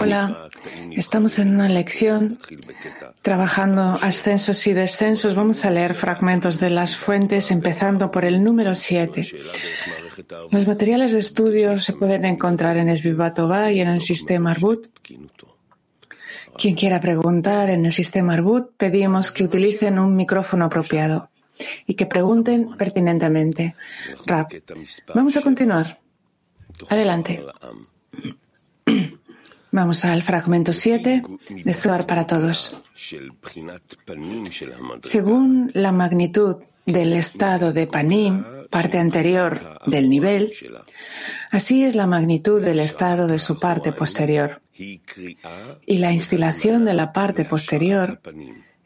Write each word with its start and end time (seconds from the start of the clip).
Hola, 0.00 0.48
estamos 0.92 1.38
en 1.38 1.54
una 1.54 1.68
lección 1.68 2.38
trabajando 3.22 3.98
ascensos 4.00 4.66
y 4.66 4.72
descensos. 4.72 5.34
Vamos 5.34 5.64
a 5.64 5.70
leer 5.70 5.94
fragmentos 5.94 6.58
de 6.58 6.70
las 6.70 6.96
fuentes 6.96 7.50
empezando 7.50 8.10
por 8.10 8.24
el 8.24 8.42
número 8.42 8.74
7. 8.74 9.28
Los 10.50 10.66
materiales 10.66 11.12
de 11.12 11.18
estudio 11.18 11.78
se 11.78 11.92
pueden 11.92 12.24
encontrar 12.24 12.76
en 12.78 12.88
Esbibatova 12.88 13.70
y 13.70 13.80
en 13.80 13.88
el 13.88 14.00
sistema 14.00 14.52
Arbut. 14.52 14.86
Quien 16.56 16.74
quiera 16.74 17.00
preguntar 17.00 17.70
en 17.70 17.86
el 17.86 17.92
sistema 17.92 18.34
Arbut, 18.34 18.70
pedimos 18.76 19.32
que 19.32 19.44
utilicen 19.44 19.98
un 19.98 20.16
micrófono 20.16 20.64
apropiado 20.64 21.29
y 21.86 21.94
que 21.94 22.06
pregunten 22.06 22.76
pertinentemente. 22.76 23.74
Rap, 24.26 24.52
vamos 25.14 25.36
a 25.36 25.42
continuar. 25.42 26.00
Adelante. 26.88 27.44
Vamos 29.72 30.04
al 30.04 30.22
fragmento 30.22 30.72
7 30.72 31.22
de 31.64 31.74
Zohar 31.74 32.06
para 32.06 32.26
todos. 32.26 32.76
Según 35.02 35.70
la 35.74 35.92
magnitud 35.92 36.56
del 36.86 37.12
estado 37.12 37.72
de 37.72 37.86
Panim, 37.86 38.44
parte 38.68 38.98
anterior 38.98 39.80
del 39.86 40.10
nivel, 40.10 40.52
así 41.52 41.84
es 41.84 41.94
la 41.94 42.06
magnitud 42.06 42.60
del 42.60 42.80
estado 42.80 43.28
de 43.28 43.38
su 43.38 43.60
parte 43.60 43.92
posterior. 43.92 44.60
Y 45.86 45.98
la 45.98 46.12
instilación 46.12 46.84
de 46.84 46.94
la 46.94 47.12
parte 47.12 47.44
posterior 47.44 48.20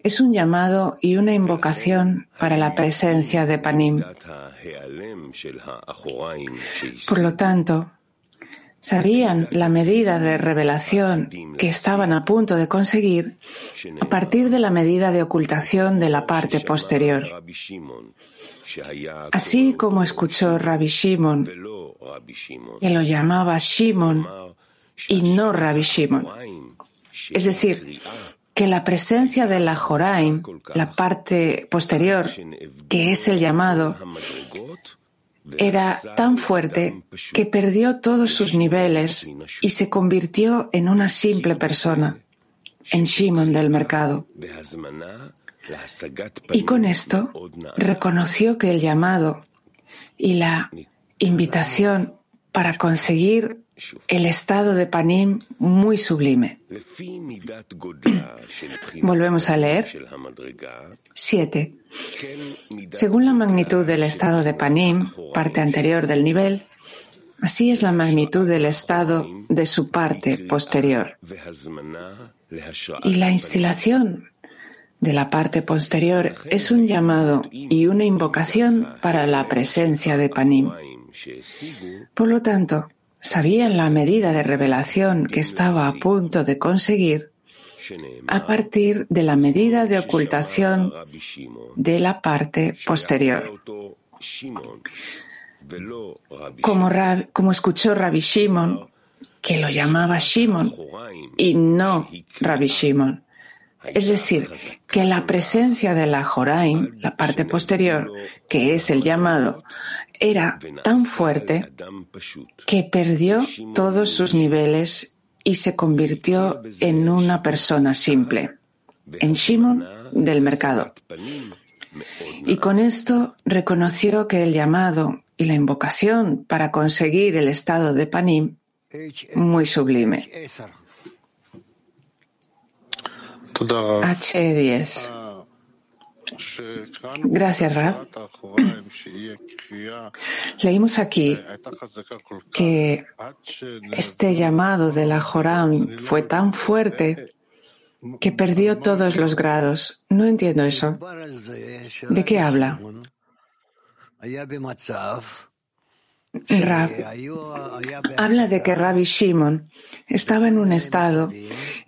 es 0.04 0.20
un 0.20 0.34
llamado 0.34 0.98
y 1.00 1.16
una 1.16 1.32
invocación 1.32 2.28
para 2.38 2.58
la 2.58 2.74
presencia 2.74 3.46
de 3.46 3.58
Panim. 3.58 4.02
Por 7.08 7.20
lo 7.20 7.34
tanto, 7.34 7.90
sabían 8.80 9.48
la 9.50 9.70
medida 9.70 10.18
de 10.18 10.36
revelación 10.36 11.30
que 11.56 11.68
estaban 11.68 12.12
a 12.12 12.26
punto 12.26 12.54
de 12.54 12.68
conseguir 12.68 13.38
a 13.98 14.08
partir 14.10 14.50
de 14.50 14.58
la 14.58 14.70
medida 14.70 15.10
de 15.10 15.22
ocultación 15.22 15.98
de 15.98 16.10
la 16.10 16.26
parte 16.26 16.60
posterior. 16.60 17.24
Así 19.32 19.72
como 19.72 20.02
escuchó 20.02 20.58
Rabbi 20.58 20.86
Shimon, 20.86 21.46
que 22.78 22.90
lo 22.90 23.00
llamaba 23.00 23.56
Shimon 23.56 24.26
y 25.08 25.22
no 25.34 25.50
Rabbi 25.50 25.82
Shimon. 25.82 26.26
Es 27.30 27.44
decir, 27.44 28.00
que 28.54 28.66
la 28.68 28.84
presencia 28.84 29.46
de 29.46 29.58
la 29.58 29.74
Joraim, 29.74 30.42
la 30.74 30.92
parte 30.92 31.66
posterior, 31.70 32.30
que 32.88 33.10
es 33.10 33.26
el 33.26 33.40
llamado, 33.40 33.96
era 35.58 36.00
tan 36.16 36.38
fuerte 36.38 37.02
que 37.32 37.44
perdió 37.44 38.00
todos 38.00 38.32
sus 38.32 38.54
niveles 38.54 39.28
y 39.60 39.70
se 39.70 39.90
convirtió 39.90 40.68
en 40.72 40.88
una 40.88 41.08
simple 41.08 41.56
persona, 41.56 42.18
en 42.90 43.04
Shimon 43.04 43.52
del 43.52 43.70
mercado. 43.70 44.26
Y 46.52 46.64
con 46.64 46.84
esto 46.84 47.32
reconoció 47.76 48.56
que 48.56 48.70
el 48.70 48.80
llamado 48.80 49.44
y 50.16 50.34
la 50.34 50.70
invitación 51.18 52.14
para 52.52 52.78
conseguir 52.78 53.63
el 54.08 54.26
estado 54.26 54.74
de 54.74 54.86
Panim 54.86 55.40
muy 55.58 55.98
sublime. 55.98 56.60
Volvemos 59.02 59.50
a 59.50 59.56
leer. 59.56 60.06
7. 61.14 61.74
Según 62.90 63.24
la 63.24 63.32
magnitud 63.32 63.84
del 63.84 64.02
estado 64.02 64.42
de 64.42 64.54
Panim, 64.54 65.10
parte 65.32 65.60
anterior 65.60 66.06
del 66.06 66.24
nivel, 66.24 66.66
así 67.40 67.70
es 67.70 67.82
la 67.82 67.92
magnitud 67.92 68.46
del 68.46 68.64
estado 68.64 69.26
de 69.48 69.66
su 69.66 69.90
parte 69.90 70.38
posterior. 70.38 71.18
Y 73.02 73.14
la 73.14 73.30
instilación 73.30 74.30
de 75.00 75.12
la 75.12 75.30
parte 75.30 75.62
posterior 75.62 76.34
es 76.46 76.70
un 76.70 76.86
llamado 76.86 77.42
y 77.50 77.86
una 77.86 78.04
invocación 78.04 78.96
para 79.02 79.26
la 79.26 79.48
presencia 79.48 80.16
de 80.16 80.28
Panim. 80.28 80.70
Por 82.14 82.28
lo 82.28 82.42
tanto, 82.42 82.88
sabían 83.24 83.78
la 83.78 83.88
medida 83.88 84.32
de 84.32 84.42
revelación 84.42 85.26
que 85.26 85.40
estaba 85.40 85.88
a 85.88 85.94
punto 85.94 86.44
de 86.44 86.58
conseguir 86.58 87.30
a 88.26 88.46
partir 88.46 89.06
de 89.08 89.22
la 89.22 89.34
medida 89.34 89.86
de 89.86 89.98
ocultación 89.98 90.92
de 91.74 92.00
la 92.00 92.20
parte 92.20 92.76
posterior. 92.84 93.62
Como, 96.60 96.90
como 97.32 97.52
escuchó 97.52 97.94
Rabbi 97.94 98.20
Shimon, 98.20 98.90
que 99.40 99.58
lo 99.58 99.70
llamaba 99.70 100.18
Shimon 100.18 100.74
y 101.38 101.54
no 101.54 102.10
Rabbi 102.40 102.66
Shimon. 102.66 103.24
Es 103.84 104.08
decir, 104.08 104.50
que 104.86 105.04
la 105.04 105.24
presencia 105.24 105.94
de 105.94 106.06
la 106.06 106.24
Joraim, 106.24 106.90
la 107.00 107.16
parte 107.16 107.46
posterior, 107.46 108.10
que 108.48 108.74
es 108.74 108.90
el 108.90 109.02
llamado, 109.02 109.64
era 110.24 110.58
tan 110.82 111.04
fuerte 111.04 111.70
que 112.66 112.82
perdió 112.82 113.46
todos 113.74 114.10
sus 114.10 114.34
niveles 114.34 115.14
y 115.42 115.56
se 115.56 115.76
convirtió 115.76 116.62
en 116.80 117.08
una 117.08 117.42
persona 117.42 117.94
simple, 117.94 118.58
en 119.20 119.34
Shimon 119.34 119.84
del 120.12 120.40
mercado. 120.40 120.94
Y 122.46 122.56
con 122.56 122.78
esto 122.78 123.34
reconoció 123.44 124.26
que 124.26 124.42
el 124.42 124.52
llamado 124.52 125.22
y 125.36 125.44
la 125.44 125.54
invocación 125.54 126.44
para 126.44 126.70
conseguir 126.70 127.36
el 127.36 127.48
estado 127.48 127.92
de 127.94 128.06
Panim 128.06 128.56
muy 129.34 129.66
sublime. 129.66 130.28
H10. 133.54 135.23
Gracias, 137.24 137.74
Rab. 137.74 138.08
Leímos 140.62 140.98
aquí 140.98 141.38
que 142.52 143.04
este 143.92 144.34
llamado 144.34 144.92
de 144.92 145.06
la 145.06 145.20
Joram 145.20 145.98
fue 145.98 146.22
tan 146.22 146.52
fuerte 146.52 147.34
que 148.20 148.32
perdió 148.32 148.78
todos 148.78 149.16
los 149.16 149.36
grados. 149.36 150.02
No 150.08 150.24
entiendo 150.24 150.64
eso. 150.64 150.98
¿De 152.08 152.24
qué 152.24 152.40
habla? 152.40 152.78
Rab 156.48 156.90
habla 158.16 158.48
de 158.48 158.62
que 158.62 158.74
Rabbi 158.74 159.04
Shimon 159.04 159.70
estaba 160.06 160.48
en 160.48 160.58
un 160.58 160.72
estado 160.72 161.30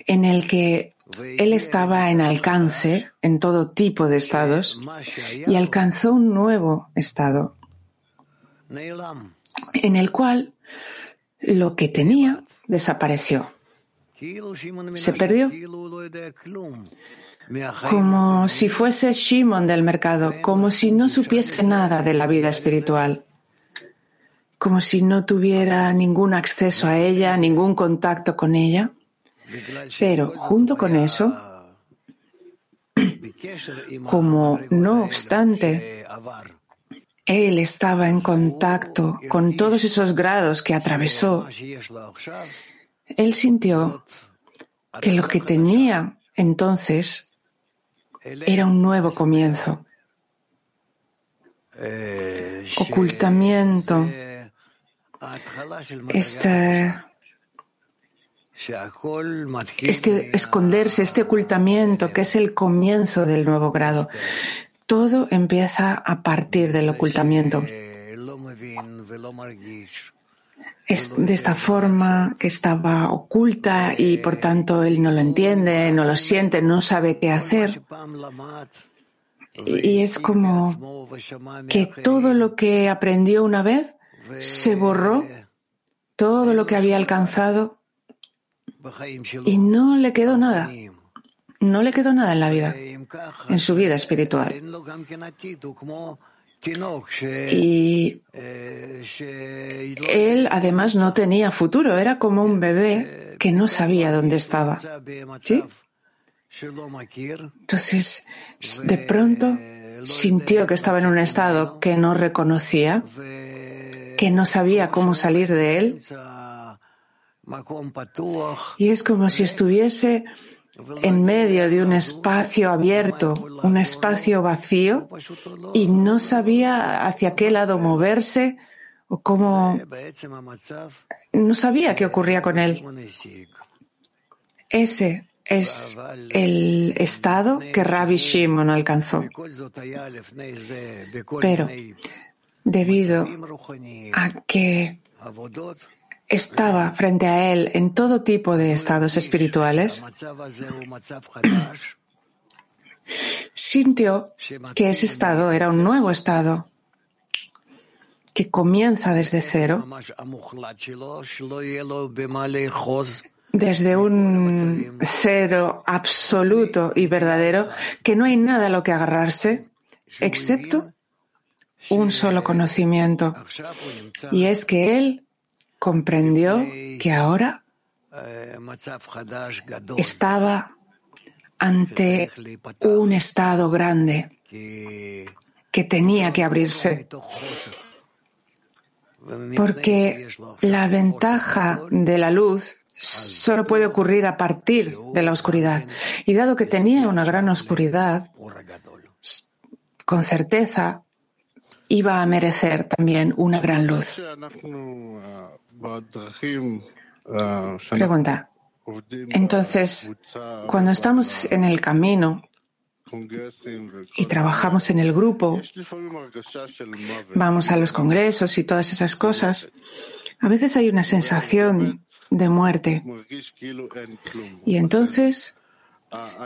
en 0.06 0.24
el 0.24 0.46
que 0.46 0.95
él 1.38 1.52
estaba 1.52 2.10
en 2.10 2.20
alcance 2.20 3.10
en 3.22 3.38
todo 3.38 3.70
tipo 3.70 4.08
de 4.08 4.16
estados 4.16 4.80
y 5.46 5.54
alcanzó 5.54 6.12
un 6.12 6.34
nuevo 6.34 6.90
estado 6.94 7.56
en 9.72 9.96
el 9.96 10.10
cual 10.10 10.54
lo 11.40 11.76
que 11.76 11.88
tenía 11.88 12.44
desapareció. 12.66 13.50
Se 14.94 15.12
perdió. 15.12 15.50
Como 17.90 18.48
si 18.48 18.68
fuese 18.68 19.12
Shimon 19.12 19.66
del 19.66 19.82
mercado, 19.82 20.34
como 20.42 20.70
si 20.70 20.90
no 20.90 21.08
supiese 21.08 21.62
nada 21.62 22.02
de 22.02 22.14
la 22.14 22.26
vida 22.26 22.48
espiritual, 22.48 23.24
como 24.58 24.80
si 24.80 25.02
no 25.02 25.24
tuviera 25.24 25.92
ningún 25.92 26.34
acceso 26.34 26.88
a 26.88 26.98
ella, 26.98 27.36
ningún 27.36 27.74
contacto 27.76 28.36
con 28.36 28.56
ella. 28.56 28.90
Pero 29.98 30.32
junto 30.36 30.76
con 30.76 30.96
eso, 30.96 31.32
como 34.04 34.60
no 34.70 35.04
obstante, 35.04 36.04
él 37.24 37.58
estaba 37.58 38.08
en 38.08 38.20
contacto 38.20 39.18
con 39.28 39.56
todos 39.56 39.84
esos 39.84 40.14
grados 40.14 40.62
que 40.62 40.74
atravesó, 40.74 41.46
él 43.06 43.34
sintió 43.34 44.04
que 45.00 45.12
lo 45.12 45.26
que 45.28 45.40
tenía 45.40 46.18
entonces 46.34 47.32
era 48.22 48.66
un 48.66 48.82
nuevo 48.82 49.12
comienzo. 49.12 49.84
Ocultamiento. 52.78 54.08
Este 56.08 56.94
este 59.82 60.36
esconderse, 60.36 61.02
este 61.02 61.22
ocultamiento, 61.22 62.12
que 62.12 62.22
es 62.22 62.36
el 62.36 62.54
comienzo 62.54 63.26
del 63.26 63.44
nuevo 63.44 63.70
grado. 63.70 64.08
Todo 64.86 65.28
empieza 65.30 65.94
a 65.94 66.22
partir 66.22 66.72
del 66.72 66.88
ocultamiento. 66.88 67.62
De 70.88 71.34
esta 71.34 71.54
forma 71.54 72.36
que 72.38 72.46
estaba 72.46 73.10
oculta 73.10 73.94
y 73.96 74.18
por 74.18 74.36
tanto 74.36 74.84
él 74.84 75.02
no 75.02 75.10
lo 75.10 75.20
entiende, 75.20 75.90
no 75.92 76.04
lo 76.04 76.16
siente, 76.16 76.62
no 76.62 76.80
sabe 76.80 77.18
qué 77.18 77.32
hacer. 77.32 77.82
Y 79.64 80.02
es 80.02 80.18
como 80.18 81.08
que 81.68 81.86
todo 81.86 82.34
lo 82.34 82.54
que 82.54 82.88
aprendió 82.88 83.42
una 83.44 83.62
vez 83.62 83.94
se 84.40 84.76
borró 84.76 85.24
todo 86.14 86.54
lo 86.54 86.66
que 86.66 86.76
había 86.76 86.96
alcanzado 86.96 87.78
y 89.44 89.58
no 89.58 89.96
le 89.96 90.12
quedó 90.12 90.36
nada. 90.36 90.70
No 91.60 91.82
le 91.82 91.90
quedó 91.90 92.12
nada 92.12 92.32
en 92.34 92.40
la 92.40 92.50
vida, 92.50 92.74
en 93.48 93.60
su 93.60 93.74
vida 93.74 93.94
espiritual. 93.94 94.54
Y 97.52 98.22
él 100.08 100.48
además 100.50 100.94
no 100.94 101.12
tenía 101.12 101.50
futuro, 101.50 101.98
era 101.98 102.18
como 102.18 102.44
un 102.44 102.60
bebé 102.60 103.36
que 103.38 103.52
no 103.52 103.68
sabía 103.68 104.12
dónde 104.12 104.36
estaba. 104.36 104.78
¿Sí? 105.40 105.64
Entonces, 107.60 108.26
de 108.84 108.98
pronto 108.98 109.56
sintió 110.04 110.66
que 110.66 110.74
estaba 110.74 110.98
en 110.98 111.06
un 111.06 111.18
estado 111.18 111.80
que 111.80 111.96
no 111.96 112.14
reconocía, 112.14 113.02
que 114.16 114.30
no 114.30 114.46
sabía 114.46 114.88
cómo 114.88 115.14
salir 115.14 115.48
de 115.48 115.78
él. 115.78 116.02
Y 118.78 118.88
es 118.88 119.02
como 119.02 119.30
si 119.30 119.42
estuviese 119.44 120.24
en 121.02 121.24
medio 121.24 121.70
de 121.70 121.82
un 121.82 121.92
espacio 121.92 122.70
abierto, 122.70 123.34
un 123.62 123.76
espacio 123.76 124.42
vacío, 124.42 125.08
y 125.72 125.86
no 125.88 126.18
sabía 126.18 127.06
hacia 127.06 127.34
qué 127.34 127.50
lado 127.50 127.78
moverse 127.78 128.58
o 129.08 129.20
cómo... 129.20 129.80
No 131.32 131.54
sabía 131.54 131.94
qué 131.96 132.06
ocurría 132.06 132.42
con 132.42 132.58
él. 132.58 132.84
Ese 134.68 135.28
es 135.44 135.96
el 136.30 136.94
estado 136.96 137.60
que 137.72 137.84
Rabbi 137.84 138.16
Shimon 138.16 138.68
alcanzó. 138.68 139.24
Pero 141.40 141.68
debido 142.64 143.26
a 144.12 144.30
que 144.46 144.98
estaba 146.28 146.92
frente 146.92 147.26
a 147.26 147.52
él 147.52 147.70
en 147.74 147.94
todo 147.94 148.22
tipo 148.22 148.56
de 148.56 148.72
estados 148.72 149.16
espirituales, 149.16 150.02
sintió 153.54 154.34
que 154.74 154.90
ese 154.90 155.06
estado 155.06 155.52
era 155.52 155.68
un 155.70 155.84
nuevo 155.84 156.10
estado 156.10 156.68
que 158.34 158.50
comienza 158.50 159.14
desde 159.14 159.40
cero, 159.40 159.86
desde 163.52 163.96
un 163.96 164.98
cero 165.00 165.82
absoluto 165.86 166.92
y 166.94 167.06
verdadero, 167.06 167.68
que 168.02 168.16
no 168.16 168.24
hay 168.24 168.36
nada 168.36 168.66
a 168.66 168.68
lo 168.68 168.82
que 168.82 168.92
agarrarse, 168.92 169.70
excepto 170.20 170.92
un 171.88 172.10
solo 172.10 172.42
conocimiento, 172.42 173.34
y 174.32 174.44
es 174.46 174.64
que 174.66 174.98
él 174.98 175.25
comprendió 175.78 176.64
que 176.98 177.12
ahora 177.12 177.64
estaba 179.96 180.76
ante 181.58 182.30
un 182.80 183.12
estado 183.12 183.70
grande 183.70 184.40
que 184.48 185.84
tenía 185.84 186.32
que 186.32 186.44
abrirse. 186.44 187.06
Porque 189.56 190.28
la 190.60 190.88
ventaja 190.88 191.80
de 191.90 192.18
la 192.18 192.30
luz 192.30 192.76
solo 192.92 193.66
puede 193.66 193.86
ocurrir 193.86 194.24
a 194.24 194.36
partir 194.36 194.96
de 195.12 195.22
la 195.22 195.32
oscuridad. 195.32 195.84
Y 196.24 196.34
dado 196.34 196.56
que 196.56 196.66
tenía 196.66 197.08
una 197.08 197.24
gran 197.24 197.48
oscuridad, 197.48 198.30
con 200.04 200.22
certeza 200.22 201.02
iba 201.88 202.22
a 202.22 202.26
merecer 202.26 202.84
también 202.84 203.34
una 203.36 203.60
gran 203.60 203.86
luz. 203.86 204.20
Pregunta. 207.90 208.48
Entonces, 209.30 210.10
cuando 210.66 210.92
estamos 210.92 211.50
en 211.50 211.64
el 211.64 211.80
camino 211.80 212.42
y 214.16 214.26
trabajamos 214.26 214.90
en 214.90 214.98
el 214.98 215.12
grupo, 215.12 215.60
vamos 217.34 217.70
a 217.70 217.76
los 217.76 217.92
congresos 217.92 218.58
y 218.58 218.64
todas 218.64 218.92
esas 218.92 219.16
cosas, 219.16 219.72
a 220.40 220.48
veces 220.48 220.76
hay 220.76 220.88
una 220.88 221.04
sensación 221.04 222.04
de 222.30 222.48
muerte. 222.48 223.02
Y 224.64 224.76
entonces 224.76 225.56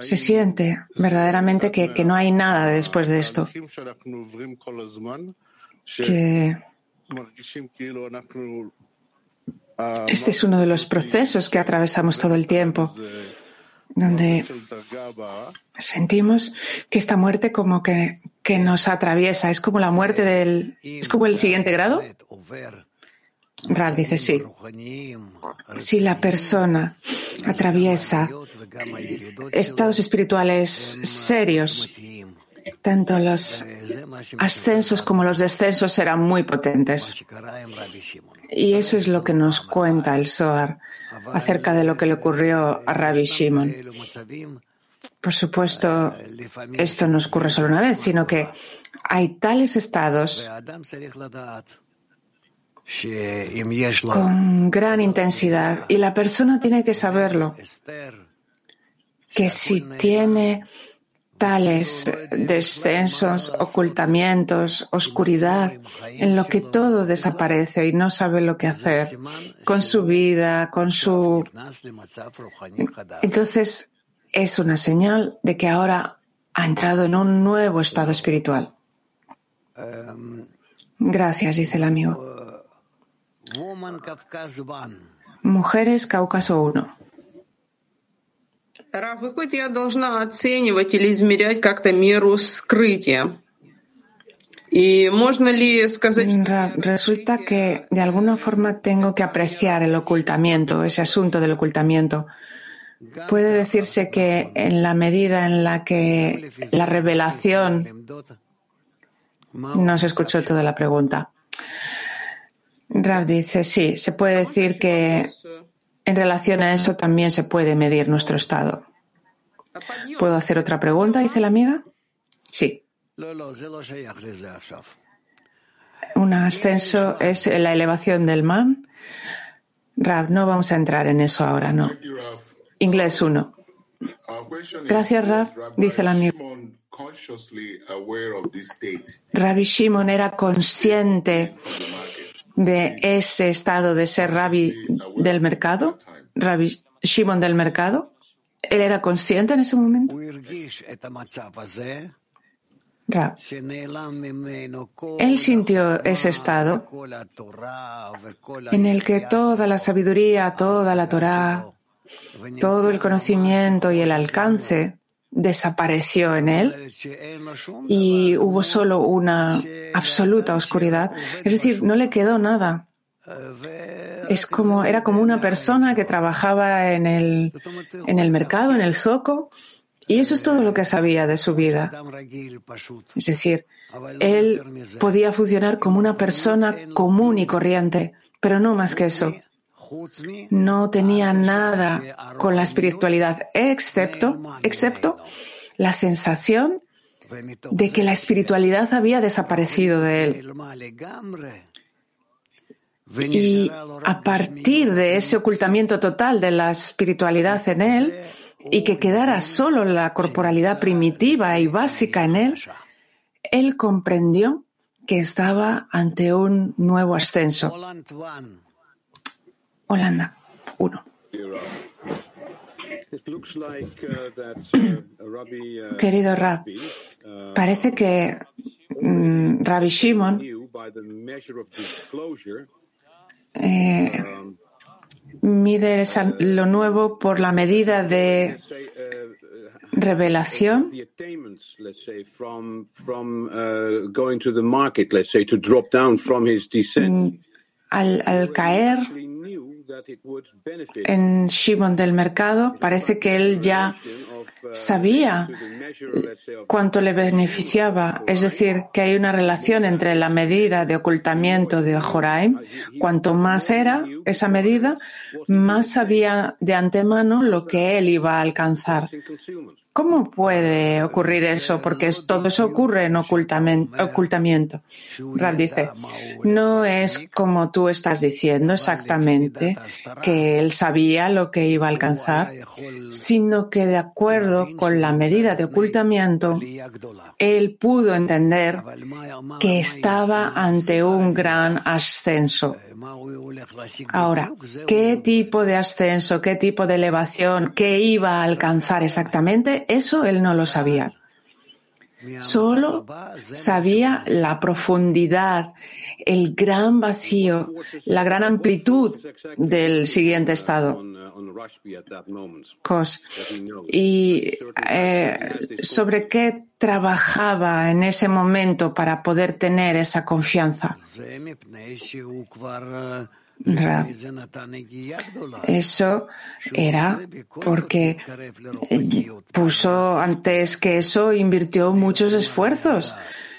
se 0.01 0.17
siente 0.17 0.79
verdaderamente 0.97 1.71
que, 1.71 2.05
no 2.05 2.15
hay 2.15 2.33
nada 2.33 2.67
después 2.67 3.09
de 3.09 3.19
esto. 3.19 3.49
Que 5.97 6.57
este 10.07 10.31
es 10.31 10.45
uno 10.45 10.61
de 10.61 10.67
los 10.67 10.87
procesos 10.87 11.49
que 11.51 11.59
atravesamos 11.59 12.19
todo 12.19 12.35
el 12.35 12.47
tiempo, 12.47 12.95
donde 13.95 14.45
sentimos 15.79 16.53
que 16.89 16.99
esta 16.99 17.17
muerte 17.17 17.53
como 17.53 17.83
que, 17.83 18.19
que 18.43 18.59
nos 18.59 18.89
atraviesa, 18.89 19.51
es 19.51 19.61
como 19.61 19.81
la 19.81 19.91
muerte 19.91 20.25
del... 20.25 20.79
es 20.83 21.09
como 21.09 21.27
el 21.27 21.39
siguiente 21.39 21.73
grado. 21.73 22.03
Rab 23.69 23.95
dice 23.95 24.17
sí. 24.17 24.43
Si 25.77 26.01
la 26.01 26.21
persona 26.21 26.97
atraviesa 27.45 28.29
estados 29.53 29.99
espirituales 29.99 30.71
serios, 31.03 31.91
tanto 32.83 33.19
los 33.19 33.65
ascensos 34.39 35.03
como 35.03 35.25
los 35.25 35.39
descensos 35.39 35.93
serán 35.93 36.21
muy 36.21 36.43
potentes. 36.43 37.25
Y 38.51 38.75
eso 38.75 38.97
es 38.97 39.07
lo 39.07 39.23
que 39.23 39.33
nos 39.33 39.61
cuenta 39.61 40.17
el 40.17 40.27
Zohar 40.27 40.79
acerca 41.33 41.73
de 41.73 41.85
lo 41.85 41.97
que 41.97 42.07
le 42.07 42.15
ocurrió 42.15 42.83
a 42.87 42.93
Rabbi 42.95 43.25
Shimon. 43.25 43.75
Por 45.21 45.35
supuesto, 45.35 46.15
esto 46.75 47.07
no 47.07 47.19
ocurre 47.19 47.51
solo 47.51 47.69
una 47.69 47.81
vez, 47.81 48.01
sino 48.01 48.27
que 48.27 48.49
hay 49.05 49.35
tales 49.35 49.77
estados 49.77 50.49
con 54.03 54.71
gran 54.71 55.01
intensidad 55.01 55.85
y 55.89 55.99
la 55.99 56.13
persona 56.13 56.59
tiene 56.59 56.85
que 56.85 56.95
saberlo, 56.95 57.55
que 59.33 59.49
si 59.49 59.83
tiene 59.99 60.65
tales 61.41 62.05
descensos, 62.31 63.51
ocultamientos, 63.59 64.87
oscuridad, 64.93 65.73
en 66.07 66.37
lo 66.37 66.45
que 66.45 66.61
todo 66.61 67.07
desaparece 67.07 67.87
y 67.87 67.95
no 67.95 68.11
sabe 68.11 68.43
lo 68.43 68.59
que 68.59 68.67
hacer 68.67 69.19
con 69.65 69.81
su 69.81 70.05
vida, 70.05 70.71
con 70.71 70.93
su... 70.93 71.43
Entonces 73.23 73.93
es 74.33 74.59
una 74.59 74.77
señal 74.77 75.39
de 75.43 75.57
que 75.57 75.71
ahora 75.71 76.19
ha 76.53 76.67
entrado 76.67 77.05
en 77.05 77.15
un 77.15 77.43
nuevo 77.43 77.81
estado 77.81 78.11
espiritual. 78.11 78.75
Gracias, 80.99 81.57
dice 81.57 81.79
el 81.79 81.85
amigo. 81.85 82.23
Mujeres 85.43 86.07
Cáucaso 86.07 86.61
1. 86.61 87.00
Раф, 88.92 89.22
выходит, 89.22 89.54
я 89.54 89.70
должна 89.70 90.22
оценивать 90.22 90.94
или 90.94 91.12
измерять 91.12 91.62
как-то 91.62 91.92
меру 91.92 92.38
скрытия. 92.38 93.42
Y 94.72 95.10
можно 95.10 95.50
ли 95.50 95.88
сказать... 95.88 96.28
Resulta 96.78 97.38
que 97.38 97.88
de 97.90 98.02
alguna 98.02 98.36
forma 98.38 98.82
tengo 98.82 99.14
que 99.14 99.24
apreciar 99.24 99.84
el 99.84 99.96
ocultamiento, 99.96 100.84
ese 100.84 101.02
asunto 101.02 101.40
del 101.40 101.52
ocultamiento. 101.52 102.26
Puede 103.30 103.52
decirse 103.54 104.10
que 104.10 104.52
en 104.56 104.82
la 104.82 104.94
medida 104.94 105.46
en 105.46 105.64
la 105.64 105.84
que 105.84 106.52
la 106.72 106.86
revelación 106.86 108.06
no 109.54 109.98
se 109.98 110.08
escuchó 110.08 110.44
toda 110.44 110.64
la 110.64 110.76
pregunta. 110.76 111.32
Rav 112.90 113.26
dice, 113.26 113.64
sí, 113.64 113.98
se 113.98 114.12
puede 114.12 114.38
decir 114.46 114.80
que 114.80 115.30
en 116.11 116.17
relación 116.17 116.61
a 116.63 116.75
eso 116.75 116.97
también 116.97 117.31
se 117.31 117.45
puede 117.45 117.75
medir 117.75 118.09
nuestro 118.09 118.37
estado. 118.37 118.85
¿Puedo 120.19 120.37
hacer 120.37 120.59
otra 120.59 120.79
pregunta? 120.81 121.21
Dice 121.21 121.41
la 121.41 121.47
amiga. 121.47 121.85
Sí. 122.51 122.85
Un 126.15 126.33
ascenso 126.35 127.21
es 127.21 127.47
la 127.47 127.73
elevación 127.73 128.27
del 128.27 128.43
man. 128.43 128.89
Rav, 129.97 130.31
no 130.31 130.47
vamos 130.47 130.73
a 130.73 130.77
entrar 130.77 131.07
en 131.07 131.21
eso 131.21 131.45
ahora, 131.45 131.73
no. 131.73 131.91
Inglés 132.79 133.23
1. 133.23 133.53
Gracias, 134.85 135.29
Rav, 135.29 135.75
dice 135.77 136.01
el 136.01 136.09
amigo. 136.09 136.39
Rabbi 139.33 139.65
Shimon 139.65 140.11
era 140.11 140.37
consciente 140.37 141.55
de 142.61 142.97
ese 143.01 143.49
estado 143.49 143.95
de 143.95 144.07
ser 144.07 144.33
Rabbi 144.33 144.75
del 145.17 145.41
mercado, 145.41 145.99
Rabbi 146.35 146.85
Shimon 147.03 147.41
del 147.41 147.55
mercado? 147.55 148.13
¿Él 148.61 148.83
era 148.83 149.01
consciente 149.01 149.55
en 149.55 149.61
ese 149.61 149.77
momento? 149.77 150.15
Él 155.19 155.39
sintió 155.39 156.05
ese 156.05 156.29
estado 156.29 156.87
en 158.71 158.87
el 158.87 159.03
que 159.05 159.21
toda 159.21 159.67
la 159.67 159.79
sabiduría, 159.79 160.55
toda 160.55 160.95
la 160.95 161.09
Torah, 161.09 161.65
todo 162.61 162.91
el 162.91 162.99
conocimiento 162.99 163.91
y 163.91 164.01
el 164.03 164.13
alcance 164.13 165.00
desapareció 165.31 166.35
en 166.35 166.49
él 166.49 166.93
y 167.89 168.37
hubo 168.37 168.63
solo 168.63 169.01
una 169.01 169.63
absoluta 169.95 170.55
oscuridad. 170.55 171.13
Es 171.45 171.53
decir, 171.53 171.83
no 171.83 171.95
le 171.95 172.11
quedó 172.11 172.39
nada. 172.39 172.89
Es 174.29 174.47
como, 174.47 174.85
era 174.85 175.05
como 175.05 175.21
una 175.21 175.41
persona 175.41 175.95
que 175.95 176.05
trabajaba 176.05 176.93
en 176.93 177.07
el, 177.07 177.53
en 178.07 178.19
el 178.19 178.31
mercado, 178.31 178.75
en 178.75 178.81
el 178.81 178.95
zoco, 178.95 179.51
y 180.09 180.19
eso 180.19 180.35
es 180.35 180.43
todo 180.43 180.63
lo 180.63 180.75
que 180.75 180.85
sabía 180.85 181.27
de 181.29 181.39
su 181.39 181.55
vida. 181.55 181.93
Es 183.15 183.27
decir, 183.27 183.67
él 184.19 184.63
podía 184.99 185.33
funcionar 185.33 185.79
como 185.79 185.99
una 185.99 186.17
persona 186.17 186.77
común 186.95 187.39
y 187.39 187.47
corriente, 187.47 188.15
pero 188.41 188.59
no 188.59 188.75
más 188.75 188.97
que 188.97 189.05
eso. 189.05 189.33
No 190.51 190.91
tenía 190.91 191.33
nada 191.33 192.37
con 192.39 192.57
la 192.57 192.63
espiritualidad, 192.63 193.49
excepto, 193.55 194.41
excepto 194.63 195.17
la 195.77 195.93
sensación 195.93 196.83
de 197.71 197.93
que 197.93 198.03
la 198.03 198.13
espiritualidad 198.13 198.93
había 198.93 199.21
desaparecido 199.21 200.01
de 200.01 200.25
él. 200.25 200.53
Y 203.19 203.71
a 204.05 204.21
partir 204.23 204.93
de 204.95 205.17
ese 205.17 205.37
ocultamiento 205.37 205.99
total 205.99 206.41
de 206.41 206.53
la 206.53 206.71
espiritualidad 206.71 207.69
en 207.69 207.83
él, 207.83 208.25
y 208.71 208.85
que 208.85 208.99
quedara 208.99 209.41
solo 209.41 209.85
la 209.85 210.13
corporalidad 210.13 210.81
primitiva 210.81 211.59
y 211.59 211.67
básica 211.67 212.25
en 212.25 212.37
él, 212.37 212.63
él 213.51 213.77
comprendió 213.77 214.65
que 215.07 215.19
estaba 215.19 215.89
ante 215.91 216.35
un 216.35 216.75
nuevo 216.77 217.15
ascenso. 217.15 217.75
Holanda, 219.91 220.37
uno. 220.79 221.05
Querido 225.99 226.37
Rab, 226.37 226.65
parece 227.55 227.93
que 227.93 228.37
mm, 229.01 229.65
Rabbi 229.65 229.89
Shimon 229.89 230.41
eh, 233.55 234.11
mide 235.43 236.05
lo 236.39 236.67
nuevo 236.67 237.19
por 237.19 237.41
la 237.41 237.51
medida 237.51 238.05
de 238.05 238.61
revelación 239.91 240.93
al, 247.91 248.23
al 248.25 248.53
caer 248.53 248.99
en 251.05 251.47
Shimon 251.47 251.97
del 251.97 252.13
mercado, 252.13 252.77
parece 252.79 253.19
que 253.19 253.37
él 253.37 253.61
ya 253.61 253.97
sabía 254.73 255.49
cuánto 256.67 257.01
le 257.01 257.13
beneficiaba. 257.13 258.23
Es 258.27 258.41
decir, 258.41 258.85
que 258.93 259.01
hay 259.03 259.17
una 259.17 259.33
relación 259.33 259.85
entre 259.85 260.15
la 260.15 260.29
medida 260.29 260.85
de 260.87 260.97
ocultamiento 260.97 261.83
de 261.83 262.01
Joraim. 262.01 262.61
Cuanto 262.99 263.35
más 263.35 263.71
era 263.71 264.05
esa 264.25 264.49
medida, 264.49 264.99
más 265.47 265.91
sabía 265.91 266.57
de 266.61 266.75
antemano 266.75 267.43
lo 267.43 267.67
que 267.67 267.99
él 267.99 268.09
iba 268.09 268.39
a 268.39 268.41
alcanzar. 268.41 269.09
¿Cómo 269.93 270.31
puede 270.31 271.03
ocurrir 271.03 271.43
eso? 271.43 271.81
Porque 271.83 272.11
todo 272.25 272.47
eso 272.47 272.65
ocurre 272.65 273.07
en 273.07 273.17
ocultamiento. 273.17 274.83
Rab 275.35 275.57
dice, 275.57 275.91
no 276.45 276.85
es 276.85 277.29
como 277.35 277.73
tú 277.73 277.89
estás 277.89 278.21
diciendo 278.21 278.75
exactamente, 278.75 279.77
que 280.23 280.61
él 280.61 280.71
sabía 280.71 281.29
lo 281.29 281.51
que 281.51 281.67
iba 281.67 281.87
a 281.87 281.91
alcanzar, 281.91 282.53
sino 283.11 283.69
que 283.69 283.85
de 283.85 283.97
acuerdo 283.97 284.77
con 284.77 285.01
la 285.01 285.13
medida 285.13 285.57
de 285.57 285.65
ocultamiento, 285.65 286.61
él 287.39 287.77
pudo 287.77 288.15
entender 288.15 288.85
que 289.59 289.81
estaba 289.81 290.53
ante 290.55 291.03
un 291.03 291.35
gran 291.35 291.81
ascenso. 291.85 292.77
Ahora, 294.09 294.53
¿qué 294.87 295.17
tipo 295.17 295.65
de 295.65 295.77
ascenso, 295.77 296.41
qué 296.41 296.55
tipo 296.57 296.87
de 296.87 296.97
elevación, 296.97 297.73
qué 297.75 297.99
iba 297.99 298.41
a 298.41 298.45
alcanzar 298.45 299.03
exactamente? 299.03 299.80
Eso 299.89 300.25
él 300.25 300.43
no 300.43 300.55
lo 300.55 300.67
sabía. 300.67 301.13
Solo 302.41 303.07
sabía 303.53 304.25
la 304.27 304.61
profundidad, 304.61 305.73
el 306.19 306.55
gran 306.55 307.01
vacío, 307.01 307.73
la 308.05 308.25
gran 308.25 308.45
amplitud 308.45 309.17
del 309.57 310.07
siguiente 310.07 310.53
estado. 310.53 311.03
Y 313.89 314.59
eh, 314.91 315.79
sobre 315.83 316.29
qué 316.29 316.65
trabajaba 316.77 317.91
en 317.91 318.03
ese 318.03 318.29
momento 318.29 318.93
para 318.93 319.23
poder 319.23 319.55
tener 319.55 319.97
esa 319.97 320.25
confianza. 320.25 320.99
Eso 325.67 326.29
era 326.73 327.21
porque 327.63 328.17
puso 329.53 330.19
antes 330.19 330.77
que 330.77 330.99
eso, 330.99 331.33
invirtió 331.33 331.93
muchos 331.93 332.33
esfuerzos. 332.33 333.15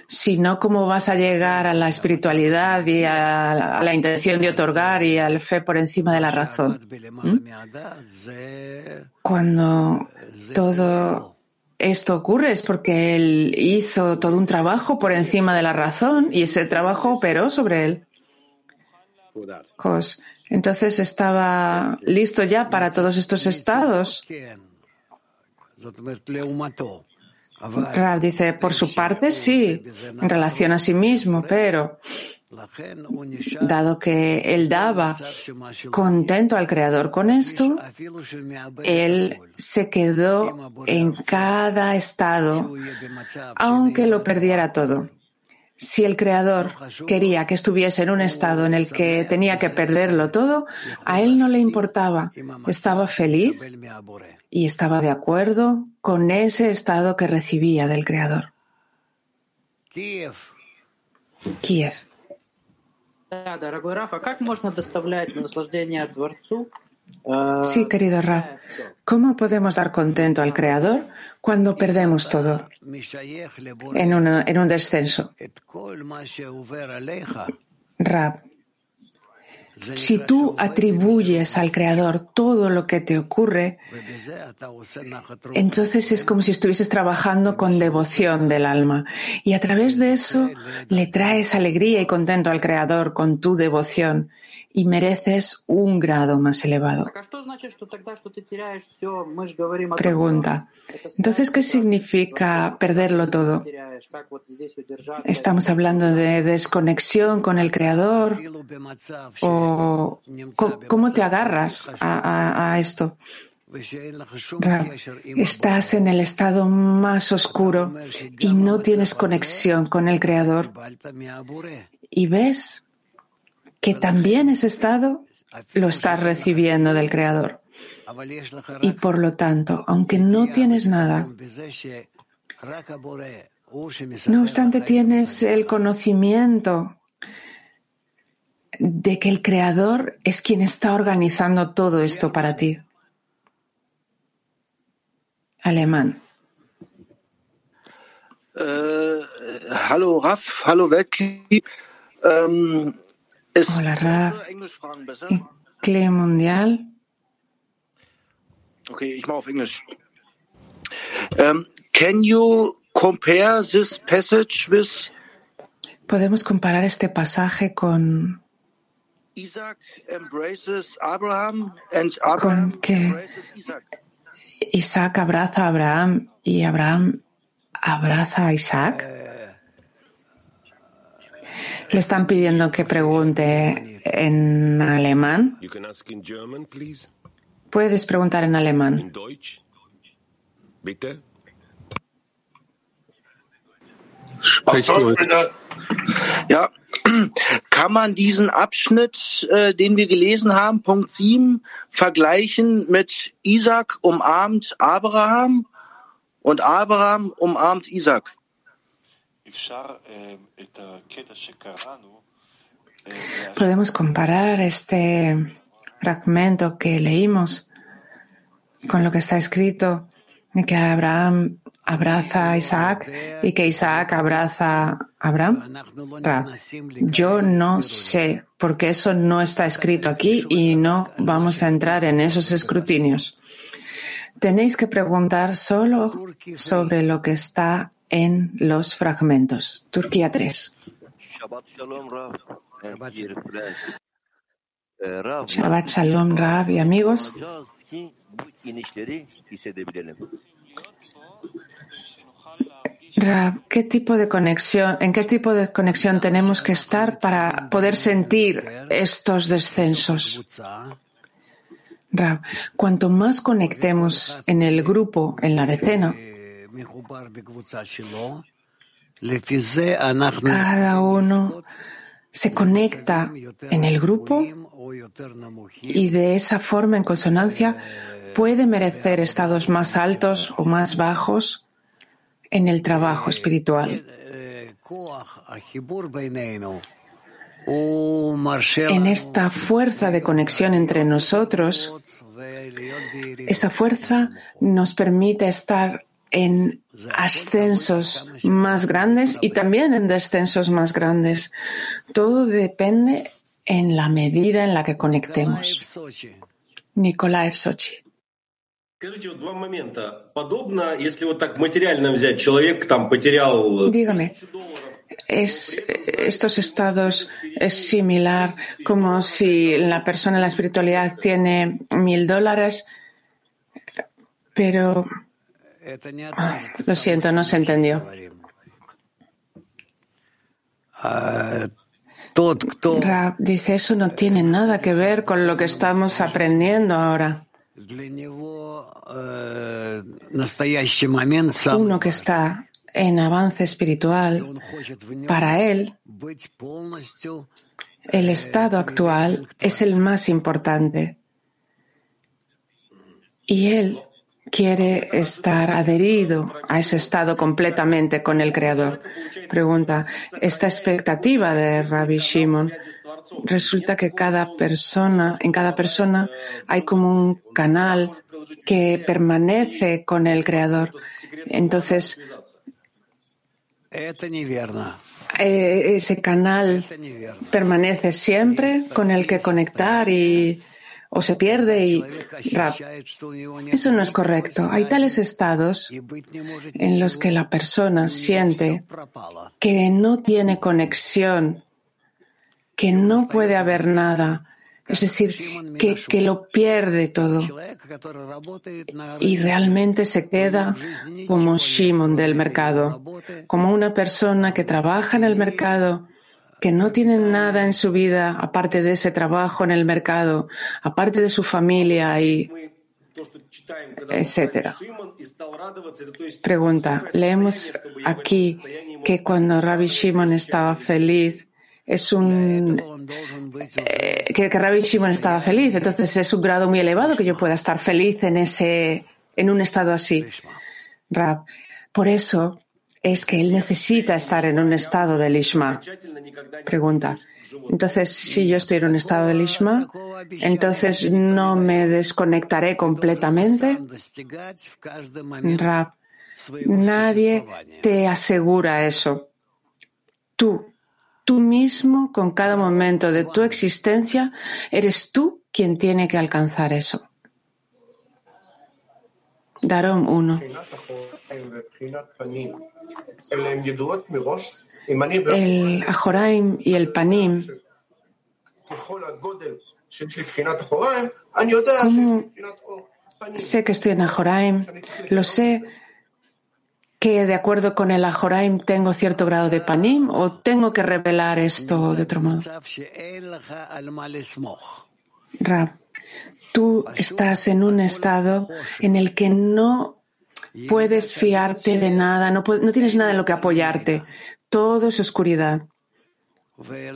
Si 0.08 0.38
no, 0.38 0.60
¿cómo 0.60 0.88
vas 0.88 1.08
a 1.08 1.16
llegar 1.16 1.68
a 1.68 1.74
la 1.74 1.88
espiritualidad 1.88 2.86
y 2.86 3.06
a 3.06 3.80
la, 3.82 3.94
intención 3.94 4.42
de 4.42 4.50
otorgar 4.50 5.04
y 5.04 5.18
al 5.18 5.40
fe 5.40 5.62
por 5.62 5.78
encima 5.78 6.14
de 6.14 6.20
la 6.20 6.32
razón? 6.32 6.82
¿Mm? 7.24 7.38
Cuando 9.22 10.10
todo 10.54 11.38
esto 11.78 12.16
ocurre 12.16 12.52
es 12.52 12.62
porque 12.62 13.16
él 13.16 13.56
hizo 13.58 14.20
todo 14.20 14.36
un 14.38 14.46
trabajo 14.46 15.00
por 15.00 15.14
encima 15.14 15.56
de 15.56 15.64
la 15.64 15.74
razón 15.74 16.30
y 16.32 16.44
ese 16.44 16.66
trabajo 16.66 17.14
operó 17.14 17.50
sobre 17.50 17.86
él. 17.86 18.08
Entonces 20.50 21.00
estaba 21.00 21.98
listo 22.02 22.44
ya 22.44 22.70
para 22.70 22.92
todos 22.92 23.18
estos 23.18 23.46
estados. 23.46 24.26
Rav 27.94 28.20
dice, 28.20 28.54
por 28.54 28.74
su 28.74 28.94
parte 28.94 29.32
sí, 29.32 29.84
en 30.22 30.30
relación 30.30 30.72
a 30.72 30.80
sí 30.80 30.94
mismo, 30.94 31.42
pero 31.42 32.00
dado 33.62 33.98
que 33.98 34.54
él 34.54 34.68
daba 34.68 35.16
contento 35.92 36.58
al 36.58 36.68
Creador 36.68 37.12
con 37.12 37.30
esto, 37.30 37.78
él 38.84 39.38
se 39.54 39.90
quedó 39.90 40.74
en 40.86 41.14
cada 41.14 41.96
estado, 41.96 42.74
aunque 43.56 44.08
lo 44.08 44.24
perdiera 44.24 44.74
todo. 44.74 45.10
Si 45.82 46.06
el 46.06 46.16
Creador 46.16 46.74
quería 47.08 47.48
que 47.48 47.56
estuviese 47.56 48.04
en 48.04 48.12
un 48.12 48.22
estado 48.22 48.68
en 48.68 48.76
el 48.76 48.92
que 48.92 49.26
tenía 49.26 49.58
que 49.58 49.72
perderlo 49.72 50.30
todo, 50.30 50.68
a 51.06 51.22
él 51.22 51.40
no 51.40 51.48
le 51.48 51.58
importaba. 51.58 52.32
Estaba 52.68 53.08
feliz 53.08 53.60
y 54.52 54.68
estaba 54.68 55.02
de 55.02 55.10
acuerdo 55.10 55.88
con 56.00 56.30
ese 56.30 56.70
estado 56.70 57.18
que 57.18 57.26
recibía 57.26 57.88
del 57.88 58.06
Creador. 58.06 58.54
Kiev. 59.92 60.36
Kiev. 61.62 61.94
Sí, 67.64 67.88
querido 67.88 68.22
Ra, 68.22 68.60
¿cómo 69.06 69.36
podemos 69.36 69.76
dar 69.76 69.92
contento 69.92 70.42
al 70.42 70.54
Creador 70.54 71.08
cuando 71.40 71.76
perdemos 71.76 72.30
todo 72.30 72.68
en, 73.96 74.12
en 74.12 74.58
un 74.58 74.68
descenso? 74.68 75.36
Rab, 78.00 78.44
si 79.96 80.20
tú 80.20 80.56
atribuyes 80.58 81.58
al 81.58 81.72
Creador 81.72 82.20
todo 82.20 82.70
lo 82.70 82.88
que 82.88 83.02
te 83.02 83.18
ocurre, 83.18 83.80
entonces 85.54 86.12
es 86.12 86.24
como 86.24 86.42
si 86.42 86.52
estuvieses 86.52 86.90
trabajando 86.90 87.58
con 87.58 87.80
devoción 87.80 88.48
del 88.48 88.66
alma. 88.66 89.06
Y 89.44 89.54
a 89.54 89.60
través 89.60 89.98
de 89.98 90.14
eso 90.14 90.50
le 90.90 91.08
traes 91.08 91.56
alegría 91.56 92.02
y 92.02 92.06
contento 92.06 92.50
al 92.50 92.62
Creador 92.62 93.14
con 93.14 93.40
tu 93.40 93.56
devoción 93.56 94.30
y 94.74 94.86
mereces 94.86 95.64
un 95.68 96.00
grado 96.00 96.40
más 96.40 96.64
elevado. 96.64 97.06
Pregunta. 99.98 100.70
Entonces, 101.18 101.52
¿qué 101.52 101.62
significa 101.62 102.78
perderlo 102.80 103.30
todo? 103.30 103.66
¿Estamos 105.26 105.70
hablando 105.70 106.14
de 106.14 106.42
desconexión 106.42 107.42
con 107.42 107.60
el 107.60 107.72
Creador? 107.72 108.40
¿O 109.42 110.22
cómo 110.88 111.14
te 111.14 111.24
agarras 111.24 111.92
a, 112.00 112.78
esto? 112.80 113.18
estás 115.38 115.94
en 115.94 116.08
el 116.08 116.20
estado 116.20 116.68
más 116.68 117.32
oscuro 117.32 117.94
y 118.40 118.54
no 118.54 118.80
tienes 118.80 119.16
conexión 119.16 119.86
con 119.86 120.08
el 120.10 120.20
Creador. 120.20 120.72
Y 122.10 122.28
ves 122.28 122.86
que 123.80 123.96
también 123.96 124.50
ese 124.50 124.68
estado 124.68 125.26
lo 125.74 125.90
estás 125.90 126.22
recibiendo 126.22 126.94
del 126.94 127.10
Creador. 127.10 127.62
Y 128.82 128.92
por 128.92 129.18
lo 129.18 129.34
tanto, 129.34 129.84
aunque 129.88 130.18
no 130.18 130.52
tienes 130.52 130.86
nada, 130.88 131.28
no 134.28 134.42
obstante 134.42 134.82
tienes 134.82 135.44
el 135.44 135.66
conocimiento 135.66 136.98
de 138.80 139.20
que 139.20 139.30
el 139.30 139.42
Creador 139.42 140.18
es 140.24 140.42
quien 140.42 140.62
está 140.62 140.94
organizando 140.94 141.74
todo 141.74 142.02
esto 142.02 142.32
para 142.32 142.56
ti. 142.56 142.80
Alemán. 145.64 146.22
Uh, 148.56 149.22
hallo 149.72 150.20
Raf, 150.22 150.64
hallo 150.66 150.88
Weltkli. 150.88 151.64
Um, 152.24 152.94
Hola 153.78 153.96
Raf. 153.96 154.36
Clima 155.82 156.12
mundial. 156.12 156.86
Okay, 158.90 159.14
ich 159.14 159.26
mache 159.28 159.38
auf 159.38 159.48
Englisch. 159.48 159.82
Um, 161.40 161.66
can 161.94 162.24
you 162.24 162.81
compare 163.02 163.64
this 163.64 163.98
passage 163.98 164.70
with 164.70 165.10
Podemos 166.06 166.44
comparar 166.44 166.84
este 166.84 167.10
pasaje 167.10 167.74
con 167.74 168.44
Isaac 169.34 169.80
embraces 170.08 170.98
Abraham 171.02 171.74
and 171.92 172.12
Abraham 172.22 172.74
que 172.80 172.94
embraces 172.94 173.54
Isaac. 173.56 174.04
Isaac 174.74 175.18
abraza 175.18 175.64
a 175.64 175.68
Abraham 175.70 176.28
y 176.44 176.64
Abraham 176.64 177.22
abraza 177.74 178.48
a 178.48 178.54
Isaac. 178.54 179.04
Le 181.92 182.00
están 182.00 182.28
pidiendo 182.28 182.72
que 182.72 182.86
pregunte 182.86 184.00
en 184.06 184.82
alemán. 184.82 185.60
Puedes 187.70 188.06
preguntar 188.06 188.44
en 188.44 188.56
alemán. 188.56 189.12
Sprich 194.42 194.86
durch. 194.86 195.18
Ja, 196.50 196.70
kann 197.70 197.94
man 197.94 198.16
diesen 198.16 198.50
Abschnitt, 198.50 199.48
äh, 199.52 199.74
den 199.74 199.98
wir 199.98 200.08
gelesen 200.08 200.54
haben, 200.54 200.82
Punkt 200.82 201.10
7, 201.10 201.64
vergleichen 201.90 202.90
mit 202.90 203.34
Isaac 203.44 203.98
umarmt 204.02 204.76
Abraham 204.80 205.66
und 206.42 206.62
Abraham 206.62 207.34
umarmt 207.38 207.92
Isaac? 207.92 208.34
Podemos 213.56 213.92
comparar 213.92 214.60
este 214.60 215.62
fragmento 216.00 216.78
que 216.78 217.00
leímos 217.00 217.68
con 218.88 219.04
lo 219.04 219.12
que 219.12 219.18
está 219.18 219.38
escrito 219.38 220.08
de 220.54 220.66
que 220.66 220.76
Abraham 220.76 221.60
abraza 221.84 222.52
a 222.52 222.58
Isaac 222.58 223.12
y 223.44 223.54
que 223.54 223.68
Isaac 223.68 224.14
abraza 224.14 224.90
a 224.90 225.10
Abraham. 225.20 225.74
Rab, 226.22 226.56
Yo 227.02 227.42
no 227.42 227.82
sé, 227.82 228.44
porque 228.58 228.90
eso 228.90 229.14
no 229.14 229.42
está 229.42 229.66
escrito 229.66 230.10
aquí 230.10 230.46
y 230.50 230.76
no 230.76 231.10
vamos 231.18 231.64
a 231.64 231.68
entrar 231.68 232.04
en 232.04 232.20
esos 232.20 232.52
escrutinios. 232.52 233.38
Tenéis 234.40 234.78
que 234.78 234.88
preguntar 234.88 235.56
solo 235.56 236.28
sobre 236.56 237.04
lo 237.04 237.22
que 237.22 237.32
está 237.32 237.92
en 238.10 238.52
los 238.56 238.96
fragmentos. 238.96 239.86
Turquía 239.90 240.32
3. 240.32 240.74
Shabbat 241.40 241.66
Shalom 241.78 242.10
Rav. 242.10 242.34
Ee, 245.04 245.22
Rav, 245.22 245.48
Shabbat 245.48 245.88
Shalom, 245.88 246.36
Rab 246.36 246.70
y 246.70 246.80
amigos. 246.80 247.34
Rab, 253.16 253.68
¿qué 253.68 253.84
tipo 253.84 254.16
de 254.16 254.28
conexión, 254.28 254.98
en 255.02 255.14
qué 255.14 255.24
tipo 255.24 255.54
de 255.54 255.72
conexión 255.72 256.22
tenemos 256.22 256.62
que 256.62 256.72
estar 256.72 257.20
para 257.20 257.70
poder 257.70 257.96
sentir 257.96 258.64
estos 258.90 259.48
descensos? 259.48 260.46
Rab, 262.12 262.42
cuanto 262.76 263.10
más 263.10 263.42
conectemos 263.42 264.44
en 264.46 264.62
el 264.62 264.84
grupo, 264.84 265.36
en 265.42 265.56
la 265.56 265.66
decena, 265.66 266.14
cada 270.44 271.00
uno 271.02 271.64
se 272.32 272.54
conecta 272.54 273.32
en 273.70 273.84
el 273.84 274.00
grupo 274.00 274.46
y 275.82 276.10
de 276.10 276.36
esa 276.36 276.60
forma, 276.60 276.98
en 276.98 277.04
consonancia, 277.04 277.76
puede 278.36 278.66
merecer 278.66 279.20
estados 279.20 279.68
más 279.70 279.98
altos 279.98 280.54
o 280.58 280.66
más 280.66 280.96
bajos 280.96 281.66
en 282.52 282.68
el 282.68 282.82
trabajo 282.82 283.30
espiritual. 283.30 284.06
En 288.78 289.08
esta 289.08 289.50
fuerza 289.50 290.12
de 290.12 290.22
conexión 290.22 290.74
entre 290.74 291.06
nosotros, 291.06 291.94
esa 293.48 293.70
fuerza 293.70 294.30
nos 294.60 294.94
permite 294.94 295.48
estar 295.48 296.06
en 296.32 296.82
ascensos 297.16 298.30
más 298.44 298.88
grandes 298.88 299.38
y 299.42 299.50
también 299.52 299.94
en 299.94 300.08
descensos 300.08 300.70
más 300.70 300.94
grandes. 300.94 301.52
Todo 302.14 302.46
depende 302.46 303.30
en 303.66 303.96
la 303.96 304.10
medida 304.10 304.64
en 304.64 304.74
la 304.74 304.84
que 304.84 304.98
conectemos. 304.98 306.00
Nikolaev 306.96 307.56
Sochi. 307.56 307.96
Dígame, 313.90 314.36
es, 315.28 315.76
estos 316.20 316.60
estados 316.60 317.28
es 317.56 317.74
similar 317.74 318.54
como 318.84 319.24
si 319.24 319.76
la 319.80 320.04
persona 320.04 320.38
en 320.38 320.42
la 320.42 320.50
espiritualidad 320.50 321.18
tiene 321.18 321.80
mil 321.90 322.28
dólares, 322.28 322.86
pero 324.54 325.08
ah, 326.38 326.60
lo 326.86 326.96
siento, 326.96 327.32
no 327.32 327.44
se 327.44 327.58
entendió. 327.58 328.06
Rab 333.02 333.34
dice, 333.40 333.74
eso 333.74 333.96
no 333.96 334.12
tiene 334.12 334.44
nada 334.44 334.80
que 334.80 334.94
ver 334.94 335.26
con 335.26 335.48
lo 335.48 335.58
que 335.58 335.66
estamos 335.66 336.22
aprendiendo 336.22 336.94
ahora. 336.94 337.48
Uno 341.78 342.00
que 342.00 342.10
está 342.10 342.70
en 342.94 343.20
avance 343.20 343.64
espiritual, 343.64 344.62
para 345.28 345.62
él, 345.62 345.98
el 348.12 348.30
estado 348.30 348.78
actual 348.78 349.48
es 349.60 349.82
el 349.82 349.98
más 349.98 350.30
importante. 350.30 351.18
Y 353.46 353.74
él 353.74 354.00
quiere 354.52 355.10
estar 355.14 355.72
adherido 355.72 356.54
a 356.68 356.80
ese 356.80 356.98
estado 356.98 357.38
completamente 357.38 358.22
con 358.22 358.42
el 358.42 358.52
Creador. 358.52 359.02
Pregunta, 359.50 360.06
esta 360.42 360.68
expectativa 360.68 361.56
de 361.56 361.84
Rabbi 361.84 362.18
Shimon, 362.18 362.72
resulta 363.46 363.96
que 363.96 364.12
cada 364.12 364.56
persona, 364.58 365.38
en 365.40 365.52
cada 365.52 365.74
persona 365.74 366.30
hay 366.68 366.84
como 366.84 367.10
un 367.10 367.42
canal 367.54 368.12
que 368.66 369.02
permanece 369.06 370.04
con 370.04 370.28
el 370.28 370.44
Creador. 370.44 370.92
Entonces, 371.48 372.20
eh, 375.40 375.96
ese 375.96 376.22
canal 376.22 376.86
permanece 377.50 378.12
siempre 378.12 378.86
con 378.94 379.12
el 379.12 379.26
que 379.28 379.40
conectar 379.40 380.10
y 380.10 380.62
o 381.14 381.22
se 381.22 381.36
pierde 381.36 381.86
y 381.86 382.04
rap. 382.54 382.76
Eso 383.70 383.92
no 383.92 384.02
es 384.02 384.12
correcto. 384.12 384.70
Hay 384.72 384.86
tales 384.86 385.18
estados 385.18 385.92
en 385.92 387.00
los 387.02 387.18
que 387.18 387.32
la 387.32 387.50
persona 387.50 388.08
siente 388.08 388.86
que 389.60 389.90
no 389.90 390.20
tiene 390.20 390.62
conexión, 390.62 391.66
que 392.78 392.94
no 392.94 393.28
puede 393.28 393.58
haber 393.58 393.88
nada, 393.88 394.46
es 394.88 395.02
decir, 395.02 395.36
que, 395.78 395.96
que 395.96 396.22
lo 396.22 396.48
pierde 396.48 397.10
todo 397.10 397.46
y 399.20 399.36
realmente 399.36 400.06
se 400.06 400.30
queda 400.30 400.78
como 401.28 401.58
Shimon 401.58 402.16
del 402.16 402.36
mercado, 402.36 403.04
como 403.48 403.74
una 403.74 403.94
persona 403.94 404.54
que 404.54 404.64
trabaja 404.64 405.18
en 405.18 405.26
el 405.26 405.36
mercado 405.36 406.08
que 406.62 406.72
no 406.72 406.92
tienen 406.92 407.32
nada 407.32 407.66
en 407.66 407.74
su 407.74 407.92
vida 407.92 408.38
aparte 408.38 408.84
de 408.84 408.92
ese 408.92 409.12
trabajo 409.12 409.64
en 409.64 409.72
el 409.72 409.84
mercado, 409.84 410.48
aparte 410.84 411.20
de 411.20 411.32
su 411.32 411.42
familia 411.42 412.22
y 412.22 412.52
etcétera. 414.10 414.76
Pregunta, 416.44 417.06
leemos 417.14 417.74
aquí 418.06 418.62
que 419.04 419.24
cuando 419.24 419.60
Rabbi 419.60 419.88
Shimon 419.88 420.34
estaba 420.34 420.76
feliz, 420.76 421.48
es 421.84 422.14
un 422.14 422.80
eh, 423.76 424.26
que, 424.32 424.48
que 424.48 424.60
Rabbi 424.60 424.82
Shimon 424.82 425.12
estaba 425.12 425.42
feliz, 425.42 425.74
entonces 425.74 426.16
es 426.16 426.32
un 426.32 426.42
grado 426.42 426.70
muy 426.70 426.80
elevado 426.80 427.18
que 427.18 427.26
yo 427.26 427.36
pueda 427.36 427.56
estar 427.56 427.80
feliz 427.80 428.22
en 428.22 428.38
ese 428.38 429.04
en 429.36 429.50
un 429.50 429.62
estado 429.62 429.94
así. 429.94 430.28
Rab, 431.10 431.44
por 431.92 432.08
eso 432.08 432.62
es 433.04 433.26
que 433.26 433.42
él 433.42 433.52
necesita 433.52 434.16
estar 434.16 434.46
en 434.46 434.60
un 434.60 434.74
estado 434.74 435.18
de 435.18 435.30
lishma. 435.30 435.80
Pregunta. 436.66 437.18
Entonces, 437.70 438.14
si 438.14 438.48
yo 438.48 438.58
estoy 438.58 438.78
en 438.78 438.86
un 438.86 438.96
estado 438.96 439.28
de 439.28 439.34
lishma, 439.34 439.88
entonces 440.30 441.12
no 441.12 441.56
me 441.56 441.88
desconectaré 441.88 442.78
completamente. 442.78 443.80
Rab, 445.58 445.94
nadie 446.66 447.46
te 447.82 448.08
asegura 448.08 448.86
eso. 448.86 449.30
Tú, 450.36 450.74
tú 451.26 451.40
mismo, 451.40 452.12
con 452.14 452.32
cada 452.32 452.56
momento 452.56 453.12
de 453.12 453.26
tu 453.26 453.42
existencia, 453.42 454.32
eres 454.70 455.12
tú 455.12 455.42
quien 455.52 455.78
tiene 455.78 456.08
que 456.08 456.18
alcanzar 456.18 456.72
eso. 456.72 457.10
Darom 459.62 460.10
1. 460.10 460.42
El 464.88 465.84
Ajoraim 465.88 466.58
y 466.60 466.74
el 466.74 466.92
Panim, 466.92 467.46
¿cómo 468.68 469.00
sé 473.38 473.64
que 473.64 473.72
estoy 473.72 473.92
en 473.92 474.02
Ajoraim? 474.02 474.66
Lo 475.10 475.24
sé. 475.24 475.64
Que 477.00 477.26
de 477.26 477.34
acuerdo 477.34 477.74
con 477.74 477.90
el 477.90 478.06
Ajoraim 478.06 478.60
tengo 478.60 478.94
cierto 478.94 479.26
grado 479.26 479.50
de 479.50 479.60
Panim 479.60 480.12
o 480.12 480.34
tengo 480.34 480.72
que 480.72 480.84
revelar 480.84 481.40
esto 481.40 481.96
de 481.96 482.04
otro 482.04 482.22
modo. 482.22 482.42
Rab, 485.40 485.80
tú 486.54 486.86
estás 486.96 487.48
en 487.48 487.64
un 487.64 487.80
estado 487.80 488.48
en 488.80 488.96
el 488.96 489.16
que 489.16 489.30
no 489.30 490.01
puedes 490.68 491.14
fiarte 491.14 491.80
de 491.80 491.90
nada, 491.90 492.32
no, 492.32 492.44
tienes 492.44 492.96
nada 492.96 493.12
en 493.12 493.18
lo 493.18 493.26
que 493.26 493.34
apoyarte. 493.34 494.04
Todo 494.50 494.90
es 494.90 495.00
oscuridad. 495.00 495.68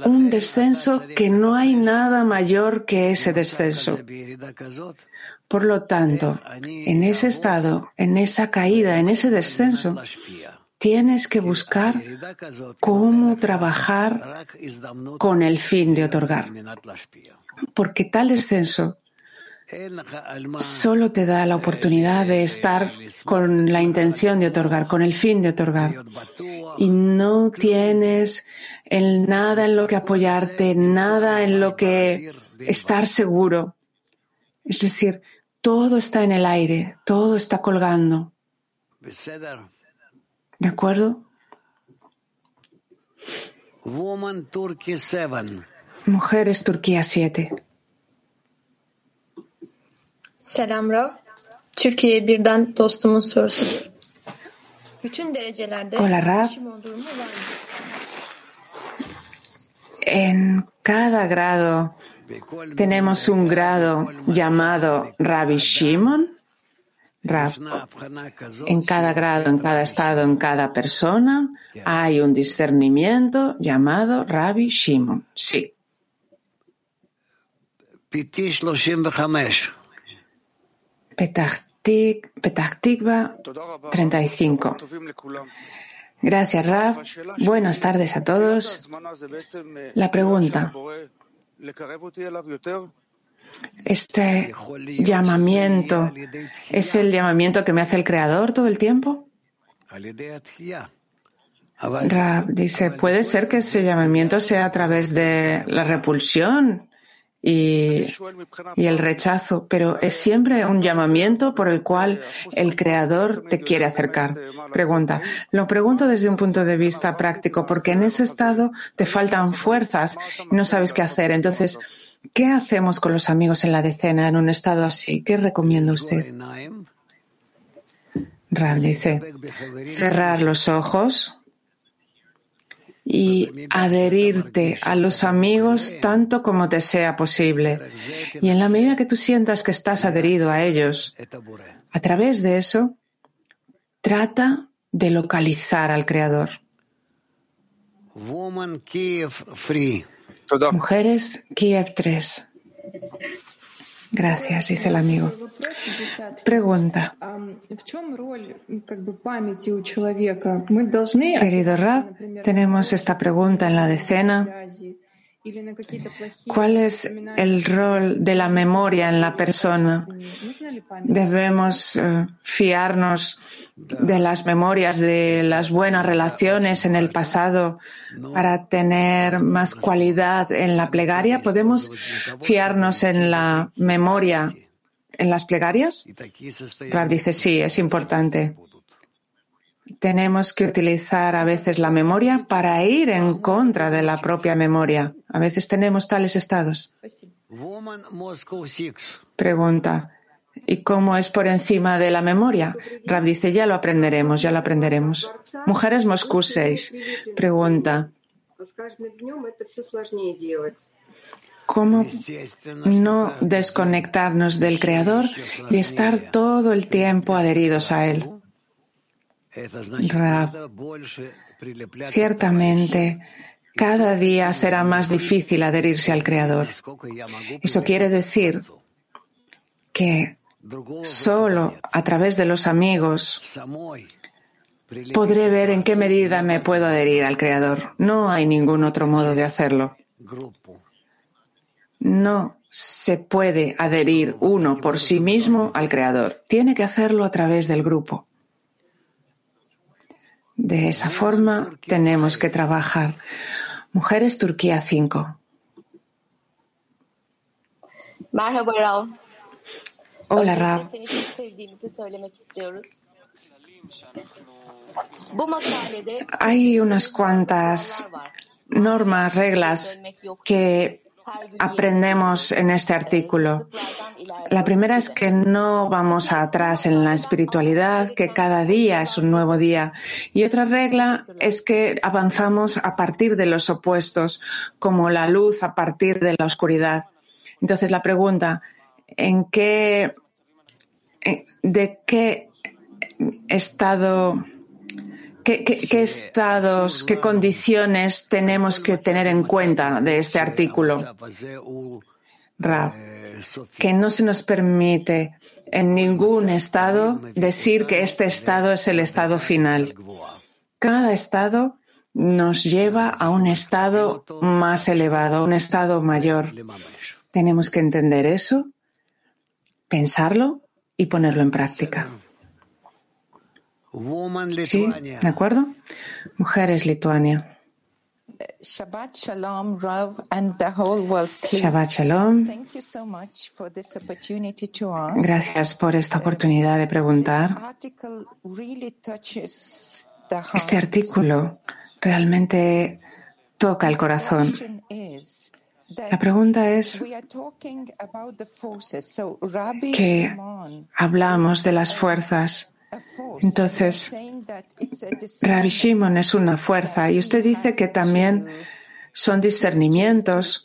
Un 0.06 0.30
descenso 0.30 1.02
que 1.16 1.30
no 1.30 1.56
hay 1.56 1.76
nada 1.76 2.24
mayor 2.24 2.86
que 2.86 3.12
ese 3.12 3.34
descenso. 3.34 3.98
Por 5.48 5.64
lo 5.64 5.84
tanto, 5.84 6.40
en 6.62 7.04
ese 7.04 7.28
estado, 7.28 7.90
en 7.98 8.18
esa 8.18 8.52
caída, 8.52 9.00
en 9.00 9.10
ese 9.10 9.30
descenso, 9.30 9.96
tienes 10.78 11.28
que 11.28 11.40
buscar 11.40 11.96
cómo 12.80 13.38
trabajar 13.38 14.46
con 15.18 15.42
el 15.42 15.58
fin 15.58 15.96
de 15.96 16.04
otorgar. 16.04 16.52
Porque 17.74 18.06
tal 18.06 18.30
descenso 18.30 18.98
solo 20.60 21.12
te 21.12 21.26
da 21.26 21.46
la 21.46 21.56
oportunidad 21.56 22.28
de 22.28 22.44
estar 22.44 22.92
con 23.24 23.72
la 23.72 23.82
intención 23.82 24.40
de 24.40 24.48
otorgar, 24.48 24.88
con 24.88 25.02
el 25.02 25.14
fin 25.14 25.42
de 25.42 25.50
otorgar. 25.50 26.06
Y 26.78 26.90
no 26.90 27.50
tienes 27.50 28.46
el 28.86 29.26
nada 29.28 29.66
en 29.66 29.76
lo 29.76 29.88
que 29.88 29.96
apoyarte, 29.96 30.76
nada 30.76 31.44
en 31.44 31.60
lo 31.60 31.76
que 31.76 32.32
estar 32.60 33.08
seguro. 33.08 33.76
Es 34.64 34.82
decir, 34.82 35.22
todo 35.62 35.98
está 35.98 36.24
en 36.24 36.32
el 36.32 36.46
aire, 36.46 36.98
todo 37.06 37.36
está 37.36 37.62
colgando. 37.62 38.34
¿De 40.60 40.68
acuerdo? 40.68 41.24
Mujeres 46.06 46.64
Turquía 46.64 47.04
7. 47.04 47.65
Selam 50.46 50.90
Rav. 50.90 51.10
Türkiye 51.76 52.28
birden 52.28 52.78
dostumun 52.78 53.20
sorusudur. 53.20 53.92
Bütün 55.04 55.34
derecelerde 55.34 56.00
Hola 56.00 56.26
Rav. 56.26 56.50
En 60.06 60.64
cada 60.84 61.26
grado 61.26 61.96
tenemos 62.78 63.30
un 63.30 63.48
grado 63.48 64.12
llamado 64.28 65.16
Rabbi 65.20 65.58
Shimon. 65.58 66.38
Rav. 67.26 67.52
En 68.68 68.84
cada 68.84 69.14
grado, 69.14 69.50
en 69.50 69.58
cada 69.58 69.82
estado, 69.82 70.22
en 70.22 70.38
cada 70.38 70.74
persona 70.74 71.50
hay 71.86 72.22
un 72.22 72.34
discernimiento 72.34 73.56
llamado 73.60 74.24
Rabbi 74.24 74.70
Shimon. 74.70 75.26
Sí. 75.36 75.74
Petah 81.16 82.80
Tikva 82.82 83.38
35. 83.92 84.78
Gracias, 86.22 86.66
Rav. 86.66 87.04
Buenas 87.40 87.80
tardes 87.80 88.16
a 88.18 88.24
todos. 88.24 88.90
La 89.94 90.12
pregunta. 90.12 90.74
¿Este 93.86 94.54
llamamiento 95.00 96.12
es 96.70 96.96
el 96.96 97.12
llamamiento 97.12 97.64
que 97.64 97.74
me 97.74 97.82
hace 97.82 97.96
el 97.96 98.04
Creador 98.04 98.54
todo 98.54 98.68
el 98.68 98.78
tiempo? 98.78 99.28
Rav 101.80 102.46
dice, 102.48 102.92
puede 102.92 103.24
ser 103.24 103.48
que 103.48 103.58
ese 103.58 103.84
llamamiento 103.84 104.40
sea 104.40 104.66
a 104.66 104.72
través 104.72 105.14
de 105.14 105.64
la 105.68 105.84
repulsión 105.84 106.90
y, 107.48 108.08
el 108.76 108.98
rechazo, 108.98 109.68
pero 109.68 110.02
es 110.02 110.16
siempre 110.16 110.66
un 110.66 110.82
llamamiento 110.82 111.54
por 111.54 111.68
el 111.68 111.84
cual 111.84 112.22
el 112.54 112.76
Creador 112.76 113.44
te 113.48 113.60
quiere 113.60 113.86
acercar. 113.86 114.36
Pregunta. 114.74 115.22
Lo 115.52 115.68
pregunto 115.68 116.08
desde 116.08 116.28
un 116.28 116.38
punto 116.38 116.66
de 116.66 116.76
vista 116.76 117.16
práctico, 117.16 117.68
porque 117.68 117.92
en 117.92 118.02
ese 118.02 118.24
estado 118.24 118.72
te 118.96 119.06
faltan 119.06 119.54
fuerzas 119.54 120.18
y 120.52 120.56
no 120.56 120.66
sabes 120.66 120.92
qué 120.92 121.04
hacer. 121.04 121.30
Entonces, 121.30 122.18
¿qué 122.34 122.48
hacemos 122.48 123.00
con 123.00 123.14
los 123.14 123.30
amigos 123.30 123.64
en 123.64 123.74
la 123.74 123.84
decena 123.84 124.28
en 124.28 124.38
un 124.38 124.50
estado 124.50 124.84
así? 124.84 125.22
¿Qué 125.22 125.38
recomienda 125.38 125.94
usted? 125.94 126.34
Rab 128.50 128.80
dice, 128.80 129.22
cerrar 129.88 130.42
los 130.42 130.68
ojos 130.68 131.45
y 133.08 133.68
adherirte 133.70 134.80
a 134.82 134.96
los 134.96 135.24
amigos 135.24 135.94
tanto 136.02 136.42
como 136.42 136.68
te 136.68 136.82
sea 136.82 137.16
posible. 137.16 137.80
Y 138.42 138.50
en 138.50 138.58
la 138.58 138.68
medida 138.68 138.96
que 138.96 139.06
tú 139.06 139.16
sientas 139.16 139.64
que 139.64 139.70
estás 139.70 140.06
adherido 140.06 140.50
a 140.50 140.64
ellos, 140.64 141.16
a 141.92 142.00
través 142.00 142.42
de 142.42 142.58
eso, 142.58 142.98
trata 144.02 144.70
de 144.92 145.12
localizar 145.12 145.92
al 145.92 146.08
Creador. 146.08 146.50
Mujeres 150.72 151.44
Kiev 151.56 151.94
3. 151.94 152.48
Gracias, 154.16 154.70
dice 154.70 154.88
el 154.88 154.96
amigo. 154.96 155.30
Pregunta. 156.46 157.16
Querido 161.40 161.76
Rab, 161.76 162.16
tenemos 162.44 162.94
esta 162.94 163.18
pregunta 163.18 163.68
en 163.68 163.76
la 163.76 163.88
decena. 163.88 164.66
¿Cuál 166.48 166.78
es 166.78 167.12
el 167.38 167.64
rol 167.64 168.24
de 168.24 168.36
la 168.36 168.50
memoria 168.50 169.10
en 169.10 169.22
la 169.22 169.34
persona? 169.34 170.08
¿Debemos 171.04 171.96
eh, 171.96 172.28
fiarnos 172.42 173.40
de 173.76 174.20
las 174.20 174.46
memorias, 174.46 175.00
de 175.00 175.44
las 175.44 175.70
buenas 175.70 176.06
relaciones 176.06 176.86
en 176.86 176.96
el 176.96 177.10
pasado 177.10 177.78
para 178.34 178.66
tener 178.68 179.40
más 179.40 179.76
cualidad 179.76 180.52
en 180.52 180.78
la 180.78 180.90
plegaria? 180.90 181.42
¿Podemos 181.44 181.92
fiarnos 182.42 183.04
en 183.04 183.30
la 183.30 183.72
memoria 183.76 184.52
en 185.18 185.30
las 185.30 185.46
plegarias? 185.46 186.08
Rab 186.90 187.08
dice, 187.08 187.34
sí, 187.34 187.62
es 187.62 187.78
importante 187.78 188.56
tenemos 190.00 190.54
que 190.54 190.66
utilizar 190.66 191.36
a 191.36 191.44
veces 191.44 191.80
la 191.80 191.92
memoria 191.92 192.46
para 192.48 192.84
ir 192.84 193.10
en 193.10 193.38
contra 193.40 193.90
de 193.90 194.02
la 194.02 194.20
propia 194.20 194.56
memoria. 194.56 195.16
A 195.28 195.40
veces 195.40 195.68
tenemos 195.68 196.08
tales 196.08 196.36
estados. 196.36 196.96
Pregunta. 199.36 200.12
¿Y 200.66 200.78
cómo 200.84 201.18
es 201.18 201.30
por 201.30 201.48
encima 201.48 202.00
de 202.00 202.12
la 202.12 202.22
memoria? 202.22 202.76
Rab 203.06 203.24
dice, 203.24 203.52
ya 203.52 203.66
lo 203.66 203.76
aprenderemos, 203.76 204.42
ya 204.42 204.52
lo 204.52 204.60
aprenderemos. 204.60 205.32
Mujeres 205.66 206.06
Moscú 206.06 206.42
6. 206.42 206.96
Pregunta. 207.36 208.10
cómo 211.66 212.06
no 212.86 213.34
desconectarnos 213.42 214.60
del 214.60 214.80
Creador 214.80 215.26
y 215.70 215.78
estar 215.78 216.32
todo 216.32 216.74
el 216.74 216.88
tiempo 216.88 217.36
adheridos 217.36 217.92
a 217.92 218.08
Él. 218.08 218.30
Rab, 220.10 220.70
ciertamente, 222.10 223.20
cada 223.76 224.16
día 224.16 224.52
será 224.54 224.84
más 224.84 225.10
difícil 225.10 225.64
adherirse 225.64 226.12
al 226.12 226.24
Creador. 226.24 226.70
Eso 227.62 227.84
quiere 227.84 228.10
decir 228.10 228.62
que 229.94 230.38
solo 231.04 231.74
a 231.92 232.04
través 232.04 232.36
de 232.38 232.46
los 232.46 232.68
amigos 232.68 233.42
podré 235.14 235.50
ver 235.50 235.70
en 235.70 235.84
qué 235.84 235.96
medida 235.96 236.42
me 236.42 236.60
puedo 236.60 236.86
adherir 236.86 237.24
al 237.24 237.38
Creador. 237.38 237.92
No 237.98 238.30
hay 238.30 238.46
ningún 238.46 238.84
otro 238.84 239.08
modo 239.08 239.36
de 239.36 239.44
hacerlo. 239.44 239.96
No 242.00 242.58
se 242.70 243.18
puede 243.18 243.76
adherir 243.78 244.36
uno 244.42 244.78
por 244.78 245.00
sí 245.00 245.22
mismo 245.22 245.72
al 245.74 245.88
Creador. 245.88 246.44
Tiene 246.48 246.76
que 246.76 246.84
hacerlo 246.84 247.24
a 247.24 247.32
través 247.32 247.70
del 247.70 247.84
grupo. 247.84 248.28
De 250.56 250.88
esa 250.88 251.10
forma 251.10 251.78
tenemos 251.86 252.38
que 252.38 252.50
trabajar. 252.50 253.16
Mujeres 253.92 254.38
Turquía 254.38 254.82
5. 254.82 255.38
Hola 260.28 260.56
Rab. 260.56 260.90
Hay 266.40 266.80
unas 266.80 267.10
cuantas 267.10 268.10
normas, 268.68 269.36
reglas 269.36 270.02
que 270.44 271.05
aprendemos 271.60 272.52
en 272.52 272.70
este 272.70 272.94
artículo. 272.94 273.70
La 274.50 274.64
primera 274.64 274.98
es 274.98 275.10
que 275.10 275.32
no 275.32 275.90
vamos 275.90 276.32
atrás 276.32 276.86
en 276.86 277.04
la 277.04 277.14
espiritualidad, 277.14 278.14
que 278.16 278.30
cada 278.30 278.66
día 278.66 279.02
es 279.02 279.18
un 279.18 279.32
nuevo 279.32 279.58
día. 279.58 279.94
Y 280.34 280.44
otra 280.44 280.66
regla 280.66 281.26
es 281.40 281.62
que 281.62 282.00
avanzamos 282.04 282.78
a 282.78 282.96
partir 282.96 283.36
de 283.36 283.46
los 283.46 283.70
opuestos, 283.70 284.42
como 284.80 285.10
la 285.10 285.28
luz 285.28 285.64
a 285.64 285.76
partir 285.76 286.20
de 286.20 286.36
la 286.38 286.46
oscuridad. 286.46 287.06
Entonces 287.62 287.92
la 287.92 288.02
pregunta, 288.02 288.62
¿en 289.08 289.46
qué, 289.46 290.16
de 291.64 292.00
qué 292.06 292.50
estado 293.48 294.44
¿Qué, 295.46 295.88
estados, 296.02 297.04
qué 297.04 297.20
condiciones 297.20 298.28
tenemos 298.28 298.80
que 298.80 298.98
tener 298.98 299.28
en 299.28 299.44
cuenta 299.44 300.02
de 300.02 300.18
este 300.18 300.40
artículo? 300.40 301.16
que 303.78 303.94
no 303.94 304.10
se 304.10 304.24
nos 304.24 304.44
permite 304.44 305.36
en 305.68 305.94
ningún 305.94 306.50
estado 306.50 307.20
decir 307.36 307.86
que 307.86 308.02
este 308.02 308.26
estado 308.26 308.72
es 308.72 308.88
el 308.88 309.00
estado 309.00 309.40
final. 309.40 309.94
Cada 310.80 311.14
estado 311.14 311.78
nos 312.14 312.64
lleva 312.64 313.10
a 313.10 313.30
un 313.30 313.46
estado 313.46 314.24
más 314.42 314.88
elevado, 314.88 315.44
un 315.44 315.54
estado 315.54 316.02
mayor. 316.02 316.54
Tenemos 317.30 317.70
que 317.70 317.82
entender 317.82 318.26
eso, 318.26 318.70
pensarlo 319.90 320.62
y 320.98 321.08
ponerlo 321.08 321.44
en 321.44 321.52
práctica. 321.52 322.08
Sí, 324.66 324.88
¿de 325.22 325.28
acuerdo? 325.28 325.68
Mujeres 326.38 326.86
Lituania. 326.86 327.56
Shabbat 328.62 329.16
Shalom, 329.16 329.80
Rav, 329.80 330.26
and 330.30 330.58
the 330.58 330.72
whole 330.76 331.02
world. 331.02 331.30
Shabbat 331.52 331.90
Shalom. 331.90 332.46
Gracias 335.16 335.76
por 335.76 335.96
esta 335.96 336.18
oportunidad 336.18 336.78
de 336.78 336.88
preguntar. 336.88 337.76
Este 340.54 340.78
artículo 340.78 341.60
realmente 342.02 343.00
toca 343.58 343.88
el 343.88 343.98
corazón. 343.98 344.54
La 346.10 346.20
pregunta 346.20 346.70
es 346.72 347.04
que 349.94 350.38
hablamos 350.98 351.64
de 351.64 351.72
las 351.72 351.96
fuerzas 351.96 352.74
entonces, 353.42 354.16
Rabbi 355.42 355.70
Shimon 355.70 356.18
es 356.18 356.34
una 356.34 356.58
fuerza 356.58 357.12
y 357.12 357.20
usted 357.20 357.44
dice 357.44 357.76
que 357.76 357.88
también 357.88 358.48
son 359.14 359.42
discernimientos 359.42 360.64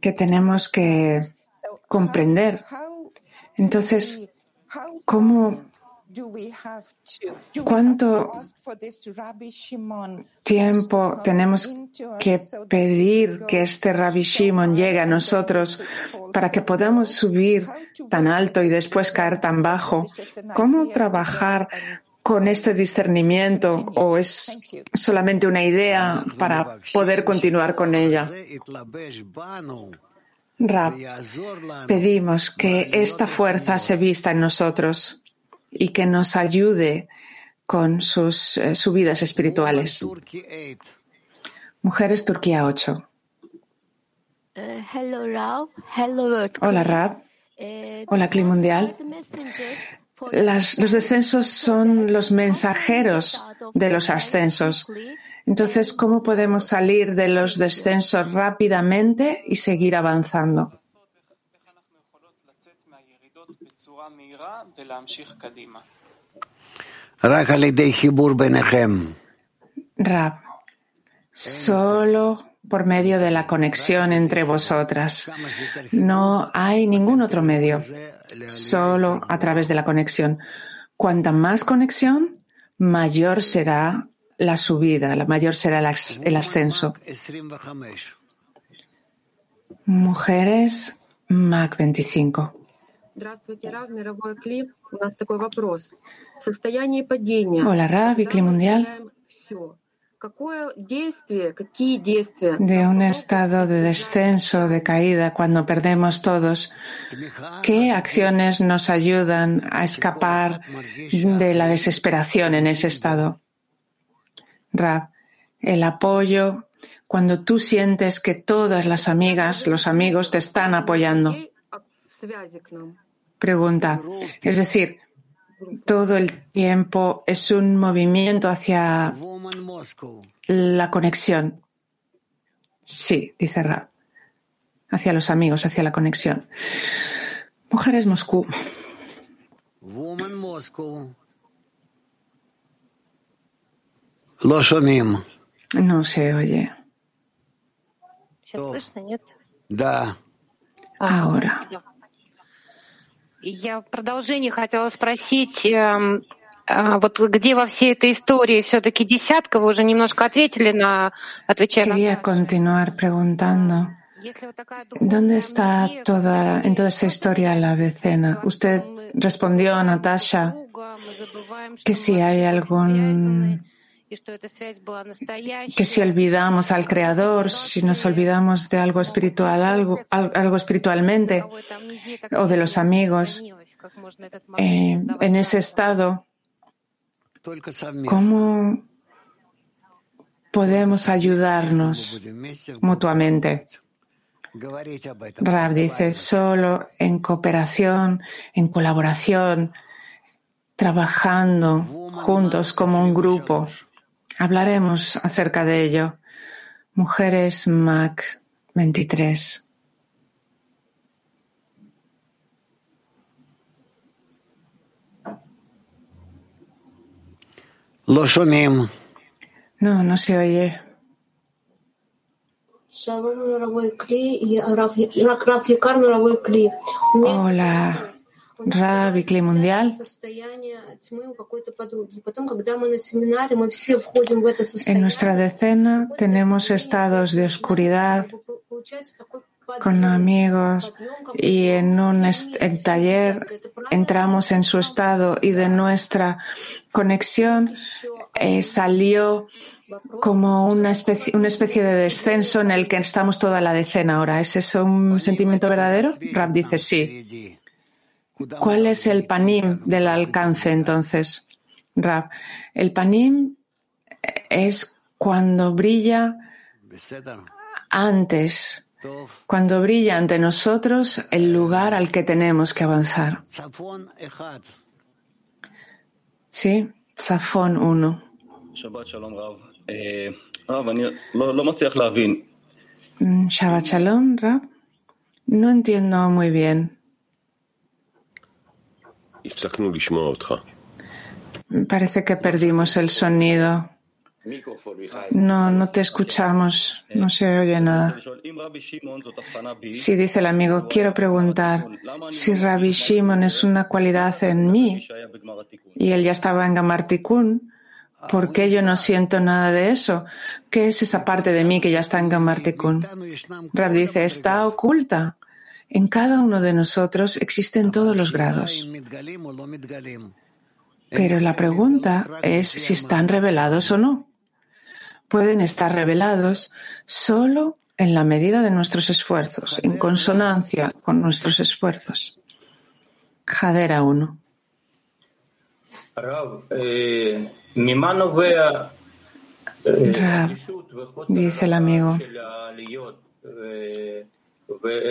que 0.00 0.12
tenemos 0.12 0.68
que 0.68 1.20
comprender. 1.88 2.64
Entonces, 3.56 4.28
¿cómo 5.04 5.67
¿Cuánto 7.64 8.40
tiempo 10.42 11.20
tenemos 11.22 11.74
que 12.18 12.40
pedir 12.68 13.44
que 13.46 13.62
este 13.62 13.92
Rabbi 13.92 14.22
Shimon 14.22 14.74
llegue 14.74 15.00
a 15.00 15.06
nosotros 15.06 15.80
para 16.32 16.50
que 16.50 16.62
podamos 16.62 17.10
subir 17.10 17.68
tan 18.08 18.26
alto 18.26 18.62
y 18.62 18.68
después 18.68 19.12
caer 19.12 19.40
tan 19.40 19.62
bajo? 19.62 20.06
¿Cómo 20.54 20.88
trabajar 20.88 21.68
con 22.22 22.48
este 22.48 22.74
discernimiento 22.74 23.86
o 23.94 24.18
es 24.18 24.60
solamente 24.92 25.46
una 25.46 25.64
idea 25.64 26.24
para 26.38 26.78
poder 26.92 27.24
continuar 27.24 27.74
con 27.74 27.94
ella? 27.94 28.28
Rab, 30.60 30.94
pedimos 31.86 32.50
que 32.50 32.90
esta 32.92 33.28
fuerza 33.28 33.78
se 33.78 33.96
vista 33.96 34.32
en 34.32 34.40
nosotros 34.40 35.22
y 35.70 35.90
que 35.90 36.06
nos 36.06 36.36
ayude 36.36 37.08
con 37.66 38.00
sus 38.00 38.56
eh, 38.56 38.74
subidas 38.74 39.22
espirituales. 39.22 40.04
Mujeres 41.82 42.24
Turquía 42.24 42.64
8. 42.64 43.08
Eh, 44.54 44.84
Hola 46.60 46.84
Rab. 46.84 47.22
Eh, 47.56 48.04
Hola 48.08 48.28
Clima 48.28 48.48
Mundial. 48.48 48.96
los 50.32 50.90
descensos 50.92 51.46
son 51.46 52.12
los 52.12 52.32
mensajeros 52.32 53.42
de 53.74 53.90
los 53.90 54.10
ascensos. 54.10 54.86
Entonces, 55.46 55.92
¿cómo 55.92 56.22
podemos 56.22 56.64
salir 56.64 57.14
de 57.14 57.28
los 57.28 57.58
descensos 57.58 58.32
rápidamente 58.32 59.42
y 59.46 59.56
seguir 59.56 59.96
avanzando? 59.96 60.77
Rab, 69.96 70.40
solo 71.32 72.44
por 72.68 72.86
medio 72.86 73.18
de 73.18 73.32
la 73.32 73.48
conexión 73.48 74.12
entre 74.12 74.44
vosotras. 74.44 75.30
No 75.90 76.48
hay 76.54 76.86
ningún 76.86 77.22
otro 77.22 77.42
medio, 77.42 77.82
solo 78.46 79.20
a 79.28 79.38
través 79.40 79.66
de 79.66 79.74
la 79.74 79.84
conexión. 79.84 80.38
Cuanta 80.96 81.32
más 81.32 81.64
conexión, 81.64 82.44
mayor 82.76 83.42
será 83.42 84.08
la 84.36 84.56
subida, 84.56 85.16
mayor 85.26 85.56
será 85.56 85.80
el 85.80 86.36
ascenso. 86.36 86.94
Mujeres, 89.86 91.00
MAC 91.28 91.76
25. 91.78 92.67
Hola, 97.66 97.88
Rab, 97.88 98.16
Clima 98.28 98.50
Mundial. 98.50 99.12
De 102.58 102.86
un 102.86 103.02
estado 103.02 103.66
de 103.68 103.82
descenso, 103.82 104.68
de 104.68 104.82
caída, 104.82 105.32
cuando 105.32 105.64
perdemos 105.64 106.22
todos, 106.22 106.72
¿qué 107.62 107.92
acciones 107.92 108.60
nos 108.60 108.90
ayudan 108.90 109.62
a 109.70 109.84
escapar 109.84 110.60
de 111.12 111.54
la 111.54 111.68
desesperación 111.68 112.54
en 112.54 112.66
ese 112.66 112.88
estado? 112.88 113.40
Rab, 114.72 115.10
el 115.60 115.82
apoyo, 115.84 116.68
cuando 117.06 117.44
tú 117.44 117.58
sientes 117.60 118.20
que 118.20 118.34
todas 118.34 118.86
las 118.86 119.08
amigas, 119.08 119.66
los 119.66 119.86
amigos 119.86 120.30
te 120.30 120.38
están 120.38 120.74
apoyando. 120.74 121.34
Pregunta. 123.38 124.00
Es 124.42 124.56
decir, 124.56 124.98
todo 125.84 126.16
el 126.16 126.42
tiempo 126.50 127.24
es 127.26 127.50
un 127.50 127.76
movimiento 127.76 128.48
hacia 128.48 129.14
la 130.46 130.90
conexión. 130.90 131.62
Sí, 132.82 133.34
dice 133.38 133.62
Ra. 133.62 133.90
Hacia 134.90 135.12
los 135.12 135.30
amigos, 135.30 135.66
hacia 135.66 135.82
la 135.82 135.92
conexión. 135.92 136.48
Mujeres 137.70 138.06
Moscú. 138.06 138.46
No 145.74 146.04
se 146.04 146.32
oye. 146.34 146.72
Ahora. 150.98 151.68
Я 153.40 153.80
в 153.80 153.86
продолжение 153.90 154.50
хотела 154.50 154.88
спросить, 154.88 155.64
эм, 155.66 156.24
а, 156.66 156.98
вот 156.98 157.18
где 157.20 157.54
во 157.54 157.66
всей 157.66 157.92
этой 157.92 158.12
истории 158.12 158.62
все-таки 158.62 159.04
десятка? 159.04 159.60
Вы 159.60 159.68
уже 159.68 159.84
немножко 159.84 160.24
ответили 160.24 160.72
на, 160.72 161.12
отвечая 161.46 161.86
Quería 161.86 162.16
на 162.16 162.22
continuar 162.22 162.96
preguntando. 162.96 163.88
Если 164.20 164.46
вот 164.46 164.56
такая 164.56 164.84
¿Dónde 165.00 165.38
está 165.38 165.88
toda, 166.04 166.60
en 166.62 166.74
toda 166.74 166.88
esta 166.88 167.06
historia 167.06 167.54
la 167.54 167.76
decena? 167.76 168.40
Usted 168.42 168.82
respondió 169.14 169.76
a 169.76 169.84
Natasha 169.84 170.56
que 171.84 171.94
si 171.94 172.20
hay 172.20 172.44
algún, 172.44 173.62
que 175.76 175.84
si 175.84 176.00
olvidamos 176.00 176.70
al 176.70 176.86
Creador, 176.86 177.50
si 177.50 177.82
nos 177.82 178.04
olvidamos 178.06 178.68
de 178.68 178.78
algo 178.78 179.00
espiritual, 179.00 179.62
algo, 179.62 180.00
algo 180.10 180.56
espiritualmente, 180.56 181.44
o 182.36 182.46
de 182.46 182.56
los 182.56 182.78
amigos, 182.78 183.42
eh, 184.56 185.02
en 185.20 185.36
ese 185.36 185.58
estado, 185.58 186.26
¿cómo 188.06 188.82
podemos 190.50 191.08
ayudarnos 191.08 192.20
mutuamente? 192.80 193.66
Rab 195.36 195.74
dice, 195.74 196.14
solo 196.14 196.88
en 196.98 197.18
cooperación, 197.20 198.22
en 198.54 198.68
colaboración, 198.68 199.72
trabajando 200.76 201.82
juntos 202.12 202.72
como 202.72 203.02
un 203.04 203.14
grupo. 203.14 203.68
Hablaremos 204.38 205.16
acerca 205.16 205.64
de 205.64 205.82
ello. 205.82 206.18
Mujeres 206.94 207.66
Mac 207.66 208.40
23. 208.74 209.64
Lo 218.06 218.26
No, 219.80 220.02
no 220.02 220.16
se 220.16 220.38
oye. 220.38 220.80
Hola. 227.14 228.14
Rab 228.59 229.15
y 229.17 229.23
Cli 229.23 229.41
Mundial. 229.41 229.93
состояние 229.97 230.77
тьмы 231.01 231.27
у 231.27 231.33
какой-то 231.33 231.71
подруги. 231.71 232.19
Потом, 232.21 232.47
когда 232.47 232.77
мы 232.77 232.87
на 232.89 232.99
семинаре, 232.99 233.55
мы 233.55 233.67
все 233.69 233.97
входим 233.97 234.41
в 234.41 234.45
это 234.45 234.61
En 234.63 234.65
состояние. 234.65 235.01
nuestra 235.01 235.35
decena 235.35 236.07
tenemos 236.17 236.69
estados 236.69 237.31
de 237.33 237.45
oscuridad 237.45 238.27
Получается 238.69 239.15
такой 239.17 239.41
con 239.79 240.03
amigos 240.03 240.93
y 241.33 241.67
en 241.67 241.97
un 241.99 242.25
est- 242.25 242.57
en 242.61 242.81
taller 242.83 243.45
entramos 243.91 244.51
en 244.51 244.63
su 244.63 244.77
estado 244.77 245.37
y 245.41 245.51
de 245.51 245.69
nuestra 245.69 246.37
conexión 246.91 247.73
eh, 248.35 248.61
salió 248.61 249.47
como 250.21 250.67
una 250.67 250.91
especie, 250.91 251.35
una 251.35 251.47
especie 251.47 251.81
de 251.83 251.95
descenso 251.95 252.61
en 252.61 252.71
el 252.71 252.87
que 252.87 252.97
estamos 252.97 253.39
toda 253.39 253.61
la 253.61 253.73
decena 253.73 254.17
ahora. 254.17 254.41
¿Es 254.41 254.55
eso 254.57 254.83
un 254.85 255.19
sentimiento 255.21 255.69
verdadero? 255.69 256.13
Rab 256.33 256.51
dice 256.51 256.77
sí. 256.77 257.56
¿Cuál 258.60 258.86
es 258.86 259.06
el 259.06 259.26
panim 259.26 259.80
del 259.84 260.06
alcance 260.06 260.70
entonces, 260.70 261.48
Rab? 261.96 262.30
El 262.74 262.92
panim 262.92 263.56
es 264.48 265.00
cuando 265.16 265.74
brilla 265.74 266.36
antes, 267.90 268.86
cuando 269.46 269.80
brilla 269.80 270.16
ante 270.16 270.38
nosotros 270.38 271.26
el 271.30 271.52
lugar 271.52 271.94
al 271.94 272.10
que 272.10 272.22
tenemos 272.22 272.74
que 272.74 272.84
avanzar. 272.84 273.44
Sí, 276.50 276.88
Zafón 277.16 277.76
1. 277.76 278.24
Mm, 283.20 283.48
Shabbat 283.48 283.84
Shalom, 283.84 284.36
Rab. 284.36 284.62
No 285.46 285.70
entiendo 285.70 286.28
muy 286.30 286.50
bien. 286.50 286.97
Parece 291.88 292.24
que 292.24 292.36
perdimos 292.36 292.96
el 292.96 293.10
sonido. 293.10 293.90
No, 295.32 295.70
no 295.70 295.88
te 295.90 296.00
escuchamos, 296.00 297.04
no 297.14 297.28
se 297.28 297.58
oye 297.58 297.80
nada. 297.80 298.16
Si 299.92 300.14
dice 300.16 300.38
el 300.38 300.46
amigo, 300.46 300.88
quiero 300.88 301.12
preguntar 301.12 301.86
si 302.30 302.54
Rabbi 302.54 302.92
Shimon 302.92 303.42
es 303.42 303.64
una 303.64 303.88
cualidad 303.88 304.42
en 304.44 304.70
mí 304.70 305.06
y 305.94 306.12
él 306.12 306.22
ya 306.22 306.32
estaba 306.32 306.66
en 306.66 306.74
Gamartikun, 306.74 307.72
¿por 308.30 308.52
qué 308.52 308.70
yo 308.70 308.80
no 308.80 308.96
siento 308.96 309.40
nada 309.40 309.70
de 309.70 309.90
eso? 309.90 310.24
¿Qué 310.70 310.86
es 310.88 311.02
esa 311.02 311.24
parte 311.24 311.52
de 311.52 311.64
mí 311.64 311.80
que 311.80 311.90
ya 311.90 312.00
está 312.00 312.18
en 312.18 312.28
Gamartikun? 312.28 313.06
Rab 313.74 313.92
dice, 313.92 314.24
está 314.24 314.66
oculta. 314.66 315.36
En 315.90 316.08
cada 316.08 316.40
uno 316.40 316.60
de 316.60 316.72
nosotros 316.72 317.36
existen 317.36 317.90
todos 317.90 318.16
los 318.16 318.32
grados. 318.32 318.86
Pero 321.10 321.40
la 321.40 321.56
pregunta 321.56 322.28
es 322.42 322.68
si 322.68 322.92
están 322.92 323.28
revelados 323.28 323.90
o 323.90 323.98
no. 323.98 324.28
Pueden 325.28 325.60
estar 325.60 325.94
revelados 325.94 326.72
solo 327.06 327.78
en 327.96 328.14
la 328.14 328.24
medida 328.24 328.62
de 328.62 328.70
nuestros 328.70 329.10
esfuerzos, 329.10 329.80
en 329.82 329.98
consonancia 329.98 330.92
con 331.02 331.20
nuestros 331.20 331.58
esfuerzos. 331.60 332.40
Jadera 333.46 334.02
1. 334.02 334.38
Rab, 336.14 336.64
eh, 336.70 337.50
mi 337.76 337.94
mano 337.94 338.32
vea, 338.32 338.90
eh, 339.84 340.12
Rab, 340.12 340.50
dice 341.28 341.64
el 341.64 341.72
amigo, 341.72 342.18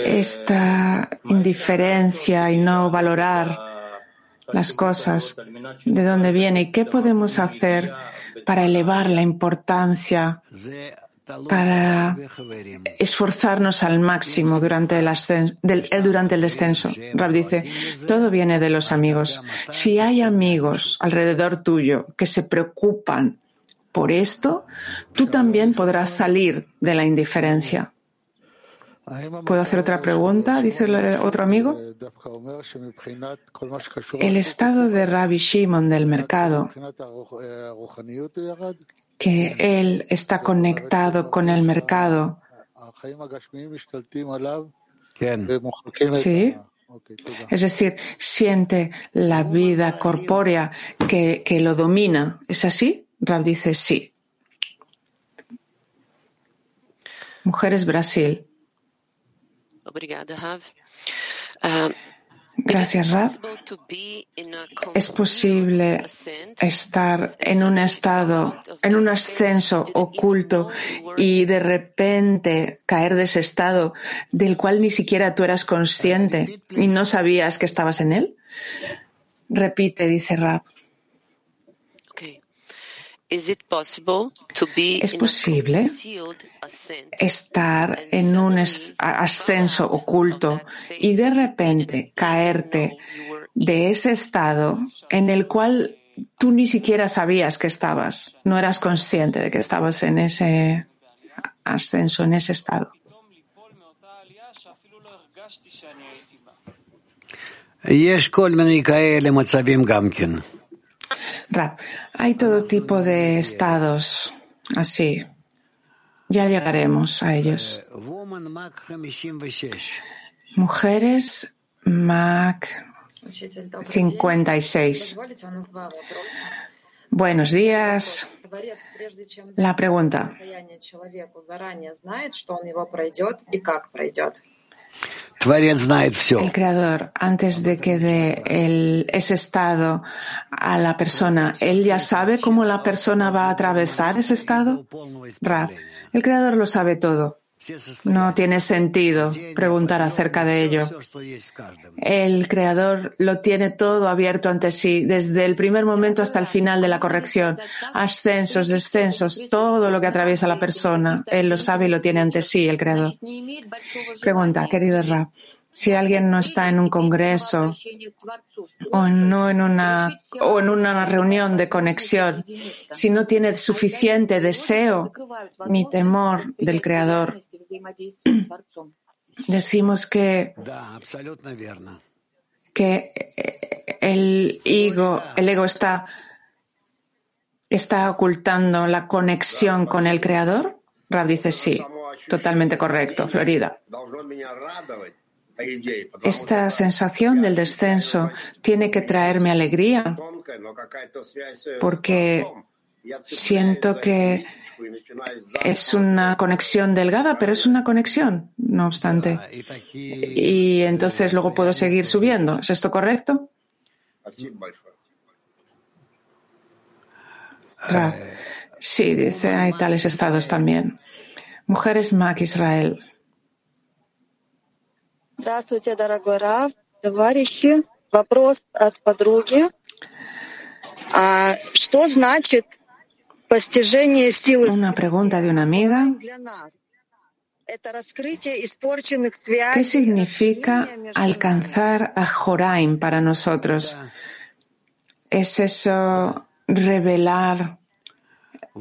esta 0.06 1.10
indiferencia 1.26 2.52
y 2.52 2.58
no 2.58 2.91
valorar 2.91 3.58
las 4.52 4.74
cosas, 4.74 5.36
de 5.86 6.04
dónde 6.04 6.32
viene 6.32 6.62
y 6.62 6.72
qué 6.72 6.86
podemos 6.86 7.39
hacer 7.39 7.91
para 8.46 8.65
elevar 8.65 9.10
la 9.10 9.22
importancia, 9.22 10.41
para 11.50 12.15
esforzarnos 13.00 13.84
al 13.84 14.00
máximo 14.00 14.62
durante 14.62 15.00
el, 15.00 15.08
ascenso, 15.10 15.56
eh, 15.67 16.02
durante 16.02 16.36
el 16.36 16.41
descenso. 16.41 16.89
Rab 17.13 17.32
dice, 17.32 17.65
todo 18.08 18.30
viene 18.30 18.60
de 18.60 18.70
los 18.70 18.93
amigos. 18.93 19.41
Si 19.70 20.00
hay 20.00 20.22
amigos 20.22 20.98
alrededor 21.02 21.63
tuyo 21.63 22.08
que 22.15 22.28
se 22.28 22.43
preocupan 22.43 23.39
por 23.91 24.12
esto, 24.12 24.65
tú 25.13 25.28
también 25.28 25.74
podrás 25.74 26.12
salir 26.12 26.67
de 26.80 26.96
la 26.96 27.04
indiferencia. 27.04 27.91
¿Puedo 29.46 29.62
hacer 29.62 29.80
otra 29.80 30.02
pregunta? 30.02 30.62
Dice 30.62 30.84
el 30.84 30.96
eh, 30.96 31.17
otro 31.17 31.43
amigo. 31.43 31.80
El 34.20 34.38
estado 34.38 34.89
de 34.89 35.06
Rabbi 35.06 35.38
Shimon 35.38 35.89
del 35.89 36.06
mercado, 36.06 36.70
que 39.17 39.56
él 39.60 40.06
está 40.10 40.41
conectado 40.41 41.32
con 41.32 41.48
el 41.48 41.63
mercado, 41.63 42.41
¿sí? 46.13 46.56
Es 47.50 47.62
decir, 47.62 47.96
siente 48.17 48.91
la 49.13 49.43
vida 49.43 49.98
corpórea 50.00 50.72
que, 51.08 51.43
que 51.46 51.60
lo 51.62 51.76
domina. 51.76 52.39
¿Es 52.48 52.65
así? 52.65 53.08
Rab 53.22 53.43
dice 53.43 53.74
sí. 53.74 54.13
Mujeres 57.43 57.86
Brasil. 57.86 58.46
Obrigada, 59.88 60.36
Rav. 60.36 60.62
Gracias, 62.58 63.13
a 63.13 63.30
Es 64.95 65.12
posible 65.12 66.04
estar 66.60 67.36
en 67.39 67.63
un 67.63 67.78
estado, 67.78 68.62
en 68.82 68.96
un 68.96 69.08
ascenso 69.08 69.85
oculto 69.94 70.69
y 71.17 71.46
de 71.46 71.60
repente 71.60 72.79
caer 72.88 73.13
de 73.13 73.23
ese 73.23 73.42
estado 73.42 73.94
del 74.31 74.58
cual 74.58 74.81
ni 74.81 74.90
siquiera 74.90 75.35
tú 75.35 75.44
eras 75.44 75.65
consciente 75.65 76.60
y 76.71 76.88
no 76.88 77.06
sabías 77.06 77.60
que 77.60 77.67
estabas 77.67 78.02
en 78.02 78.12
él? 78.12 78.35
Repite, 79.50 80.08
dice 80.08 80.35
Rab. 80.35 80.63
Es 83.30 85.15
posible 85.15 85.90
estar 87.19 88.00
en 88.12 88.38
un 88.38 88.58
ascenso 88.58 89.86
oculto 89.86 90.62
y 90.98 91.15
de 91.15 91.30
repente 91.30 92.13
caerte 92.15 92.98
de 93.54 93.90
ese 93.90 94.12
estado 94.12 94.80
en 95.10 95.30
el 95.30 95.48
cual 95.48 95.98
tú 96.38 96.52
ni 96.52 96.67
siquiera 96.67 97.10
sabías 97.10 97.58
que 97.58 97.67
estabas, 97.67 98.38
no 98.46 98.58
eras 98.58 98.80
consciente 98.80 99.40
de 99.40 99.52
que 99.52 99.60
estabas 99.60 100.04
en 100.04 100.19
ese 100.19 100.88
ascenso, 101.65 102.23
en 102.23 102.34
ese 102.34 102.54
estado. 102.54 102.92
Rab, 111.50 111.78
hay 112.18 112.36
todo 112.36 112.65
tipo 112.65 113.02
de 113.02 113.40
estados 113.40 114.34
así. 114.76 115.26
Ya 116.30 116.48
llegaremos 116.48 117.24
a 117.24 117.36
ellos. 117.36 117.86
Mujeres, 120.56 121.56
Mac 121.84 122.68
56. 123.30 125.18
Buenos 127.10 127.52
días. 127.52 128.30
La 129.56 129.76
pregunta. 129.76 130.36
El 136.39 136.52
creador, 136.52 137.12
antes 137.13 137.63
de 137.63 137.77
que 137.77 138.00
dé 138.00 138.43
el, 138.45 139.06
ese 139.10 139.35
estado 139.35 140.04
a 140.50 140.77
la 140.77 140.98
persona, 140.98 141.56
¿él 141.60 141.83
ya 141.83 142.00
sabe 142.00 142.39
cómo 142.39 142.65
la 142.65 142.81
persona 142.83 143.29
va 143.29 143.45
a 143.45 143.52
atravesar 143.52 144.17
ese 144.17 144.33
estado? 144.33 144.87
Ra, 145.41 145.69
el 146.12 146.23
creador 146.23 146.58
lo 146.58 146.65
sabe 146.65 146.95
todo. 146.95 147.39
No 148.04 148.34
tiene 148.34 148.60
sentido 148.60 149.34
preguntar 149.56 150.02
acerca 150.02 150.46
de 150.46 150.63
ello. 150.63 150.90
El 151.98 152.48
Creador 152.48 153.15
lo 153.18 153.40
tiene 153.40 153.70
todo 153.70 154.08
abierto 154.08 154.50
ante 154.50 154.72
sí, 154.72 155.06
desde 155.06 155.46
el 155.46 155.56
primer 155.56 155.86
momento 155.86 156.22
hasta 156.22 156.40
el 156.40 156.48
final 156.48 156.82
de 156.82 156.88
la 156.88 157.00
corrección. 157.00 157.58
Ascensos, 157.94 158.68
descensos, 158.68 159.48
todo 159.50 159.90
lo 159.90 160.00
que 160.00 160.08
atraviesa 160.08 160.48
la 160.48 160.60
persona. 160.60 161.24
Él 161.28 161.50
lo 161.50 161.58
sabe 161.58 161.88
y 161.88 161.90
lo 161.90 162.02
tiene 162.02 162.22
ante 162.22 162.42
sí, 162.42 162.68
el 162.68 162.78
Creador. 162.78 163.13
Pregunta, 164.22 164.68
querido 164.70 165.02
Ra, 165.02 165.30
si 165.78 165.94
alguien 165.94 166.32
no 166.32 166.40
está 166.40 166.70
en 166.70 166.80
un 166.80 166.90
congreso 166.90 167.72
o 168.92 169.08
no 169.10 169.48
en 169.48 169.62
una 169.62 170.18
o 170.42 170.60
en 170.60 170.70
una 170.70 171.06
reunión 171.06 171.56
de 171.56 171.70
conexión, 171.70 172.44
si 172.92 173.12
no 173.12 173.28
tiene 173.28 173.56
suficiente 173.58 174.40
deseo 174.40 175.13
ni 175.68 175.88
temor 175.88 176.46
del 176.58 176.82
Creador, 176.82 177.44
decimos 179.48 180.06
que 180.06 180.56
que 182.74 183.12
el 184.02 184.62
ego, 184.65 185.22
el 185.36 185.50
ego 185.50 185.65
está 185.65 186.06
está 187.70 188.10
ocultando 188.10 188.88
la 188.88 189.08
conexión 189.08 189.86
con 189.86 190.08
el 190.08 190.22
Creador. 190.22 190.80
Rab 191.10 191.28
dice 191.28 191.52
sí, 191.52 191.82
totalmente 192.28 192.78
correcto, 192.78 193.28
Florida. 193.28 193.82
Esta 196.22 196.70
sensación 196.70 197.42
del 197.42 197.56
descenso 197.56 198.30
tiene 198.62 198.92
que 198.92 199.02
traerme 199.02 199.52
alegría 199.52 200.15
porque 201.82 202.46
siento 203.24 204.00
que 204.00 204.46
es 205.63 205.94
una 205.94 206.37
conexión 206.37 206.94
delgada, 206.94 207.38
pero 207.38 207.52
es 207.52 207.67
una 207.67 207.85
conexión, 207.85 208.52
no 208.56 208.87
obstante. 208.87 209.38
Y 209.92 210.83
entonces 210.83 211.33
luego 211.33 211.54
puedo 211.54 211.73
seguir 211.73 212.06
subiendo. 212.06 212.58
¿Es 212.58 212.71
esto 212.71 212.90
correcto? 212.90 213.50
Sí, 218.79 219.15
dice, 219.15 219.48
hay 219.54 219.73
tales 219.75 220.04
estados 220.04 220.48
también. 220.48 220.98
Mujeres 221.67 222.13
Mac 222.13 222.40
Israel. 222.40 222.98
Здравствуйте, 225.38 225.96
дорогой 225.96 226.38
Рав, 226.38 226.73
товарищи. 227.02 227.85
Вопрос 228.13 228.63
от 228.75 229.00
подруги. 229.02 229.69
А 231.15 231.56
что 231.73 232.06
значит 232.06 232.67
постижение 232.67 232.67
силы 232.67 232.75
Una 234.69 234.93
pregunta 234.93 235.41
de 235.41 235.50
una 235.50 235.63
amiga. 235.63 236.08
¿Qué 239.73 239.83
significa 239.83 240.89
alcanzar 241.15 242.13
a 242.15 242.25
Joraim 242.25 242.98
para 242.98 243.21
nosotros? 243.21 243.98
¿Es 245.29 245.60
eso 245.60 246.48
revelar 246.67 247.77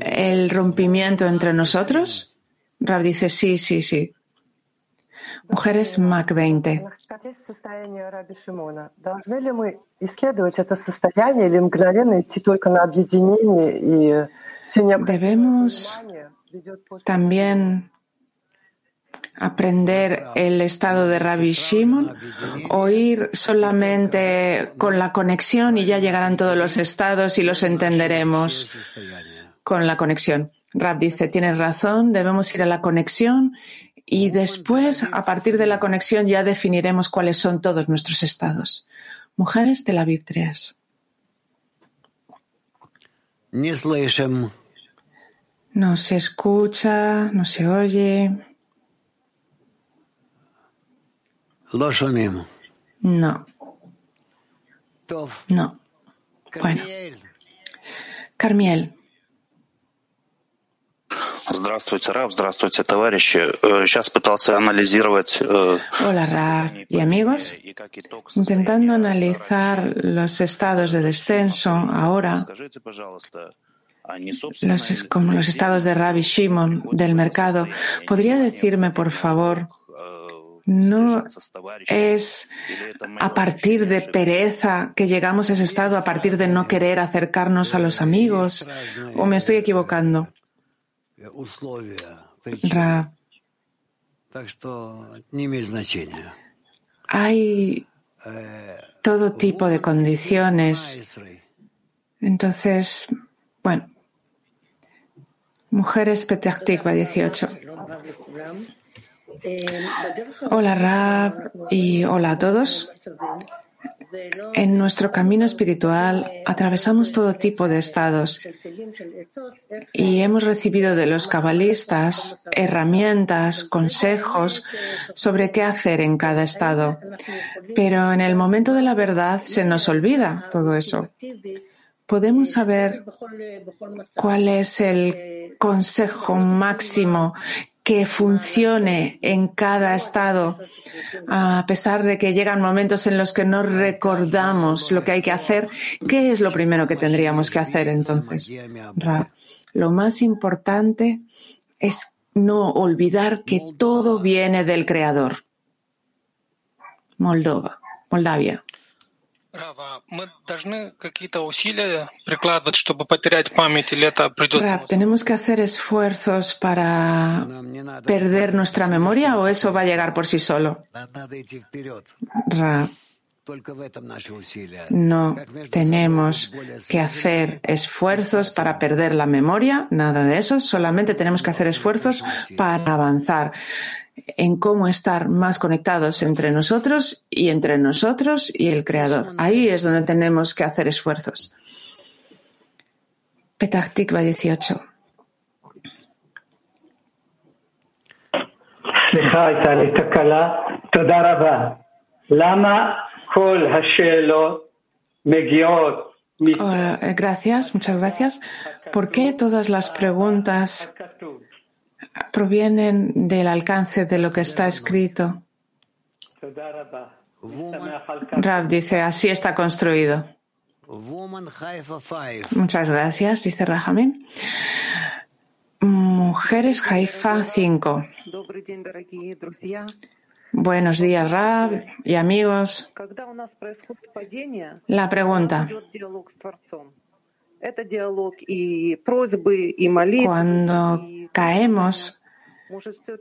el 0.00 0.50
rompimiento 0.50 1.26
entre 1.26 1.52
nosotros? 1.52 2.34
Rab 2.78 3.02
dice, 3.02 3.28
sí, 3.28 3.58
sí, 3.58 3.82
sí. 3.82 4.12
Mujeres 5.48 5.98
Mac 5.98 6.32
20. 6.32 6.84
Debemos 14.74 16.00
también 17.04 17.90
aprender 19.38 20.24
el 20.34 20.60
estado 20.60 21.08
de 21.08 21.18
Rabbi 21.18 21.52
Shimon 21.52 22.16
o 22.70 22.88
ir 22.88 23.30
solamente 23.32 24.72
con 24.78 24.98
la 24.98 25.12
conexión 25.12 25.76
y 25.76 25.84
ya 25.84 25.98
llegarán 25.98 26.36
todos 26.36 26.56
los 26.56 26.76
estados 26.78 27.38
y 27.38 27.42
los 27.42 27.62
entenderemos 27.62 28.70
con 29.62 29.86
la 29.86 29.96
conexión. 29.96 30.50
Rab 30.72 30.98
dice, 30.98 31.28
tienes 31.28 31.58
razón, 31.58 32.12
debemos 32.12 32.54
ir 32.54 32.62
a 32.62 32.66
la 32.66 32.80
conexión 32.80 33.56
y 34.06 34.30
después, 34.30 35.04
a 35.12 35.24
partir 35.24 35.58
de 35.58 35.66
la 35.66 35.80
conexión, 35.80 36.28
ya 36.28 36.44
definiremos 36.44 37.08
cuáles 37.08 37.38
son 37.38 37.60
todos 37.60 37.88
nuestros 37.88 38.22
estados. 38.22 38.86
Mujeres 39.36 39.84
de 39.84 39.92
la 39.92 40.06
3. 40.06 40.76
No 45.72 45.96
se 45.96 46.16
escucha, 46.16 47.30
no 47.32 47.46
se 47.46 47.66
oye. 47.66 48.30
No. 53.00 53.46
No. 55.48 55.78
Bueno. 56.60 56.82
Carmiel. 58.36 58.95
Здравствуйте, 61.49 62.11
Раб, 62.11 62.31
здравствуйте, 62.31 62.83
товарищи. 62.83 63.39
Сейчас 63.85 64.09
пытался 64.09 64.57
анализировать... 64.57 65.41
Hola, 65.41 66.25
Rab 66.25 66.85
y 66.89 66.99
amigos. 66.99 67.53
Intentando 68.35 68.93
analizar 68.93 69.93
los 70.03 70.41
estados 70.41 70.91
de 70.91 71.01
descenso 71.01 71.71
ahora, 71.71 72.45
los, 74.61 75.03
como 75.09 75.33
los 75.33 75.47
estados 75.47 75.83
de 75.83 75.93
Rabbi 75.93 76.21
Shimon 76.21 76.83
del 76.91 77.15
mercado, 77.15 77.67
¿podría 78.07 78.37
decirme, 78.37 78.91
por 78.91 79.11
favor, 79.11 79.67
no 80.65 81.23
es 81.87 82.49
a 83.19 83.33
partir 83.33 83.87
de 83.87 84.01
pereza 84.01 84.93
que 84.95 85.07
llegamos 85.07 85.49
a 85.49 85.53
ese 85.53 85.63
estado, 85.63 85.97
a 85.97 86.03
partir 86.03 86.37
de 86.37 86.47
no 86.47 86.67
querer 86.67 86.99
acercarnos 86.99 87.75
a 87.75 87.79
los 87.79 88.01
amigos? 88.01 88.67
¿O 89.15 89.25
me 89.25 89.37
estoy 89.37 89.57
equivocando? 89.57 90.29
Ra. 92.70 93.12
Hay 97.08 97.86
todo 99.02 99.32
tipo 99.32 99.68
de 99.68 99.80
condiciones. 99.80 101.16
Entonces, 102.20 103.06
bueno, 103.62 103.88
mujeres 105.70 106.24
Petah 106.24 106.58
Tikva 106.60 106.92
18. 106.92 107.48
Hola 110.50 110.74
Rab 110.74 111.52
y 111.70 112.04
hola 112.04 112.32
a 112.32 112.38
todos. 112.38 112.90
En 114.54 114.78
nuestro 114.78 115.12
camino 115.12 115.44
espiritual 115.44 116.30
atravesamos 116.44 117.12
todo 117.12 117.34
tipo 117.34 117.68
de 117.68 117.78
estados 117.78 118.40
y 119.92 120.20
hemos 120.20 120.42
recibido 120.42 120.96
de 120.96 121.06
los 121.06 121.26
cabalistas 121.26 122.40
herramientas, 122.52 123.64
consejos 123.64 124.64
sobre 125.14 125.50
qué 125.50 125.62
hacer 125.62 126.00
en 126.00 126.18
cada 126.18 126.42
estado. 126.42 126.98
Pero 127.74 128.12
en 128.12 128.20
el 128.20 128.34
momento 128.34 128.74
de 128.74 128.82
la 128.82 128.94
verdad 128.94 129.42
se 129.42 129.64
nos 129.64 129.88
olvida 129.88 130.48
todo 130.52 130.74
eso. 130.74 131.10
¿Podemos 132.06 132.52
saber 132.52 133.02
cuál 134.14 134.48
es 134.48 134.80
el 134.80 135.56
consejo 135.58 136.36
máximo 136.36 137.34
que 137.86 138.04
funcione 138.04 139.20
en 139.22 139.46
cada 139.46 139.94
estado, 139.94 140.58
a 141.28 141.64
pesar 141.68 142.02
de 142.02 142.18
que 142.18 142.34
llegan 142.34 142.60
momentos 142.60 143.06
en 143.06 143.16
los 143.16 143.32
que 143.32 143.44
no 143.44 143.62
recordamos 143.62 144.90
lo 144.90 145.04
que 145.04 145.12
hay 145.12 145.22
que 145.22 145.30
hacer, 145.30 145.68
¿qué 146.08 146.32
es 146.32 146.40
lo 146.40 146.50
primero 146.50 146.88
que 146.88 146.96
tendríamos 146.96 147.48
que 147.48 147.60
hacer 147.60 147.86
entonces? 147.86 148.50
Lo 149.72 149.92
más 149.92 150.20
importante 150.20 151.20
es 151.78 152.16
no 152.34 152.72
olvidar 152.72 153.44
que 153.44 153.60
todo 153.78 154.18
viene 154.18 154.64
del 154.64 154.84
Creador. 154.84 155.44
Moldova, 157.18 157.78
Moldavia. 158.10 158.64
Рава, 159.55 160.01
мы 160.07 160.29
должны 160.47 160.91
какие-то 160.97 161.41
усилия 161.41 162.09
прикладывать, 162.25 162.75
чтобы 162.77 163.03
потерять 163.03 163.51
память, 163.51 163.91
или 163.91 164.07
это 164.07 164.29
придется... 164.29 164.77
Rab, 164.77 164.87
¿tenemos 164.87 165.25
que 165.25 165.33
hacer 165.33 165.59
esfuerzos 165.59 166.53
para 166.53 167.47
perder 168.05 168.53
nuestra 168.53 168.87
memoria 168.87 169.37
o 169.37 169.47
eso 169.47 169.73
va 169.73 169.81
a 169.81 169.85
llegar 169.85 170.13
por 170.13 170.25
sí 170.25 170.39
solo? 170.39 170.85
Rab, 172.47 172.89
no 174.89 175.35
tenemos 175.69 176.53
que 176.87 176.99
hacer 176.99 177.59
esfuerzos 177.63 178.51
para 178.51 178.79
perder 178.79 179.15
la 179.15 179.25
memoria, 179.25 179.87
nada 179.89 180.23
de 180.23 180.37
eso, 180.37 180.61
solamente 180.61 181.15
tenemos 181.15 181.41
que 181.43 181.49
hacer 181.49 181.67
esfuerzos 181.67 182.23
para 182.55 182.93
avanzar 182.93 183.51
en 184.36 184.58
cómo 184.58 184.88
estar 184.88 185.28
más 185.28 185.58
conectados 185.58 186.22
entre 186.22 186.50
nosotros 186.50 187.26
y 187.30 187.50
entre 187.50 187.78
nosotros 187.78 188.52
y 188.54 188.68
el 188.70 188.84
Creador. 188.84 189.28
Ahí 189.38 189.68
es 189.68 189.82
donde 189.82 190.02
tenemos 190.02 190.54
que 190.54 190.64
hacer 190.64 190.88
esfuerzos. 190.88 191.54
Petah 193.58 193.88
Tikva 193.92 194.20
18. 194.20 194.82
Hola, 206.58 206.98
eh, 207.00 207.14
gracias, 207.16 207.74
muchas 207.74 207.96
gracias. 207.96 208.40
¿Por 208.92 209.10
qué 209.10 209.32
todas 209.32 209.68
las 209.68 209.90
preguntas 209.90 210.92
provienen 212.32 213.28
del 213.28 213.46
alcance 213.46 214.04
de 214.06 214.18
lo 214.18 214.32
que 214.32 214.42
está 214.42 214.66
escrito. 214.68 215.42
Rab 218.32 218.68
dice, 218.68 219.00
así 219.00 219.28
está 219.28 219.54
construido. 219.54 220.26
Muchas 222.54 222.90
gracias, 222.90 223.42
dice 223.42 223.64
Rajamin. 223.64 224.26
Mujeres 225.80 226.90
Haifa 226.90 227.44
5. 227.44 228.02
Buenos 230.52 230.98
días, 230.98 231.30
Rab 231.30 231.84
y 232.04 232.14
amigos. 232.14 232.92
La 234.86 235.08
pregunta. 235.08 235.68
Cuando 240.26 241.02
caemos, 241.32 242.20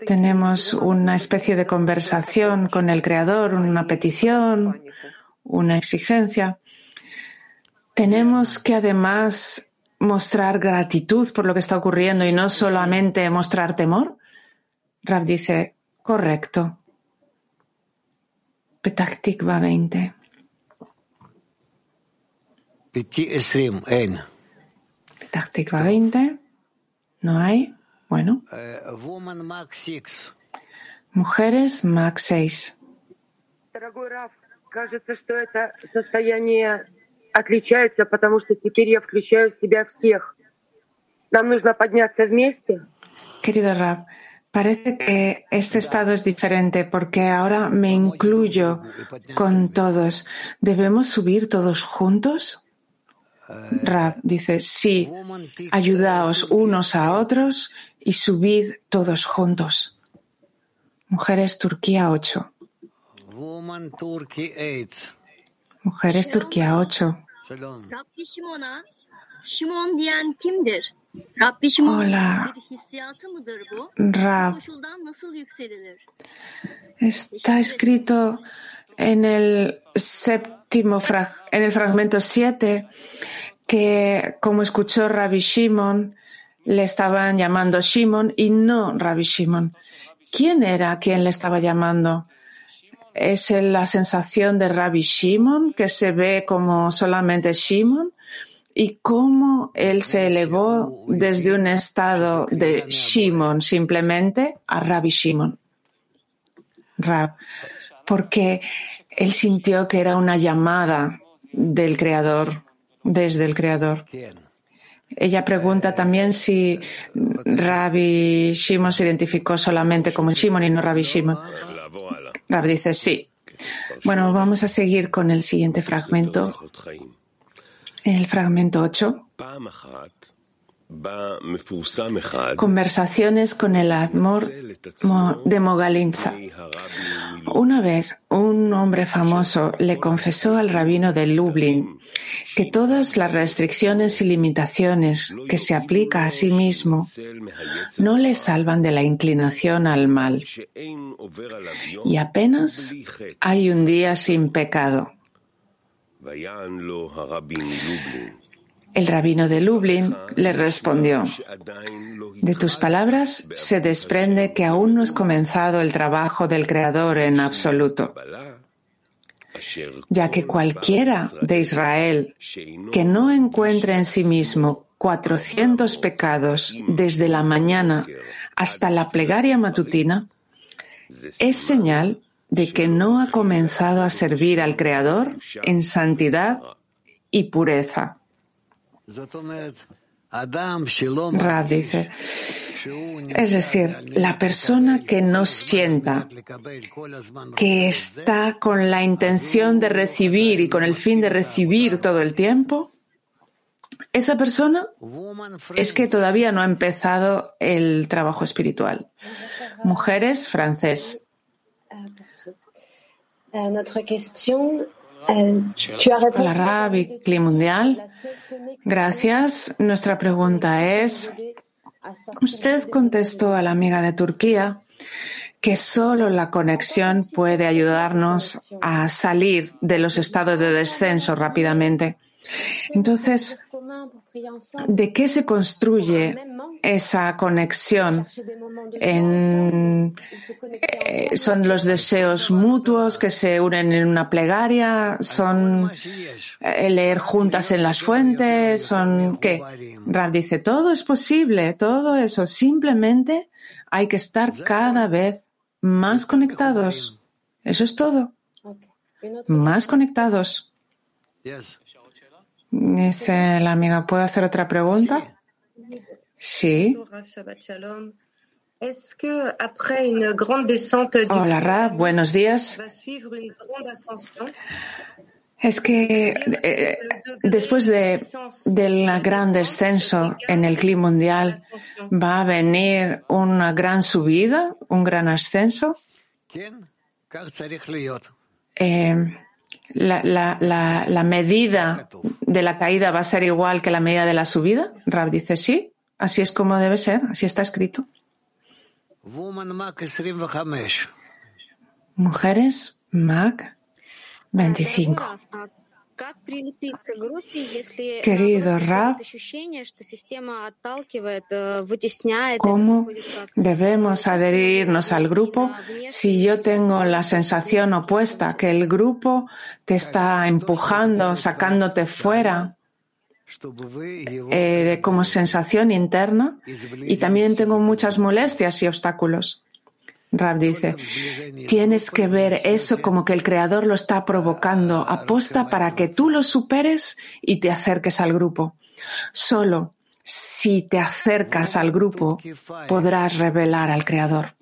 tenemos 0.06 0.74
una 0.74 1.16
especie 1.16 1.56
de 1.56 1.66
conversación 1.66 2.68
con 2.68 2.90
el 2.90 3.02
Creador, 3.02 3.54
una 3.54 3.88
petición, 3.88 4.84
una 5.44 5.78
exigencia. 5.78 6.60
Tenemos 7.94 8.60
que 8.60 8.76
además 8.76 9.72
mostrar 10.00 10.60
gratitud 10.60 11.32
por 11.32 11.46
lo 11.46 11.54
que 11.54 11.60
está 11.60 11.78
ocurriendo 11.78 12.26
y 12.26 12.32
no 12.32 12.50
solamente 12.50 13.30
mostrar 13.30 13.76
temor. 13.76 14.18
Rab 15.04 15.24
dice, 15.24 15.76
correcto. 16.02 16.80
Petah 18.82 19.16
Tikva 19.22 19.60
20. 19.60 20.14
Petah 25.19 25.47
Tikva 25.53 25.83
20. 25.83 26.39
No 27.23 27.39
hay. 27.39 27.75
Bueno. 28.09 28.43
Mujeres 31.13 31.85
Max 31.85 32.25
6. 32.25 32.77
Дорогой 33.73 34.09
Раф, 34.09 34.33
кажется, 34.71 35.15
что 35.15 35.35
это 35.35 35.73
состояние 35.93 36.87
отличается, 37.33 38.05
потому 38.05 38.41
что 38.41 38.55
теперь 38.57 38.89
я 38.89 39.01
включаю 39.01 39.53
в 39.53 39.61
себя 39.61 39.85
всех. 39.85 40.37
Нам 41.31 41.47
нужно 41.47 41.75
подняться 41.75 42.27
вместе. 42.27 42.87
Querido 43.43 43.73
Rab, 43.75 44.07
parece 44.51 44.99
que 44.99 45.47
este 45.51 45.79
estado 45.79 46.13
es 46.13 46.25
diferente 46.25 46.85
porque 46.85 47.29
ahora 47.29 47.69
me 47.69 47.93
incluyo 47.93 48.83
con 49.35 49.73
todos. 49.73 50.27
¿Debemos 50.61 51.09
subir 51.09 51.49
todos 51.49 51.85
juntos? 51.85 52.64
Rab 53.48 54.16
dice, 54.24 54.60
sí, 54.60 55.10
ayudaos 55.72 56.44
unos 56.50 56.96
a 56.96 57.14
otros 57.14 57.72
y 58.00 58.14
subid 58.14 58.72
todos 58.90 59.26
juntos. 59.26 60.00
Mujeres 61.10 61.60
Turquía 61.60 62.10
8. 62.10 62.52
Mujeres 65.84 66.32
Turquía 66.32 66.78
8. 66.78 67.18
Rabbi 67.90 68.26
Şimon'a 68.26 68.84
Şimon 69.44 69.98
diyen 69.98 70.34
kimdir? 70.34 70.96
Rabbi 71.38 71.70
Şimon'un 71.70 72.06
Hola. 72.06 72.54
Rab. 73.96 74.58
Está 77.00 77.60
escrito 77.60 78.40
en 78.98 79.26
el 79.26 79.80
séptimo 79.96 81.02
en 81.52 81.64
el 81.64 81.72
fragmento 81.72 82.20
7 82.20 82.88
que 83.66 84.36
como 84.42 84.62
escuchó 84.62 85.08
Rabbi 85.08 85.40
Shimon 85.40 86.16
le 86.66 86.84
estaban 86.84 87.38
llamando 87.38 87.80
Shimon 87.80 88.34
y 88.36 88.50
no 88.50 88.98
Rabbi 88.98 89.24
Shimon. 89.24 89.76
¿Quién 90.32 90.64
era 90.64 91.00
quien 91.00 91.24
le 91.24 91.30
estaba 91.30 91.60
llamando? 91.60 92.28
¿Es 93.14 93.52
la 93.52 93.86
sensación 93.86 94.60
de 94.60 94.68
Rabbi 94.68 95.02
Shimon 95.02 95.74
que 95.74 95.88
se 95.88 96.12
ve 96.12 96.44
como 96.46 96.92
solamente 96.92 97.54
Shimon? 97.54 98.12
¿Y 98.74 99.00
cómo 99.02 99.72
él 99.74 100.04
se 100.04 100.28
elevó 100.28 101.06
desde 101.08 101.54
un 101.54 101.68
estado 101.68 102.48
de 102.52 102.84
Shimon 102.90 103.62
simplemente 103.62 104.58
a 104.68 104.82
Rabbi 104.82 105.10
Shimon? 105.10 105.58
Rab, 106.98 107.36
porque 108.06 108.62
él 109.10 109.34
sintió 109.34 109.88
que 109.88 110.00
era 110.00 110.18
una 110.18 110.38
llamada 110.38 111.22
del 111.52 111.98
Creador, 111.98 112.64
desde 113.04 113.46
el 113.46 113.56
Creador. 113.56 114.06
Ella 115.16 115.46
pregunta 115.46 115.96
también 115.96 116.34
si 116.34 116.80
Rabbi 117.14 118.54
Shimon 118.54 118.92
se 118.92 119.06
identificó 119.06 119.58
solamente 119.58 120.12
como 120.12 120.32
Shimon 120.32 120.64
y 120.64 120.70
no 120.70 120.82
Rabbi 120.82 121.04
Shimon. 121.04 121.38
Rab 122.50 122.66
dice 122.66 122.94
sí. 122.94 123.30
Bueno, 124.04 124.34
vamos 124.34 124.64
a 124.64 124.68
seguir 124.68 125.10
con 125.10 125.32
el 125.32 125.44
siguiente 125.44 125.82
fragmento, 125.82 126.54
el 128.04 128.28
fragmento 128.28 128.82
8. 128.82 129.28
Conversaciones 132.56 133.56
con 133.56 133.76
el 133.76 133.92
amor 133.92 134.52
mo- 135.04 135.42
de 135.46 135.60
Mogalinza. 135.60 136.34
Una 137.54 137.82
vez 137.82 138.18
un 138.30 138.74
hombre 138.74 139.06
famoso 139.06 139.72
le 139.78 139.98
confesó 139.98 140.58
al 140.58 140.70
rabino 140.70 141.14
de 141.14 141.28
Lublin 141.28 142.00
que 142.56 142.66
todas 142.66 143.18
las 143.18 143.32
restricciones 143.32 144.20
y 144.22 144.26
limitaciones 144.26 145.34
que 145.48 145.58
se 145.58 145.76
aplica 145.76 146.26
a 146.26 146.32
sí 146.32 146.50
mismo 146.52 147.06
no 147.98 148.18
le 148.18 148.34
salvan 148.34 148.82
de 148.82 148.92
la 148.92 149.04
inclinación 149.04 149.86
al 149.88 150.08
mal. 150.08 150.44
Y 152.06 152.18
apenas 152.18 152.94
hay 153.40 153.70
un 153.70 153.86
día 153.86 154.16
sin 154.16 154.50
pecado. 154.52 155.12
El 158.96 159.08
rabino 159.08 159.50
de 159.50 159.60
Lublin 159.62 160.16
le 160.36 160.54
respondió, 160.54 161.26
de 162.42 162.56
tus 162.56 162.78
palabras 162.78 163.48
se 163.54 163.82
desprende 163.82 164.54
que 164.54 164.64
aún 164.64 164.96
no 164.96 165.02
has 165.02 165.12
comenzado 165.12 165.82
el 165.82 165.92
trabajo 165.92 166.48
del 166.48 166.66
Creador 166.66 167.18
en 167.18 167.42
absoluto, 167.42 168.16
ya 170.10 170.32
que 170.32 170.46
cualquiera 170.46 171.30
de 171.42 171.60
Israel 171.60 172.36
que 172.92 173.04
no 173.04 173.32
encuentre 173.32 173.96
en 173.96 174.06
sí 174.06 174.24
mismo 174.24 174.86
400 174.98 175.98
pecados 175.98 176.74
desde 176.88 177.28
la 177.28 177.44
mañana 177.44 178.08
hasta 178.56 178.90
la 178.90 179.10
plegaria 179.10 179.58
matutina, 179.58 180.30
es 181.40 181.58
señal 181.58 182.22
de 182.50 182.72
que 182.72 182.88
no 182.88 183.20
ha 183.20 183.28
comenzado 183.28 184.04
a 184.04 184.10
servir 184.10 184.62
al 184.62 184.78
Creador 184.78 185.36
en 185.64 185.84
santidad 185.84 186.62
y 187.30 187.46
pureza. 187.46 188.20
Rab 191.34 191.68
dice, 191.68 192.10
es 193.30 193.52
decir, 193.52 193.98
la 194.18 194.38
persona 194.38 195.04
que 195.04 195.22
no 195.22 195.46
sienta 195.46 196.28
que 197.56 197.88
está 197.88 198.58
con 198.60 198.90
la 198.92 199.04
intención 199.04 199.80
de 199.80 199.90
recibir 199.90 200.60
y 200.60 200.70
con 200.70 200.84
el 200.84 200.96
fin 200.96 201.22
de 201.22 201.30
recibir 201.30 202.02
todo 202.02 202.22
el 202.22 202.34
tiempo, 202.34 202.92
esa 204.12 204.38
persona 204.38 204.88
es 205.76 205.94
que 205.94 206.08
todavía 206.08 206.52
no 206.52 206.62
ha 206.62 206.66
empezado 206.66 207.56
el 207.60 208.08
trabajo 208.08 208.44
espiritual. 208.44 209.10
Mujeres, 209.84 210.50
francés. 210.50 211.22
Hola, 215.28 216.54
Rabbi 216.54 217.40
Mundial. 217.40 218.06
Gracias. 218.84 219.76
Nuestra 219.80 220.18
pregunta 220.18 220.86
es, 221.02 221.32
usted 222.42 222.90
contestó 222.90 223.54
a 223.54 223.62
la 223.62 223.72
amiga 223.72 224.02
de 224.02 224.14
Turquía 224.14 224.82
que 225.62 225.76
solo 225.76 226.30
la 226.30 226.52
conexión 226.52 227.26
puede 227.34 227.66
ayudarnos 227.66 228.72
a 228.82 229.10
salir 229.10 229.74
de 229.82 229.98
los 229.98 230.18
estados 230.18 230.60
de 230.60 230.72
descenso 230.72 231.34
rápidamente. 231.34 232.18
Entonces, 232.94 233.60
¿de 234.88 235.14
qué 235.14 235.28
se 235.28 235.46
construye 235.46 236.36
esa 236.82 237.36
conexión? 237.38 238.28
Eh, 239.00 240.12
¿Son 241.36 241.68
los 241.68 241.84
deseos 241.84 242.52
mutuos 242.52 243.18
que 243.18 243.32
se 243.32 243.60
unen 243.60 243.92
en 243.92 244.08
una 244.08 244.30
plegaria? 244.30 245.18
¿Son 245.20 245.92
eh, 246.60 246.90
leer 246.90 247.20
juntas 247.20 247.72
en 247.72 247.84
las 247.84 248.02
fuentes? 248.02 248.86
¿Son 248.86 249.38
qué? 249.38 249.62
Rab 250.06 250.32
dice, 250.32 250.60
todo 250.60 250.92
es 250.92 251.04
posible, 251.04 251.74
todo 251.74 252.16
eso. 252.16 252.48
Simplemente 252.48 253.50
hay 253.92 254.08
que 254.08 254.18
estar 254.18 254.52
cada 254.64 255.08
vez 255.08 255.46
más 255.82 256.26
conectados. 256.26 257.20
Eso 257.64 257.84
es 257.84 257.96
todo. 257.96 258.34
Más 259.48 259.88
conectados. 259.88 260.74
Dice 262.78 263.62
la 263.62 263.72
amiga, 263.72 264.06
¿puedo 264.06 264.22
hacer 264.22 264.44
otra 264.44 264.68
pregunta? 264.68 265.40
Sí. 266.34 266.98
Hola, 271.30 271.60
Ra, 271.62 271.88
buenos 271.88 272.34
días. 272.34 272.82
Es 275.58 275.80
que 275.80 276.36
eh, 276.64 276.98
después 277.44 277.86
de, 277.86 278.22
del 278.66 279.22
gran 279.22 279.54
descenso 279.54 280.36
en 280.46 280.66
el 280.66 280.78
clima 280.78 281.04
mundial, 281.04 281.62
¿va 282.12 282.42
a 282.42 282.44
venir 282.44 283.24
una 283.30 283.72
gran 283.72 284.04
subida, 284.04 284.76
un 284.90 285.06
gran 285.06 285.30
ascenso? 285.30 285.98
Eh, 288.76 289.45
la, 289.90 290.22
la, 290.24 290.58
la, 290.60 291.06
la, 291.08 291.24
medida 291.24 292.10
de 292.42 292.62
la 292.62 292.78
caída 292.78 293.12
va 293.12 293.20
a 293.20 293.24
ser 293.24 293.44
igual 293.44 293.82
que 293.82 293.92
la 293.92 294.00
medida 294.00 294.26
de 294.26 294.34
la 294.34 294.46
subida? 294.46 294.94
Rab 295.06 295.30
dice 295.30 295.58
sí, 295.58 295.94
así 296.18 296.42
es 296.42 296.52
como 296.52 296.78
debe 296.78 296.98
ser, 296.98 297.22
así 297.30 297.46
está 297.46 297.62
escrito. 297.62 298.08
Mujeres, 302.16 303.00
Mac 303.12 303.76
25. 304.52 305.24
Querido 308.24 308.80
Rab, 308.80 309.18
¿cómo 312.58 313.08
debemos 313.56 314.28
adherirnos 314.28 315.12
al 315.12 315.28
grupo 315.28 315.72
si 316.10 316.42
yo 316.42 316.62
tengo 316.62 317.04
la 317.04 317.24
sensación 317.24 317.94
opuesta, 317.94 318.56
que 318.56 318.72
el 318.72 318.88
grupo 318.88 319.50
te 319.84 319.96
está 319.96 320.48
empujando, 320.48 321.36
sacándote 321.36 322.06
fuera? 322.06 322.78
Eh, 324.52 325.00
como 325.02 325.24
sensación 325.24 325.92
interna 325.92 326.60
y 326.66 327.18
también 327.18 327.56
tengo 327.56 327.78
muchas 327.80 328.18
molestias 328.18 328.82
y 328.82 328.88
obstáculos. 328.88 329.65
Rab 330.32 330.60
dice, 330.60 330.96
tienes 331.68 332.12
que 332.12 332.28
ver 332.28 332.62
eso 332.66 333.02
como 333.02 333.24
que 333.24 333.34
el 333.34 333.44
Creador 333.44 333.86
lo 333.86 333.96
está 333.96 334.26
provocando, 334.26 335.06
aposta 335.08 335.70
para 335.70 335.96
que 335.96 336.08
tú 336.08 336.30
lo 336.30 336.44
superes 336.44 337.18
y 337.42 337.60
te 337.60 337.72
acerques 337.72 338.20
al 338.20 338.34
grupo. 338.34 338.76
Solo 339.32 339.94
si 340.24 340.82
te 340.82 341.00
acercas 341.00 341.76
al 341.76 341.92
grupo 341.92 342.40
podrás 342.88 343.38
revelar 343.38 343.92
al 343.92 344.04
Creador. 344.04 344.56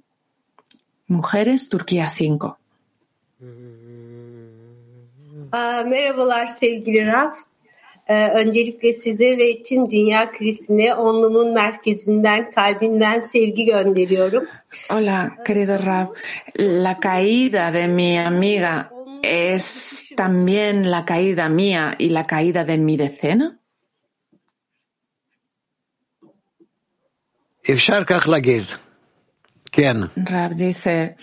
Mujeres, 1.08 1.70
Turquía 1.70 2.10
5. 2.10 2.60
merhabalar 5.86 6.48
sevgili 6.50 7.04
Raf. 7.04 7.53
Öncelikle 8.10 8.94
size 8.94 9.38
ve 9.38 9.64
tüm 9.64 9.92
dünya 9.92 10.32
krizine 10.32 10.94
onlumun 10.96 11.54
merkezinden, 11.54 12.52
kalbinden 12.52 13.22
sevgi 13.22 13.66
gönderiyorum. 13.66 14.48
Hola, 14.90 15.32
querido 15.46 15.78
Rab. 15.86 16.16
La 16.60 17.00
caída 17.00 17.72
de 17.74 17.88
mi 17.88 18.20
amiga 18.20 18.90
es 19.24 20.10
también 20.18 20.92
la 20.92 21.06
caída 21.06 21.50
mía 21.50 21.96
y 21.98 22.10
la 22.10 22.28
caída 22.28 22.66
de 22.66 22.78
mi 22.78 22.98
decena? 22.98 23.60
Rab 30.18 30.56
dice, 30.56 31.16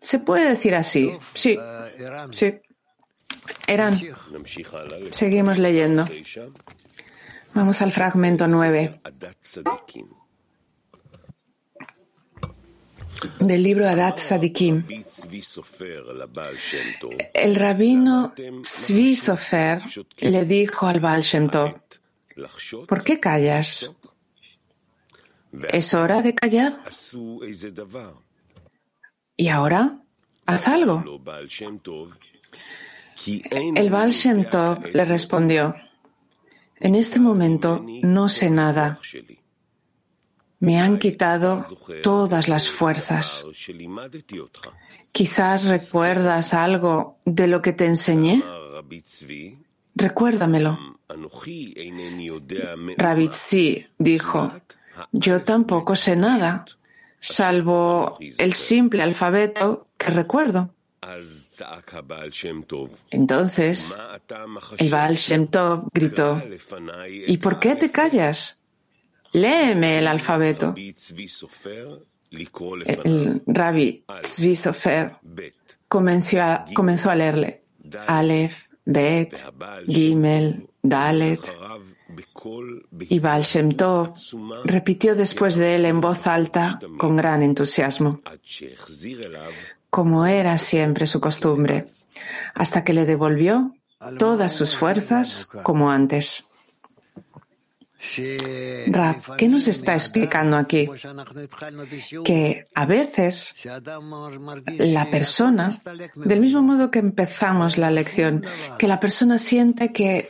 se 0.00 0.18
puede 0.20 0.50
decir 0.50 0.74
así, 0.74 1.10
sí, 1.34 1.58
sí. 2.30 2.60
Eran. 3.66 4.00
Seguimos 5.10 5.58
leyendo. 5.58 6.06
Vamos 7.54 7.82
al 7.82 7.92
fragmento 7.92 8.46
9 8.46 9.00
del 13.40 13.62
libro 13.62 13.88
Adat 13.88 14.18
Sadikim. 14.18 14.84
El 17.34 17.56
rabino 17.56 18.32
Zvi 18.64 19.16
Sofer 19.16 19.82
le 20.18 20.44
dijo 20.44 20.86
al 20.86 21.00
Baal 21.00 21.22
Shem 21.22 21.48
Tov, 21.48 21.80
¿por 22.86 23.04
qué 23.04 23.18
callas? 23.20 23.96
¿Es 25.70 25.94
hora 25.94 26.22
de 26.22 26.34
callar? 26.34 26.82
¿Y 29.36 29.48
ahora? 29.48 29.98
Haz 30.46 30.68
algo. 30.68 31.20
El 33.74 33.90
Baal 33.90 34.12
Shem 34.12 34.44
le 34.92 35.04
respondió, 35.04 35.74
en 36.78 36.94
este 36.94 37.18
momento 37.18 37.84
no 38.02 38.28
sé 38.28 38.50
nada. 38.50 38.98
Me 40.58 40.80
han 40.80 40.98
quitado 40.98 41.64
todas 42.02 42.48
las 42.48 42.68
fuerzas. 42.70 43.46
Quizás 45.12 45.64
recuerdas 45.64 46.54
algo 46.54 47.18
de 47.24 47.46
lo 47.46 47.62
que 47.62 47.72
te 47.72 47.86
enseñé. 47.86 48.42
Recuérdamelo. 49.94 50.78
Rabitzi 52.96 53.86
dijo, 53.98 54.52
yo 55.12 55.42
tampoco 55.42 55.94
sé 55.94 56.16
nada, 56.16 56.64
salvo 57.18 58.18
el 58.38 58.52
simple 58.52 59.02
alfabeto 59.02 59.88
que 59.96 60.10
recuerdo. 60.10 60.74
Entonces, 63.10 63.98
el 64.78 64.90
Baal 64.90 65.14
Shem 65.14 65.48
Tov 65.48 65.88
gritó, 65.92 66.42
¿y 67.26 67.36
por 67.38 67.58
qué 67.58 67.76
te 67.76 67.90
callas? 67.90 68.62
Léeme 69.32 69.98
el 69.98 70.06
alfabeto. 70.06 70.74
El 72.84 73.42
rabbi 73.46 74.04
Tzvi 74.22 74.56
Sofer 74.56 75.16
comenzó 75.88 76.42
a, 76.42 76.64
comenzó 76.74 77.10
a 77.10 77.14
leerle 77.14 77.64
Aleph, 78.06 78.64
Bet, 78.84 79.44
Gimel, 79.86 80.68
Dalet. 80.82 81.40
Y 83.00 83.18
Baal 83.18 83.42
Shem 83.42 83.72
Tov 83.72 84.14
repitió 84.64 85.14
después 85.14 85.56
de 85.56 85.74
él 85.76 85.84
en 85.86 86.00
voz 86.00 86.26
alta 86.26 86.78
con 86.98 87.16
gran 87.16 87.42
entusiasmo 87.42 88.20
como 89.96 90.26
era 90.26 90.58
siempre 90.58 91.06
su 91.06 91.22
costumbre, 91.22 91.86
hasta 92.52 92.84
que 92.84 92.92
le 92.92 93.06
devolvió 93.06 93.74
todas 94.18 94.52
sus 94.52 94.76
fuerzas 94.76 95.46
como 95.46 95.90
antes. 95.90 96.48
Rab, 98.88 99.36
¿qué 99.38 99.48
nos 99.48 99.68
está 99.68 99.94
explicando 99.94 100.58
aquí? 100.58 100.90
Que 102.26 102.66
a 102.74 102.84
veces 102.84 103.54
la 104.66 105.10
persona, 105.10 105.74
del 106.14 106.40
mismo 106.40 106.60
modo 106.60 106.90
que 106.90 106.98
empezamos 106.98 107.78
la 107.78 107.90
lección, 107.90 108.44
que 108.78 108.88
la 108.88 109.00
persona 109.00 109.38
siente 109.38 109.94
que, 109.94 110.28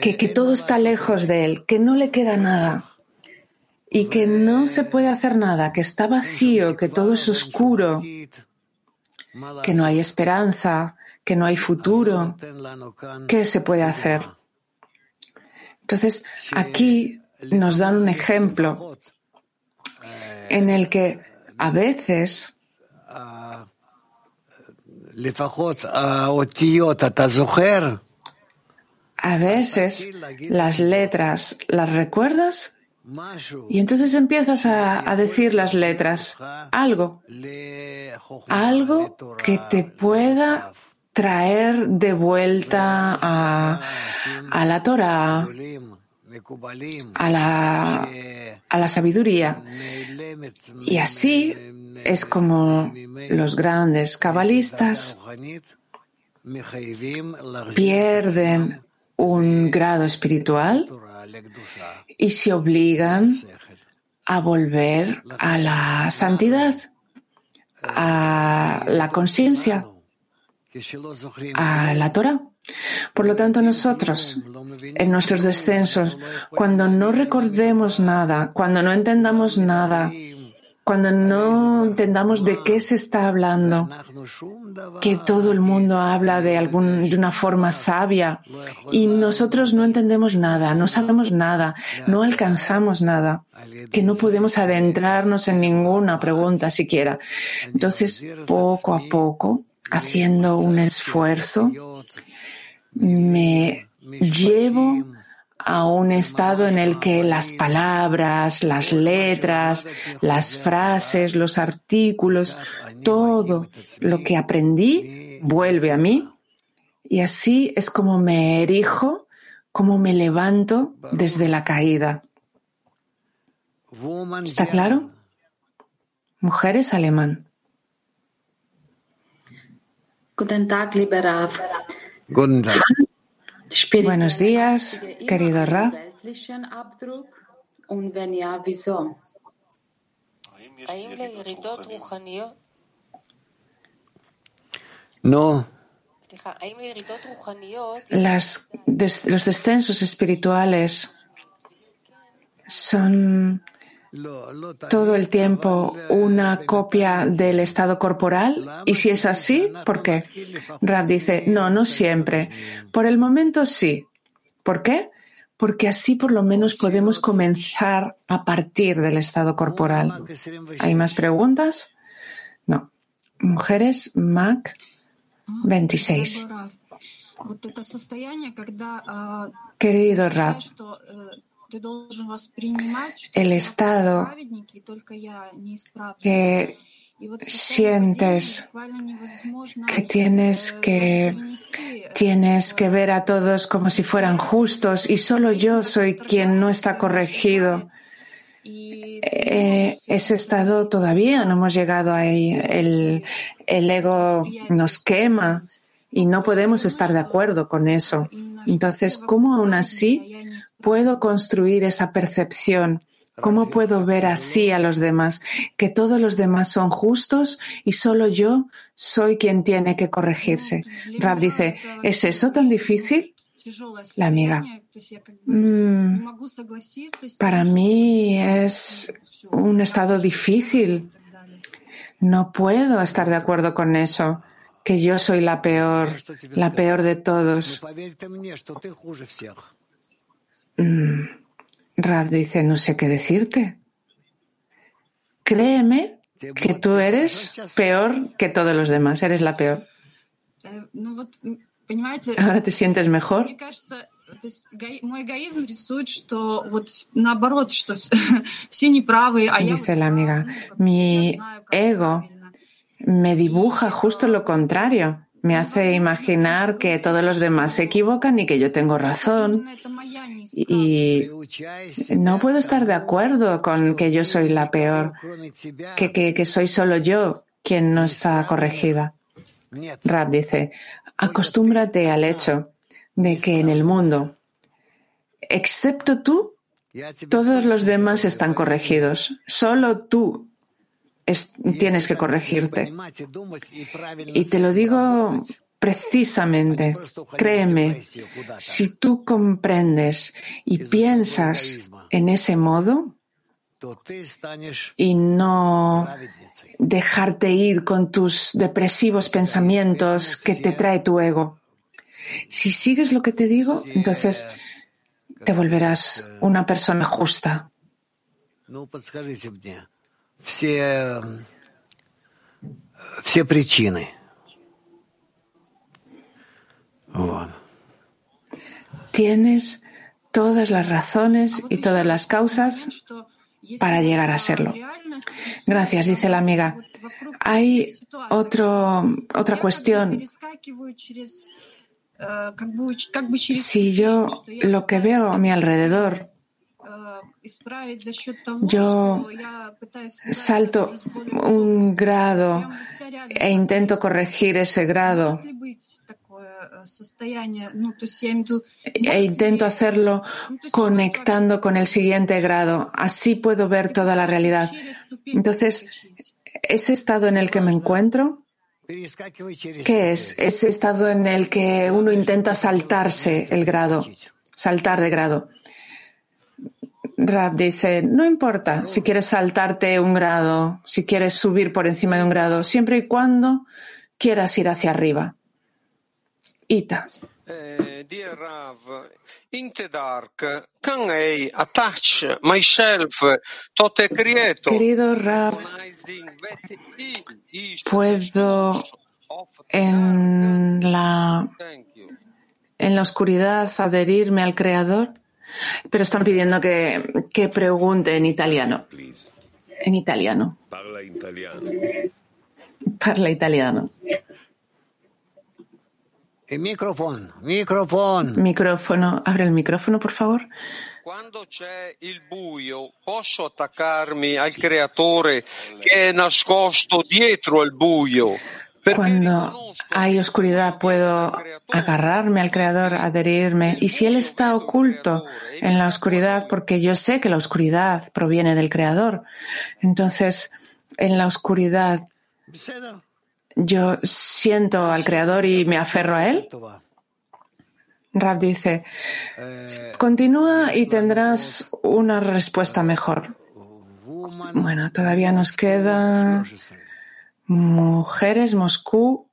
que, 0.00 0.16
que 0.16 0.28
todo 0.28 0.54
está 0.54 0.78
lejos 0.78 1.26
de 1.26 1.44
él, 1.44 1.66
que 1.66 1.78
no 1.78 1.94
le 1.94 2.10
queda 2.10 2.38
nada 2.38 2.94
y 3.90 4.06
que 4.06 4.26
no 4.26 4.66
se 4.66 4.84
puede 4.84 5.08
hacer 5.08 5.36
nada, 5.36 5.74
que 5.74 5.82
está 5.82 6.06
vacío, 6.06 6.74
que 6.78 6.88
todo 6.88 7.12
es 7.12 7.28
oscuro, 7.28 8.02
que 9.62 9.74
no 9.74 9.84
hay 9.84 9.98
esperanza, 9.98 10.96
que 11.24 11.36
no 11.36 11.46
hay 11.46 11.56
futuro. 11.56 12.36
¿Qué 13.26 13.44
se 13.44 13.60
puede 13.60 13.82
hacer? 13.82 14.22
Entonces, 15.82 16.24
aquí 16.52 17.22
nos 17.50 17.78
dan 17.78 17.96
un 17.96 18.08
ejemplo 18.08 18.98
en 20.48 20.70
el 20.70 20.88
que 20.88 21.20
a 21.58 21.70
veces 21.70 22.54
A 29.16 29.36
veces 29.38 30.08
las 30.40 30.78
letras 30.78 31.58
las 31.66 31.90
recuerdas 31.90 32.77
y 33.68 33.78
entonces 33.78 34.12
empiezas 34.14 34.66
a, 34.66 35.16
decir 35.16 35.54
las 35.54 35.72
letras, 35.72 36.36
algo, 36.70 37.22
algo 38.48 39.16
que 39.42 39.58
te 39.70 39.84
pueda 39.84 40.72
traer 41.14 41.88
de 41.88 42.12
vuelta 42.12 43.18
a, 43.20 44.64
la 44.66 44.82
Torah, 44.82 45.48
a 47.14 48.78
la 48.78 48.88
sabiduría. 48.88 49.62
Y 50.82 50.98
así 50.98 51.56
es 52.04 52.26
como 52.26 52.92
los 53.30 53.56
grandes 53.56 54.18
cabalistas 54.18 55.18
pierden 57.74 58.82
un 59.16 59.70
grado 59.70 60.04
espiritual 60.04 60.88
y 62.16 62.30
se 62.30 62.52
obligan 62.52 63.34
a 64.26 64.40
volver 64.40 65.22
a 65.38 65.58
la 65.58 66.10
santidad, 66.10 66.74
a 67.82 68.84
la 68.86 69.08
conciencia, 69.08 69.86
a 71.54 71.94
la 71.94 72.12
Torah. 72.12 72.40
Por 73.14 73.26
lo 73.26 73.34
tanto, 73.34 73.62
nosotros, 73.62 74.42
en 74.82 75.10
nuestros 75.10 75.42
descensos, 75.42 76.18
cuando 76.50 76.88
no 76.88 77.12
recordemos 77.12 78.00
nada, 78.00 78.50
cuando 78.52 78.82
no 78.82 78.92
entendamos 78.92 79.56
nada, 79.56 80.12
cuando 80.88 81.12
no 81.12 81.84
entendamos 81.84 82.46
de 82.46 82.60
qué 82.64 82.80
se 82.80 82.94
está 82.94 83.28
hablando, 83.28 83.90
que 85.02 85.18
todo 85.18 85.52
el 85.52 85.60
mundo 85.60 85.98
habla 85.98 86.40
de, 86.40 86.56
algún, 86.56 87.10
de 87.10 87.14
una 87.14 87.30
forma 87.30 87.72
sabia 87.72 88.40
y 88.90 89.06
nosotros 89.06 89.74
no 89.74 89.84
entendemos 89.84 90.34
nada, 90.34 90.72
no 90.72 90.88
sabemos 90.88 91.30
nada, 91.30 91.74
no 92.06 92.22
alcanzamos 92.22 93.02
nada, 93.02 93.44
que 93.92 94.02
no 94.02 94.14
podemos 94.14 94.56
adentrarnos 94.56 95.48
en 95.48 95.60
ninguna 95.60 96.18
pregunta 96.18 96.70
siquiera. 96.70 97.18
Entonces, 97.66 98.24
poco 98.46 98.94
a 98.94 99.00
poco, 99.10 99.64
haciendo 99.90 100.56
un 100.56 100.78
esfuerzo, 100.78 101.70
me 102.94 103.86
llevo 104.00 105.04
a 105.58 105.86
un 105.86 106.12
estado 106.12 106.68
en 106.68 106.78
el 106.78 106.98
que 106.98 107.22
las 107.24 107.52
palabras, 107.52 108.62
las 108.62 108.92
letras, 108.92 109.86
las 110.20 110.56
frases, 110.56 111.34
los 111.34 111.58
artículos, 111.58 112.56
todo 113.02 113.68
lo 114.00 114.22
que 114.22 114.36
aprendí 114.36 115.40
vuelve 115.42 115.92
a 115.92 115.96
mí 115.96 116.28
y 117.08 117.20
así 117.20 117.72
es 117.74 117.90
como 117.90 118.18
me 118.18 118.62
erijo, 118.62 119.26
como 119.72 119.98
me 119.98 120.12
levanto 120.12 120.94
desde 121.12 121.48
la 121.48 121.64
caída. 121.64 122.24
¿Está 124.44 124.66
claro? 124.66 125.10
Mujeres 126.40 126.92
alemán. 126.92 127.46
Guten 130.36 130.68
Tag, 130.68 130.94
lieber 130.94 131.24
Rav. 131.24 131.50
Guten 132.28 132.62
Tag. 132.62 132.82
Buenos 134.02 134.38
días, 134.38 135.02
querido 135.26 135.64
Ra. 135.66 135.92
No. 145.22 145.66
Las, 148.10 148.68
des, 148.86 149.24
los 149.26 149.44
descensos 149.44 150.02
espirituales 150.02 151.14
son 152.66 153.62
todo 154.90 155.14
el 155.14 155.28
tiempo 155.28 155.96
una 156.08 156.58
copia 156.58 157.26
del 157.26 157.60
estado 157.60 157.98
corporal? 157.98 158.82
Y 158.86 158.94
si 158.94 159.10
es 159.10 159.24
así, 159.26 159.70
¿por 159.84 160.02
qué? 160.02 160.24
Rab 160.80 161.06
dice, 161.06 161.44
no, 161.46 161.70
no 161.70 161.84
siempre. 161.84 162.50
Por 162.92 163.06
el 163.06 163.18
momento 163.18 163.66
sí. 163.66 164.06
¿Por 164.62 164.82
qué? 164.82 165.10
Porque 165.56 165.88
así 165.88 166.14
por 166.14 166.30
lo 166.30 166.42
menos 166.42 166.74
podemos 166.74 167.18
comenzar 167.18 168.16
a 168.28 168.44
partir 168.44 169.00
del 169.00 169.16
estado 169.16 169.56
corporal. 169.56 170.24
¿Hay 170.78 170.94
más 170.94 171.14
preguntas? 171.14 171.90
No. 172.66 172.90
Mujeres, 173.40 174.12
Mac 174.14 174.76
26. 175.64 176.46
Querido 179.78 180.28
Rab, 180.28 180.58
el 183.34 183.52
estado 183.52 184.30
que 186.20 186.76
sientes 187.40 188.68
que 189.86 190.02
tienes 190.02 190.72
que 190.72 191.36
tienes 192.14 192.74
que 192.74 192.88
ver 192.88 193.10
a 193.10 193.24
todos 193.24 193.66
como 193.66 193.90
si 193.90 194.02
fueran 194.02 194.38
justos 194.38 195.10
y 195.10 195.18
solo 195.18 195.52
yo 195.52 195.82
soy 195.82 196.16
quien 196.16 196.60
no 196.60 196.70
está 196.70 196.96
corregido. 196.96 197.88
Eh, 198.64 199.96
ese 200.06 200.34
estado 200.34 200.88
todavía 200.88 201.44
no 201.44 201.54
hemos 201.54 201.74
llegado 201.74 202.14
ahí. 202.14 202.52
El, 202.52 203.24
el 203.66 203.90
ego 203.90 204.44
nos 204.68 204.98
quema 204.98 205.64
y 206.10 206.24
no 206.24 206.42
podemos 206.42 206.84
estar 206.84 207.12
de 207.12 207.18
acuerdo 207.18 207.68
con 207.68 207.88
eso. 207.88 208.28
Entonces, 208.66 209.18
¿cómo 209.18 209.54
aún 209.54 209.74
así 209.74 210.38
puedo 210.80 211.20
construir 211.20 211.84
esa 211.84 212.12
percepción? 212.12 213.02
¿Cómo 213.40 213.70
puedo 213.70 214.04
ver 214.04 214.26
así 214.26 214.70
a 214.70 214.78
los 214.78 214.96
demás? 214.96 215.40
Que 215.76 215.88
todos 215.88 216.20
los 216.20 216.36
demás 216.36 216.70
son 216.72 216.90
justos 216.90 217.58
y 217.84 217.92
solo 217.92 218.26
yo 218.26 218.66
soy 218.94 219.36
quien 219.38 219.62
tiene 219.62 219.96
que 219.96 220.10
corregirse. 220.10 220.82
Rab 221.18 221.38
dice, 221.38 221.78
¿es 222.02 222.24
eso 222.24 222.50
tan 222.52 222.68
difícil? 222.68 223.34
La 224.16 224.26
amiga. 224.26 224.64
Mm, 225.44 226.26
para 227.38 227.64
mí 227.64 228.40
es 228.40 229.12
un 229.50 229.80
estado 229.80 230.18
difícil. 230.18 231.10
No 232.20 232.50
puedo 232.52 233.00
estar 233.00 233.28
de 233.28 233.36
acuerdo 233.36 233.74
con 233.74 233.94
eso 233.94 234.42
que 234.84 235.00
yo 235.00 235.18
soy 235.18 235.40
la 235.40 235.60
peor, 235.60 236.16
la 236.52 236.72
peor 236.72 237.02
de 237.02 237.14
todos. 237.14 237.82
Mm, 240.78 241.24
Rab 241.96 242.28
dice, 242.30 242.62
no 242.62 242.76
sé 242.76 242.96
qué 242.96 243.08
decirte. 243.08 243.78
Créeme 245.42 246.20
que 246.54 246.74
tú 246.74 246.98
eres 246.98 247.52
peor 247.74 248.36
que 248.36 248.48
todos 248.48 248.74
los 248.74 248.88
demás, 248.88 249.22
eres 249.22 249.40
la 249.40 249.56
peor. 249.56 249.82
Ahora 252.38 252.62
te 252.62 252.70
sientes 252.70 253.08
mejor. 253.08 253.48
Dice 259.76 259.96
la 259.96 260.06
amiga, 260.06 260.46
mi 260.76 261.38
ego 261.70 262.22
me 262.98 263.36
dibuja 263.36 263.90
justo 263.90 264.28
lo 264.28 264.44
contrario. 264.44 265.26
Me 265.42 265.56
hace 265.56 265.92
imaginar 265.92 266.78
que 266.78 266.98
todos 266.98 267.22
los 267.24 267.38
demás 267.40 267.72
se 267.72 267.84
equivocan 267.84 268.38
y 268.38 268.46
que 268.46 268.58
yo 268.58 268.72
tengo 268.72 268.98
razón. 268.98 269.64
Y 270.54 271.24
no 272.10 272.38
puedo 272.38 272.58
estar 272.58 272.86
de 272.86 272.94
acuerdo 272.94 273.62
con 273.62 273.94
que 273.94 274.10
yo 274.10 274.24
soy 274.24 274.48
la 274.48 274.70
peor, 274.70 275.12
que, 275.96 276.12
que, 276.12 276.34
que 276.34 276.44
soy 276.44 276.68
solo 276.68 276.96
yo 276.96 277.44
quien 277.62 277.94
no 277.94 278.04
está 278.04 278.46
corregida. 278.46 279.14
Rab 280.04 280.30
dice, 280.30 280.72
acostúmbrate 281.16 282.10
al 282.10 282.24
hecho 282.24 282.70
de 283.14 283.36
que 283.38 283.60
en 283.60 283.68
el 283.68 283.84
mundo, 283.84 284.36
excepto 285.40 286.22
tú, 286.22 286.54
todos 287.28 287.64
los 287.64 287.84
demás 287.84 288.24
están 288.24 288.54
corregidos. 288.54 289.38
Solo 289.46 289.98
tú 289.98 290.47
tienes 291.78 292.08
que 292.08 292.16
corregirte. 292.16 292.92
Y 294.26 294.44
te 294.44 294.58
lo 294.58 294.72
digo 294.72 295.44
precisamente, 295.78 296.96
créeme, 297.36 298.02
si 298.58 298.88
tú 298.88 299.24
comprendes 299.24 300.34
y 300.64 300.78
piensas 300.78 301.90
en 302.10 302.28
ese 302.28 302.56
modo 302.56 303.14
y 304.96 305.14
no 305.14 306.08
dejarte 306.78 307.50
ir 307.52 307.84
con 307.84 308.10
tus 308.10 308.50
depresivos 308.54 309.28
pensamientos 309.28 310.36
que 310.36 310.56
te 310.56 310.72
trae 310.72 310.98
tu 310.98 311.20
ego. 311.20 311.60
Si 312.48 312.72
sigues 312.72 313.12
lo 313.12 313.22
que 313.22 313.32
te 313.32 313.46
digo, 313.46 313.84
entonces 313.94 314.48
te 315.44 315.52
volverás 315.52 316.26
una 316.40 316.66
persona 316.66 317.04
justa 317.04 317.70
все, 320.39 321.21
все 323.23 323.45
причины. 323.45 324.09
Tienes 329.11 329.81
todas 330.31 330.71
las 330.71 330.89
razones 330.89 331.61
y 331.69 331.77
todas 331.77 332.05
las 332.05 332.25
causas 332.25 333.05
para 333.79 334.01
llegar 334.01 334.31
a 334.31 334.39
serlo. 334.39 334.73
Gracias, 335.67 336.07
dice 336.07 336.29
la 336.29 336.39
amiga. 336.39 336.77
Hay 337.39 337.87
otro, 338.29 339.03
otra 339.33 339.59
cuestión. 339.59 340.19
Si 343.55 343.93
yo 343.93 344.27
lo 344.63 344.87
que 344.87 344.99
veo 344.99 345.31
a 345.31 345.37
mi 345.37 345.51
alrededor, 345.51 346.31
yo 348.62 349.26
salto 350.10 350.94
un 351.44 351.94
grado 351.94 352.68
e 353.28 353.50
intento 353.50 353.98
corregir 353.98 354.56
ese 354.56 354.86
grado. 354.86 355.40
e 358.94 359.22
intento 359.22 359.64
hacerlo 359.64 360.22
conectando 360.70 361.60
con 361.60 361.76
el 361.76 361.86
siguiente 361.86 362.40
grado. 362.40 362.90
Así 362.94 363.34
puedo 363.34 363.68
ver 363.68 363.92
toda 363.92 364.14
la 364.14 364.26
realidad. 364.26 364.70
Entonces, 365.26 366.08
ese 366.62 366.92
estado 366.92 367.26
en 367.28 367.36
el 367.36 367.50
que 367.50 367.60
me 367.60 367.72
encuentro, 367.72 368.42
¿qué 368.86 370.12
es? 370.12 370.38
Ese 370.38 370.68
estado 370.68 371.08
en 371.08 371.26
el 371.26 371.48
que 371.48 371.90
uno 371.90 372.12
intenta 372.12 372.54
saltarse 372.54 373.48
el 373.50 373.64
grado, 373.64 374.06
saltar 374.54 375.00
de 375.00 375.10
grado. 375.10 375.48
Rab 377.20 377.56
dice, 377.56 378.00
no 378.02 378.24
importa 378.24 378.86
si 378.86 379.02
quieres 379.02 379.26
saltarte 379.26 379.98
un 379.98 380.14
grado, 380.14 380.80
si 380.84 381.04
quieres 381.04 381.34
subir 381.34 381.72
por 381.72 381.88
encima 381.88 382.16
de 382.16 382.22
un 382.22 382.30
grado, 382.30 382.62
siempre 382.62 382.98
y 382.98 383.08
cuando 383.08 383.66
quieras 384.16 384.56
ir 384.56 384.68
hacia 384.68 384.92
arriba. 384.92 385.34
Ita. 386.68 387.10
Dear 388.08 388.38
Rav, 388.38 388.78
in 389.50 389.72
the 389.72 389.88
dark, 389.88 390.66
can 390.80 391.10
I 391.10 391.50
attach 391.54 392.24
myself 392.42 393.20
to 393.74 393.92
the 393.96 394.08
Creator? 394.08 394.72
Querido 394.72 395.14
Rav, 395.14 395.58
puedo 397.84 398.84
en 399.68 400.92
la, 400.92 401.48
en 402.78 402.94
la 402.94 403.02
oscuridad 403.02 403.72
adherirme 403.78 404.42
al 404.42 404.54
Creador, 404.54 405.14
pero 405.90 406.02
están 406.02 406.24
pidiendo 406.24 406.60
que, 406.60 407.24
que 407.32 407.48
pregunte 407.48 408.16
en 408.16 408.26
italiano. 408.26 408.86
En 409.80 409.94
italiano. 409.94 410.56
Parla 410.68 411.02
italiano. 411.02 411.70
Parla 412.98 413.30
italiano. 413.30 413.90
Il 416.50 416.60
microfono, 416.60 417.34
microfono. 417.42 418.32
Micrófono. 418.42 419.22
Abre 419.24 419.44
el 419.44 419.50
micrófono, 419.50 419.98
por 419.98 420.12
favor. 420.12 420.46
Quando 421.02 421.44
c'è 421.46 421.94
il 422.00 422.22
buio, 422.26 422.92
posso 423.04 423.44
attaccarmi 423.44 424.36
al 424.36 424.52
creatore 424.52 425.44
che 425.78 426.08
è 426.08 426.12
nascosto 426.12 427.02
dietro 427.06 427.62
il 427.62 427.74
buio. 427.74 428.36
Cuando 428.94 429.74
hay 429.90 430.18
oscuridad 430.18 430.78
puedo 430.78 431.36
agarrarme 431.72 432.40
al 432.40 432.50
Creador, 432.50 432.94
adherirme. 432.94 433.76
Y 433.80 433.88
si 433.90 434.06
Él 434.06 434.16
está 434.16 434.54
oculto 434.54 435.24
en 435.60 435.78
la 435.78 435.86
oscuridad, 435.86 436.46
porque 436.48 436.80
yo 436.80 436.94
sé 436.94 437.20
que 437.20 437.28
la 437.28 437.36
oscuridad 437.36 438.10
proviene 438.12 438.54
del 438.54 438.70
Creador, 438.70 439.22
entonces 439.80 440.50
en 440.96 441.18
la 441.18 441.26
oscuridad 441.26 442.08
yo 443.56 443.98
siento 444.02 444.90
al 444.90 445.04
Creador 445.04 445.44
y 445.44 445.64
me 445.64 445.76
aferro 445.76 446.14
a 446.14 446.28
Él. 446.28 446.48
Rab 448.14 448.38
dice, 448.38 448.84
continúa 449.98 450.74
y 450.74 450.86
tendrás 450.86 451.68
una 451.82 452.20
respuesta 452.20 452.82
mejor. 452.82 453.36
Bueno, 454.54 454.90
todavía 454.92 455.30
nos 455.32 455.52
queda 455.52 456.44
Mujeres 457.47 458.53
Moscú 458.53 459.27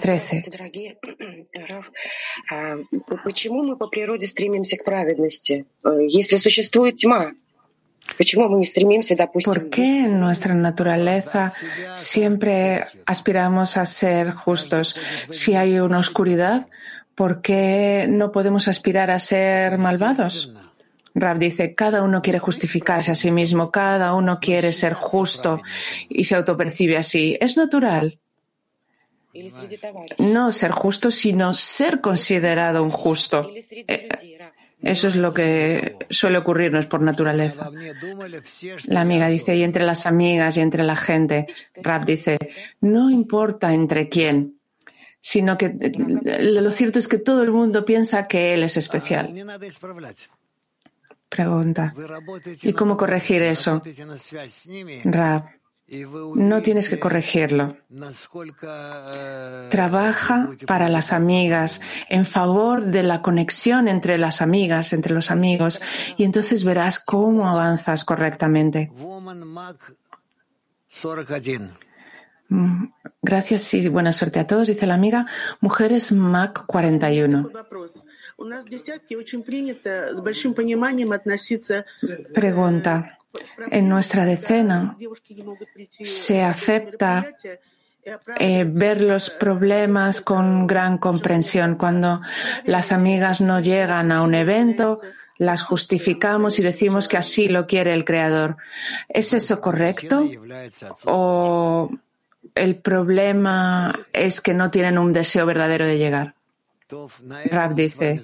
13. 0.00 0.50
дорогие 0.50 0.98
Раф, 1.54 1.92
а 2.50 2.76
почему 3.22 3.62
мы 3.62 3.76
по 3.76 3.86
природе 3.86 4.26
стремимся 4.26 4.76
к 4.76 4.84
праведности? 4.84 5.66
Если 6.08 6.38
существует 6.38 6.96
тьма, 6.96 7.32
почему 8.18 8.48
мы 8.48 8.58
не 8.58 8.64
стремимся, 8.64 9.14
допустим... 9.14 9.52
¿Por 9.52 9.70
qué 9.70 10.06
en 10.06 10.18
nuestra 10.18 10.54
naturaleza 10.54 11.52
siempre 11.94 12.86
aspiramos 13.04 13.76
a 13.76 13.86
ser 13.86 14.32
justos? 14.32 14.96
Si 15.30 15.54
hay 15.54 15.78
una 15.78 15.98
oscuridad, 15.98 16.66
¿por 17.14 17.40
qué 17.40 18.06
no 18.08 18.32
podemos 18.32 18.66
aspirar 18.66 19.10
a 19.10 19.20
ser 19.20 19.78
malvados? 19.78 20.52
Rab 21.13 21.37
dice, 21.37 21.75
cada 21.75 22.03
uno 22.03 22.21
quiere 22.21 22.39
justificarse 22.39 23.11
a 23.11 23.15
sí 23.15 23.31
mismo, 23.31 23.69
cada 23.71 24.13
uno 24.13 24.39
quiere 24.39 24.71
ser 24.73 24.93
justo 24.93 25.61
y 26.09 26.23
se 26.23 26.35
autopercibe 26.35 26.97
así. 26.97 27.37
Es 27.39 27.57
natural. 27.57 28.19
No 30.17 30.51
ser 30.51 30.71
justo, 30.71 31.11
sino 31.11 31.53
ser 31.53 32.01
considerado 32.01 32.83
un 32.83 32.91
justo. 32.91 33.51
Eh, 33.87 34.09
Eso 34.81 35.07
es 35.07 35.15
lo 35.15 35.31
que 35.31 35.95
suele 36.09 36.39
ocurrirnos 36.39 36.87
por 36.87 37.01
naturaleza. 37.01 37.69
La 38.85 39.01
amiga 39.01 39.27
dice, 39.27 39.55
y 39.55 39.63
entre 39.63 39.85
las 39.85 40.05
amigas 40.05 40.57
y 40.57 40.61
entre 40.61 40.83
la 40.83 40.95
gente, 40.95 41.47
Rab 41.75 42.05
dice, 42.05 42.39
no 42.81 43.11
importa 43.11 43.73
entre 43.73 44.09
quién, 44.09 44.59
sino 45.19 45.55
que 45.57 45.91
lo 46.39 46.71
cierto 46.71 46.97
es 46.97 47.07
que 47.07 47.19
todo 47.19 47.43
el 47.43 47.51
mundo 47.51 47.85
piensa 47.85 48.27
que 48.27 48.55
él 48.55 48.63
es 48.63 48.75
especial. 48.75 49.31
Pregunta. 51.31 51.93
¿Y 52.61 52.73
cómo 52.73 52.97
corregir 52.97 53.41
eso? 53.41 53.81
Rab, 55.05 55.45
no 56.35 56.61
tienes 56.61 56.89
que 56.89 56.99
corregirlo. 56.99 57.77
Trabaja 59.69 60.49
para 60.67 60.89
las 60.89 61.13
amigas, 61.13 61.79
en 62.09 62.25
favor 62.25 62.83
de 62.83 63.03
la 63.03 63.21
conexión 63.21 63.87
entre 63.87 64.17
las 64.17 64.41
amigas, 64.41 64.91
entre 64.91 65.13
los 65.13 65.31
amigos, 65.31 65.81
y 66.17 66.25
entonces 66.25 66.65
verás 66.65 66.99
cómo 66.99 67.47
avanzas 67.47 68.03
correctamente. 68.03 68.91
Mm, 72.49 72.85
Gracias 73.23 73.73
y 73.75 73.87
buena 73.87 74.13
suerte 74.13 74.39
a 74.39 74.47
todos, 74.47 74.67
dice 74.67 74.87
la 74.87 74.95
amiga. 74.95 75.27
Mujeres 75.59 76.11
MAC 76.11 76.65
41. 76.65 77.49
Pregunta. 82.33 83.17
En 83.69 83.87
nuestra 83.87 84.25
decena 84.25 84.97
se 86.03 86.43
acepta 86.43 87.25
eh, 88.39 88.65
ver 88.67 89.01
los 89.01 89.29
problemas 89.29 90.21
con 90.21 90.67
gran 90.67 90.97
comprensión. 90.97 91.75
Cuando 91.75 92.21
las 92.65 92.91
amigas 92.91 93.41
no 93.41 93.59
llegan 93.59 94.11
a 94.11 94.23
un 94.23 94.33
evento, 94.33 95.01
las 95.37 95.63
justificamos 95.63 96.59
y 96.59 96.63
decimos 96.63 97.07
que 97.07 97.17
así 97.17 97.47
lo 97.47 97.67
quiere 97.67 97.93
el 97.93 98.05
Creador. 98.05 98.57
¿Es 99.07 99.33
eso 99.33 99.61
correcto? 99.61 100.29
¿O 101.05 101.89
el 102.55 102.75
problema 102.75 103.93
es 104.13 104.41
que 104.41 104.53
no 104.53 104.71
tienen 104.71 104.97
un 104.97 105.13
deseo 105.13 105.45
verdadero 105.45 105.85
de 105.85 105.97
llegar? 105.97 106.35
Rab 107.45 107.75
dice, 107.75 108.21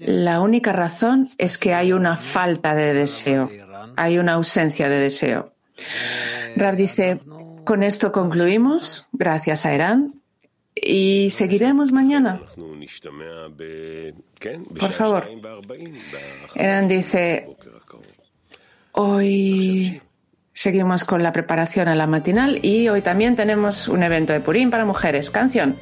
la 0.00 0.40
única 0.40 0.72
razón 0.72 1.28
es 1.38 1.58
que 1.58 1.74
hay 1.74 1.92
una 1.92 2.16
falta 2.16 2.74
de 2.74 2.94
deseo, 2.94 3.50
hay 3.96 4.18
una 4.18 4.34
ausencia 4.34 4.88
de 4.88 4.98
deseo. 4.98 5.52
Rab 6.56 6.76
dice, 6.76 7.20
con 7.64 7.82
esto 7.82 8.12
concluimos, 8.12 9.08
gracias 9.12 9.64
a 9.66 9.74
Irán, 9.74 10.20
y 10.74 11.30
seguiremos 11.30 11.92
mañana. 11.92 12.40
Por 14.78 14.92
favor. 14.92 15.28
Irán 16.54 16.88
dice, 16.88 17.56
hoy 18.92 20.02
seguimos 20.52 21.04
con 21.04 21.22
la 21.22 21.32
preparación 21.32 21.88
a 21.88 21.94
la 21.94 22.06
matinal 22.06 22.64
y 22.64 22.88
hoy 22.88 23.02
también 23.02 23.36
tenemos 23.36 23.88
un 23.88 24.02
evento 24.02 24.32
de 24.32 24.40
Purín 24.40 24.70
para 24.70 24.84
mujeres. 24.84 25.30
Canción. 25.30 25.76